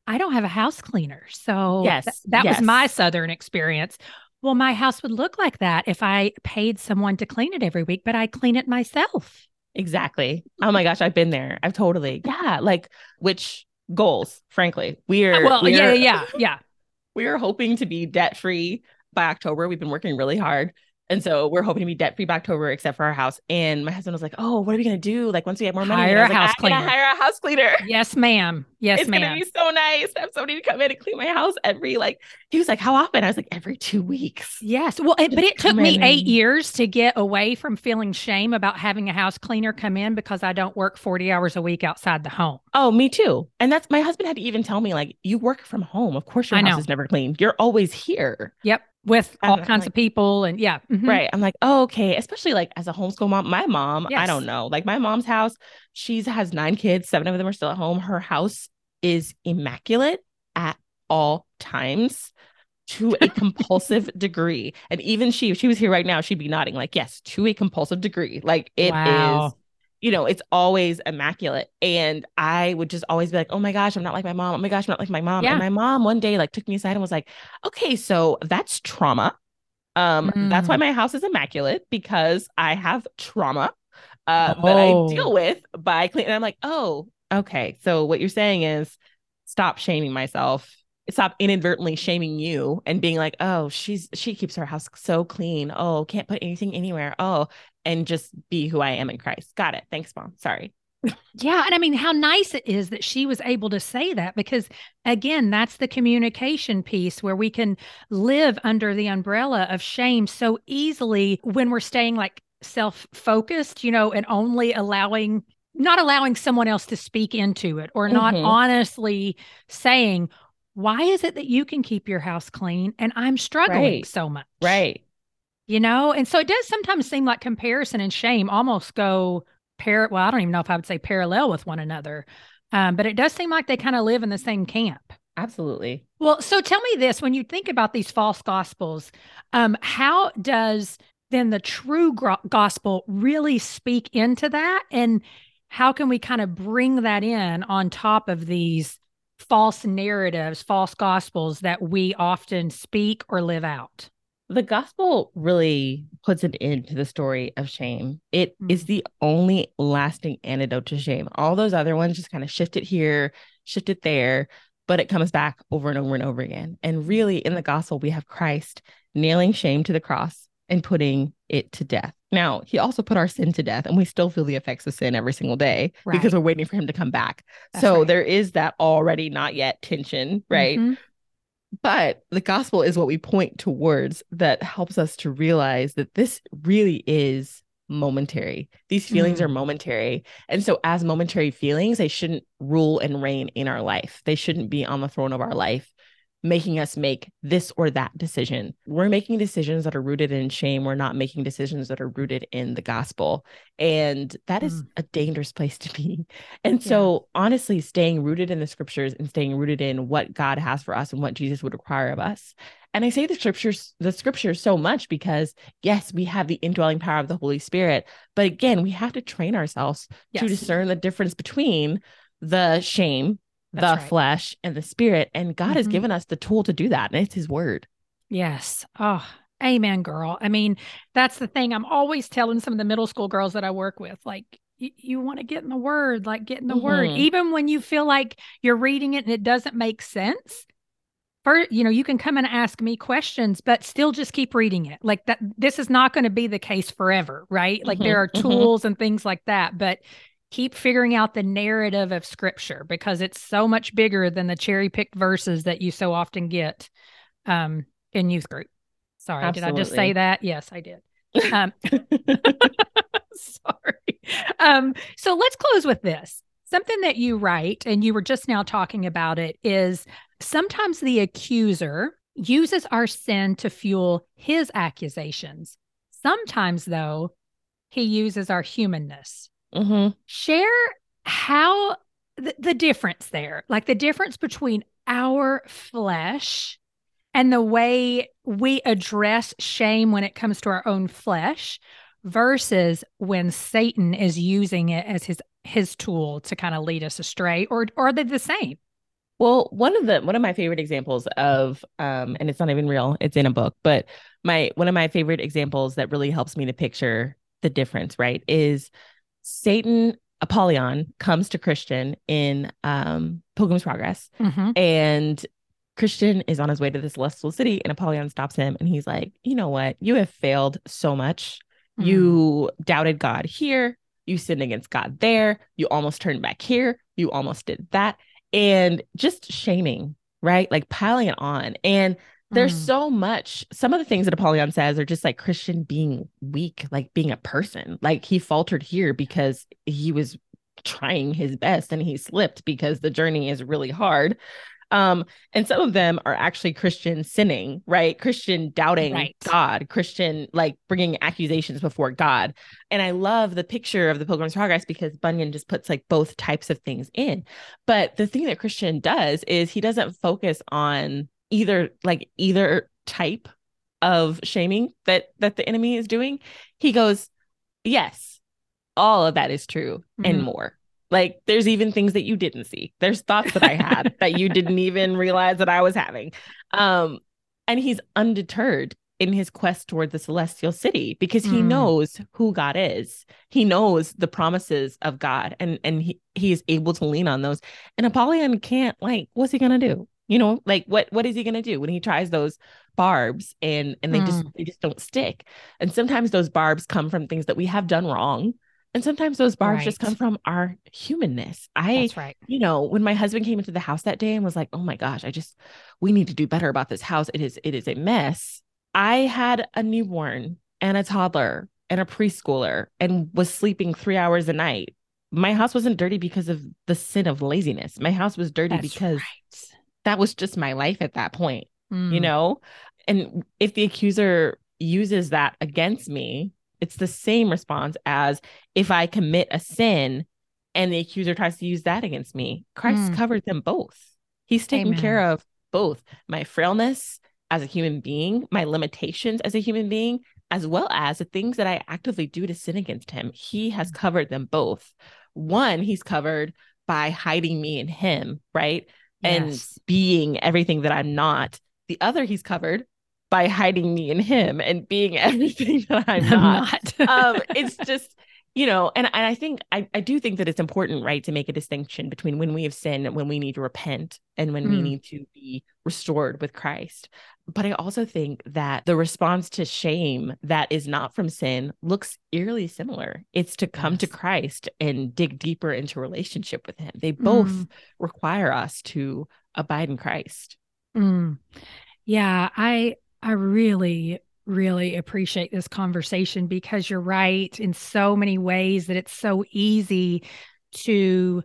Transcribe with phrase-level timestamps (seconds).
[0.06, 1.26] I don't have a house cleaner.
[1.30, 2.88] So Yes, th- that was my.
[2.88, 3.98] Southern experience.
[4.42, 7.84] Well, my house would look like that if I paid someone to clean it every
[7.84, 9.48] week, but I clean it myself.
[9.74, 10.44] Exactly.
[10.62, 11.60] Oh my gosh, I've been there.
[11.64, 12.60] I've totally, yeah.
[12.62, 12.90] Like,
[13.20, 16.60] which goals, frankly, we are, well, we yeah, yeah, yeah.
[17.16, 18.84] we are hoping to be debt free
[19.14, 19.68] by October.
[19.68, 20.74] We've been working really hard.
[21.14, 23.40] And so we're hoping to be debt free by October, except for our house.
[23.50, 25.32] And my husband was like, Oh, what are we going to do?
[25.32, 26.90] Like, once we have more money, Hire a like, house I'm gonna cleaner.
[26.90, 27.72] hire a house cleaner.
[27.86, 28.66] Yes, ma'am.
[28.80, 29.22] Yes, ma'am.
[29.24, 31.54] it's gonna be so nice to have somebody to come in and clean my house
[31.64, 33.24] every like he was like, How often?
[33.24, 34.58] I was like, every two weeks.
[34.62, 35.00] Yes.
[35.00, 38.54] Well, it, but it took me in eight years to get away from feeling shame
[38.54, 41.84] about having a house cleaner come in because I don't work 40 hours a week
[41.84, 42.60] outside the home.
[42.74, 43.48] Oh, me too.
[43.60, 46.16] And that's my husband had to even tell me, like, you work from home.
[46.16, 47.36] Of course your house is never clean.
[47.40, 48.54] You're always here.
[48.64, 48.82] Yep.
[49.06, 50.46] With all kinds like- of people.
[50.46, 50.80] And yeah.
[50.92, 51.08] mhm.
[51.08, 51.30] Right.
[51.34, 52.16] I'm like, oh, okay.
[52.16, 54.68] Especially like as a homeschool mom, my mom, I don't know.
[54.68, 55.54] Like my mom's house,
[55.92, 58.00] she's has nine kids, seven of them are still at home.
[58.00, 58.70] Her house
[59.02, 60.22] is immaculate
[60.56, 60.78] at
[61.10, 62.32] all times
[62.88, 64.74] to a compulsive degree.
[64.90, 67.46] And even she, if she was here right now, she'd be nodding, like, yes, to
[67.48, 68.40] a compulsive degree.
[68.44, 69.54] Like it is, Wow.
[70.04, 71.70] You know, it's always immaculate.
[71.82, 74.56] And I would just always be like, oh my gosh, I'm not like my mom.
[74.56, 75.46] Oh my gosh, I'm not like my mom.
[75.46, 75.52] Yeah.
[75.52, 77.30] And my mom one day like took me aside and was like,
[77.66, 79.38] okay, so that's trauma.
[79.96, 80.70] Um, that's Mm.
[80.70, 83.74] why my house is immaculate because I have trauma
[84.28, 85.08] uh that I Oh.
[85.08, 86.28] deal with by cleaning.
[86.28, 87.78] And I'm like, oh, okay.
[87.84, 88.98] So what you're saying is
[89.46, 90.76] stop shaming myself.
[91.10, 95.72] Stop inadvertently shaming you and being like, oh, she's she keeps her house so clean.
[95.76, 97.14] Oh, can't put anything anywhere.
[97.20, 97.48] Oh,
[97.84, 99.54] and just be who I am in Christ.
[99.56, 99.84] Got it.
[99.92, 100.34] Thanks, mom.
[100.38, 100.74] Sorry.
[101.34, 101.64] Yeah.
[101.66, 104.70] And I mean, how nice it is that she was able to say that because,
[105.04, 107.76] again, that's the communication piece where we can
[108.10, 113.92] live under the umbrella of shame so easily when we're staying like self focused, you
[113.92, 115.44] know, and only allowing,
[115.76, 118.46] not allowing someone else to speak into it or not Mhm.
[118.46, 119.36] honestly
[119.68, 120.30] saying,
[120.74, 124.06] why is it that you can keep your house clean and I'm struggling Right.
[124.06, 124.46] so much?
[124.62, 125.04] Right.
[125.68, 129.46] You know, and so it does sometimes seem like comparison and shame almost go
[129.78, 132.26] par well, I don't even know if I would say parallel with one another.
[132.72, 135.14] Um, but it does seem like they kind of live in the same camp.
[135.38, 136.06] Absolutely.
[136.20, 139.12] Well, so tell me this when you think about these false gospels,
[139.54, 140.98] um, how does
[141.32, 144.84] then the true gro- gospel really speak into that?
[144.92, 145.22] And
[145.70, 149.00] how can we kind of bring that in on top of these
[149.44, 154.10] false narratives, false gospels that we often speak or live out?
[154.50, 158.22] The gospel really puts an end to the story of shame.
[158.32, 158.88] It is Mm.
[158.88, 161.28] the only lasting antidote to shame.
[161.36, 163.34] All those other ones just kind of shift it here,
[163.64, 164.50] shift it there,
[164.88, 166.78] but it comes back over and over and over again.
[166.84, 168.82] And really, in the gospel, we have Christ
[169.16, 172.14] nailing shame to the cross and putting it to death.
[172.32, 174.94] Now, he also put our sin to death, and we still feel the effects of
[174.96, 176.14] sin every single day Right.
[176.14, 177.46] because we're waiting for him to come back.
[177.74, 178.08] That's so right.
[178.08, 180.80] there is that already not yet tension, right?
[180.80, 180.98] Mhm.
[181.82, 186.42] But the gospel is what we point towards that helps us to realize that this
[186.64, 188.70] really is momentary.
[188.90, 189.44] These feelings Mm.
[189.44, 190.24] are momentary.
[190.50, 194.22] And so, as momentary feelings, they shouldn't rule and reign in our life.
[194.26, 195.93] They shouldn't be on the throne of our life,
[196.44, 198.74] making us make this or that decision.
[198.86, 200.84] We're making decisions that are rooted in shame.
[200.84, 203.46] We're not making decisions that are rooted in the gospel.
[203.80, 204.88] And that is mm.
[204.98, 206.26] a dangerous place to be.
[206.64, 210.84] And so, honestly, staying rooted in the scriptures and staying rooted in what God has
[210.84, 212.54] for us and what Jesus would require of us.
[212.94, 217.00] And I say the scriptures, the scriptures so much because yes, we have the indwelling
[217.00, 220.96] power of the Holy Spirit, but again, we have to train ourselves to discern the
[220.96, 222.02] difference between
[222.42, 223.40] the shame,
[223.74, 224.02] the right.
[224.02, 225.30] flesh, and the spirit.
[225.34, 225.92] And God has Mhm.
[225.92, 227.88] given us the tool to do that, and it's His word.
[228.30, 228.86] Yes.
[229.00, 229.26] Oh,
[229.64, 230.38] amen, girl.
[230.42, 230.78] I mean,
[231.14, 231.74] that's the thing.
[231.74, 234.46] I'm always telling some of the middle school girls that I work with, like,
[234.78, 237.18] you want to get in the word, like, get in the word, Mhm.
[237.18, 240.66] even when you feel like you're reading it and it doesn't make sense.
[241.44, 244.86] For you know, you can come and ask me questions, but still just keep reading
[244.86, 245.00] it.
[245.04, 247.86] Like that, this is not going to be the case forever, right?
[247.86, 248.34] Like there Mhm, are mhm.
[248.42, 250.00] tools and things like that, but
[250.54, 254.88] keep figuring out the narrative of scripture because it's so much bigger than the cherry
[254.88, 256.92] picked verses that you so often get
[257.48, 258.68] um, in youth group.
[259.18, 260.44] Sorry, did I just say that?
[260.44, 261.02] Yes, I did.
[261.52, 261.74] Um,
[263.34, 264.20] sorry.
[264.60, 266.44] Um, so let's close with this.
[266.66, 270.06] Something that you write, and you were just now talking about it, is
[270.40, 275.80] sometimes the accuser uses our sin to fuel his accusations.
[276.12, 277.32] Sometimes, though,
[277.90, 279.50] he uses our humanness.
[279.74, 280.16] Mhm.
[280.26, 280.68] Share
[281.26, 281.98] how
[282.38, 286.80] the, the difference there, like the difference between our flesh
[287.34, 291.80] and the way we address shame when it comes to our own flesh
[292.24, 297.20] versus when Satan is using it as his his tool to kind of lead us
[297.20, 298.78] astray or, or are they the same?
[299.40, 302.88] Well, one of the one of my favorite examples of um and it's not even
[302.88, 304.06] real, it's in a book, but
[304.44, 308.44] my one of my favorite examples that really helps me to picture the difference, right,
[308.48, 308.92] is
[309.44, 314.78] Satan Apollyon comes to Christian in um Pilgrim's Progress Mhm.
[314.78, 315.46] and
[315.96, 319.06] Christian is on his way to the celestial city and Apollyon stops him and he's
[319.06, 319.96] like, "You know what?
[320.00, 321.60] You have failed so much.
[322.00, 322.06] Mm.
[322.08, 327.30] You doubted God here, you sinned against God there, you almost turned back here, you
[327.30, 328.18] almost did that."
[328.52, 330.70] And just shaming, right?
[330.72, 331.76] Like piling it on.
[331.84, 332.18] And
[332.54, 332.86] there's Mm.
[332.86, 333.66] so much.
[333.72, 337.32] Some of the things that Apollyon says are just like Christian being weak, like being
[337.32, 337.98] a person.
[338.02, 340.38] Like he faltered here because he was
[340.84, 344.38] trying his best and he slipped because the journey is really hard.
[344.92, 348.20] Um, and some of them are actually Christian sinning, right?
[348.20, 349.36] Christian doubting Right.
[349.44, 352.54] God, Christian like bringing accusations before God.
[352.92, 356.38] And I love the picture of the Pilgrim's Progress because Bunyan just puts like both
[356.38, 357.44] types of things in.
[357.88, 363.48] But the thing that Christian does is he doesn't focus on either like either type
[364.02, 366.40] of shaming that that the enemy is doing.
[366.80, 367.30] He goes,
[367.84, 368.40] "Yes,
[368.98, 370.44] all of that is true and Mhm.
[370.44, 370.78] more."
[371.12, 372.92] Like there's even things that you didn't see.
[373.00, 376.32] There's thoughts that I had that you didn't even realize that I was having.
[376.72, 377.20] Um
[377.68, 381.68] and he's undeterred in his quest toward the celestial city because he Mm.
[381.68, 383.26] knows who God is.
[383.52, 387.42] He knows the promises of God and and he, he is able to lean on
[387.44, 387.62] those.
[387.98, 390.08] And Apollyon can't like what's he going to do?
[390.28, 392.58] You know, like what what is he going to do when he tries those
[392.96, 394.52] barbs and and they just mm.
[394.56, 395.46] they just don't stick.
[395.80, 398.54] And sometimes those barbs come from things that we have done wrong
[398.94, 399.84] And sometimes those bars Right.
[399.84, 401.68] just come from our humanness.
[401.76, 402.38] I, That's right.
[402.46, 404.78] you know, when my husband came into the house that day and was like, "Oh
[404.80, 405.58] my gosh, I just
[406.02, 407.30] we need to do better about this house.
[407.34, 408.62] It is it is a mess."
[408.94, 414.48] I had a newborn and a toddler and a preschooler and was sleeping 3 hours
[414.50, 414.96] a night.
[415.32, 418.00] My house wasn't dirty because of the sin of laziness.
[418.00, 419.73] My house was dirty That's because right.
[420.06, 422.22] That was just my life at that point you Mm.
[422.22, 422.62] know
[423.08, 426.52] and if the accuser uses that against me
[426.82, 428.42] it's the same response as
[428.76, 430.26] if i commit a sin
[430.76, 433.16] and the accuser tries to use that against me christ Mm.
[433.16, 433.98] covered them both
[434.46, 435.00] he's taken Amen.
[435.00, 437.20] care of both my frailness
[437.52, 441.58] as a human being my limitations as a human being as well as the things
[441.58, 443.96] that i actively do to sin against him he has Mm.
[443.96, 444.94] covered them both
[445.34, 446.54] one he's covered
[446.88, 448.90] by hiding me in him right
[449.24, 449.80] and Yes.
[449.86, 451.60] being everything that I'm not.
[451.88, 452.86] The other he's covered
[453.32, 456.70] by hiding me in him and being everything that I'm not.
[457.00, 457.00] not.
[457.08, 458.16] um, it's just,
[458.56, 461.32] you know, and, and I think I, I do think that it's important, right, to
[461.32, 464.54] make a distinction between when we have sinned and when we need to repent and
[464.54, 464.84] when we Mm.
[464.84, 467.10] need to be restored with Christ.
[467.48, 472.18] But I also think that the response to shame that is not from sin looks
[472.32, 473.24] eerily similar.
[473.34, 476.92] It's to come to Christ and dig deeper into relationship with Him.
[476.96, 477.70] They both Mm.
[478.00, 480.58] require us to abide in Christ.
[480.96, 481.40] Mm.
[482.06, 488.88] Yeah, I I really really appreciate this conversation because you're right in so many ways
[488.88, 490.24] that it's so easy
[490.74, 491.44] to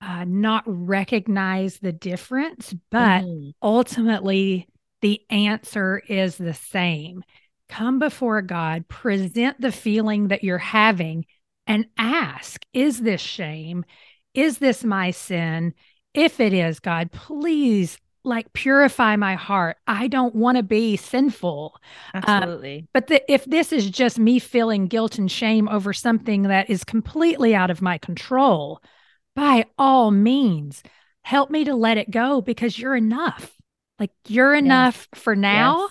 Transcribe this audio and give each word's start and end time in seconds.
uh, 0.00 0.24
not 0.26 0.64
recognize 0.66 1.78
the 1.78 1.92
difference, 1.92 2.74
but 2.90 3.22
Mhm. 3.24 3.52
ultimately 3.62 4.66
the 5.02 5.20
answer 5.30 5.98
is 6.08 6.36
the 6.36 6.54
same. 6.54 7.22
Come 7.68 7.98
before 7.98 8.42
God, 8.42 8.88
present 8.88 9.60
the 9.60 9.72
feeling 9.72 10.28
that 10.28 10.42
you're 10.42 10.58
having, 10.58 11.26
and 11.66 11.86
ask, 11.96 12.64
Is 12.72 13.00
this 13.00 13.20
shame? 13.20 13.84
Is 14.34 14.58
this 14.58 14.84
my 14.84 15.10
sin? 15.10 15.74
If 16.14 16.40
it 16.40 16.52
is, 16.52 16.80
God, 16.80 17.12
please 17.12 17.98
like 18.24 18.52
purify 18.52 19.16
my 19.16 19.34
heart. 19.34 19.76
I 19.86 20.08
don't 20.08 20.34
want 20.34 20.56
to 20.56 20.62
be 20.62 20.96
sinful. 20.96 21.78
Um, 22.14 22.22
absolutely. 22.24 22.88
But 22.92 23.06
the, 23.06 23.32
if 23.32 23.44
this 23.44 23.72
is 23.72 23.88
just 23.90 24.18
me 24.18 24.38
feeling 24.38 24.86
guilt 24.86 25.18
and 25.18 25.30
shame 25.30 25.68
over 25.68 25.92
something 25.92 26.42
that 26.44 26.68
is 26.70 26.84
completely 26.84 27.54
out 27.54 27.70
of 27.70 27.82
my 27.82 27.98
control, 27.98 28.82
by 29.34 29.66
all 29.78 30.10
means, 30.10 30.82
help 31.22 31.50
me 31.50 31.64
to 31.64 31.74
let 31.74 31.98
it 31.98 32.10
go 32.10 32.40
because 32.40 32.78
you're 32.78 32.96
enough. 32.96 33.56
Like 33.98 34.10
you're 34.28 34.54
enough 34.54 35.08
for 35.14 35.36
now, 35.36 35.80
Yes. 35.82 35.90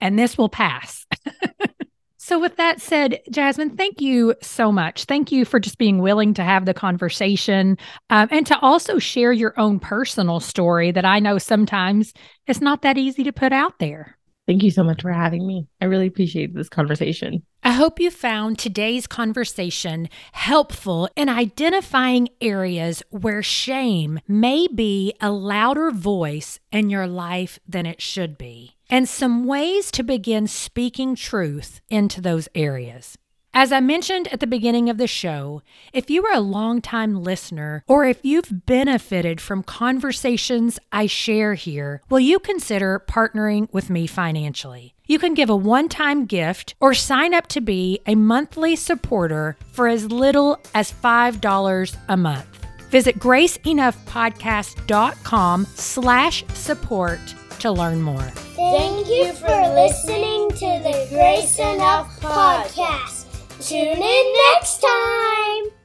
and 0.00 0.18
this 0.18 0.38
will 0.38 0.48
pass. 0.48 1.06
so, 2.30 2.38
with 2.38 2.54
that 2.58 2.80
said, 2.80 3.20
Jasmine, 3.32 3.70
thank 3.70 4.00
you 4.00 4.36
so 4.40 4.70
much. 4.70 5.06
Thank 5.06 5.32
you 5.32 5.44
for 5.44 5.58
just 5.58 5.78
being 5.78 5.98
willing 5.98 6.32
to 6.34 6.44
have 6.44 6.64
the 6.64 6.72
conversation 6.72 7.76
um, 8.08 8.28
and 8.30 8.46
to 8.46 8.56
also 8.60 9.00
share 9.00 9.32
your 9.32 9.52
own 9.58 9.80
personal 9.80 10.38
story 10.38 10.92
that 10.92 11.04
I 11.04 11.18
know 11.18 11.38
sometimes 11.38 12.14
it's 12.46 12.60
not 12.60 12.82
that 12.82 12.96
easy 12.96 13.24
to 13.24 13.32
put 13.32 13.52
out 13.52 13.80
there. 13.80 14.16
Thank 14.46 14.62
you 14.62 14.70
so 14.70 14.84
much 14.84 15.02
for 15.02 15.10
having 15.10 15.44
me. 15.44 15.66
I 15.80 15.86
really 15.86 16.06
appreciate 16.06 16.54
this 16.54 16.68
conversation. 16.68 17.42
I 17.64 17.72
hope 17.72 17.98
you 17.98 18.12
found 18.12 18.60
today's 18.60 19.08
conversation 19.08 20.08
helpful 20.30 21.08
in 21.16 21.28
identifying 21.28 22.28
areas 22.40 23.02
where 23.10 23.42
shame 23.42 24.20
may 24.28 24.68
be 24.68 25.14
a 25.20 25.32
louder 25.32 25.90
voice 25.90 26.60
in 26.70 26.90
your 26.90 27.08
life 27.08 27.58
than 27.66 27.86
it 27.86 28.00
should 28.00 28.38
be, 28.38 28.76
and 28.90 29.08
some 29.08 29.46
ways 29.46 29.90
to 29.92 30.02
begin 30.02 30.46
speaking 30.46 31.14
truth 31.14 31.80
into 31.88 32.20
those 32.20 32.48
areas. 32.54 33.16
As 33.52 33.72
I 33.72 33.80
mentioned 33.80 34.32
at 34.32 34.38
the 34.38 34.46
beginning 34.46 34.88
of 34.88 34.96
the 34.96 35.08
show, 35.08 35.62
if 35.92 36.08
you 36.08 36.24
are 36.24 36.34
a 36.34 36.40
longtime 36.40 37.24
listener 37.24 37.82
or 37.88 38.04
if 38.04 38.20
you've 38.22 38.64
benefited 38.66 39.40
from 39.40 39.64
conversations 39.64 40.78
I 40.92 41.06
share 41.06 41.54
here, 41.54 42.00
will 42.08 42.20
you 42.20 42.38
consider 42.38 43.02
partnering 43.08 43.66
with 43.72 43.90
me 43.90 44.06
financially? 44.06 44.94
You 45.08 45.18
can 45.18 45.34
give 45.34 45.50
a 45.50 45.56
one 45.56 45.88
time 45.88 46.26
gift 46.26 46.76
or 46.78 46.94
sign 46.94 47.34
up 47.34 47.48
to 47.48 47.60
be 47.60 47.98
a 48.06 48.14
monthly 48.14 48.76
supporter 48.76 49.56
for 49.72 49.88
as 49.88 50.12
little 50.12 50.60
as 50.72 50.92
$5 50.92 51.96
a 52.08 52.16
month. 52.16 52.46
Visit 52.90 53.18
graceenoughpodcast.com 53.18 55.66
slash 55.74 56.44
support 56.54 57.34
to 57.60 57.70
learn 57.70 58.02
more. 58.02 58.30
Thank 58.56 59.08
you 59.08 59.32
for 59.32 59.48
listening 59.48 60.50
to 60.50 60.82
the 60.82 61.06
Grace 61.10 61.58
Enough 61.58 62.20
podcast. 62.20 63.26
Tune 63.66 64.02
in 64.02 64.34
next 64.52 64.80
time. 64.80 65.79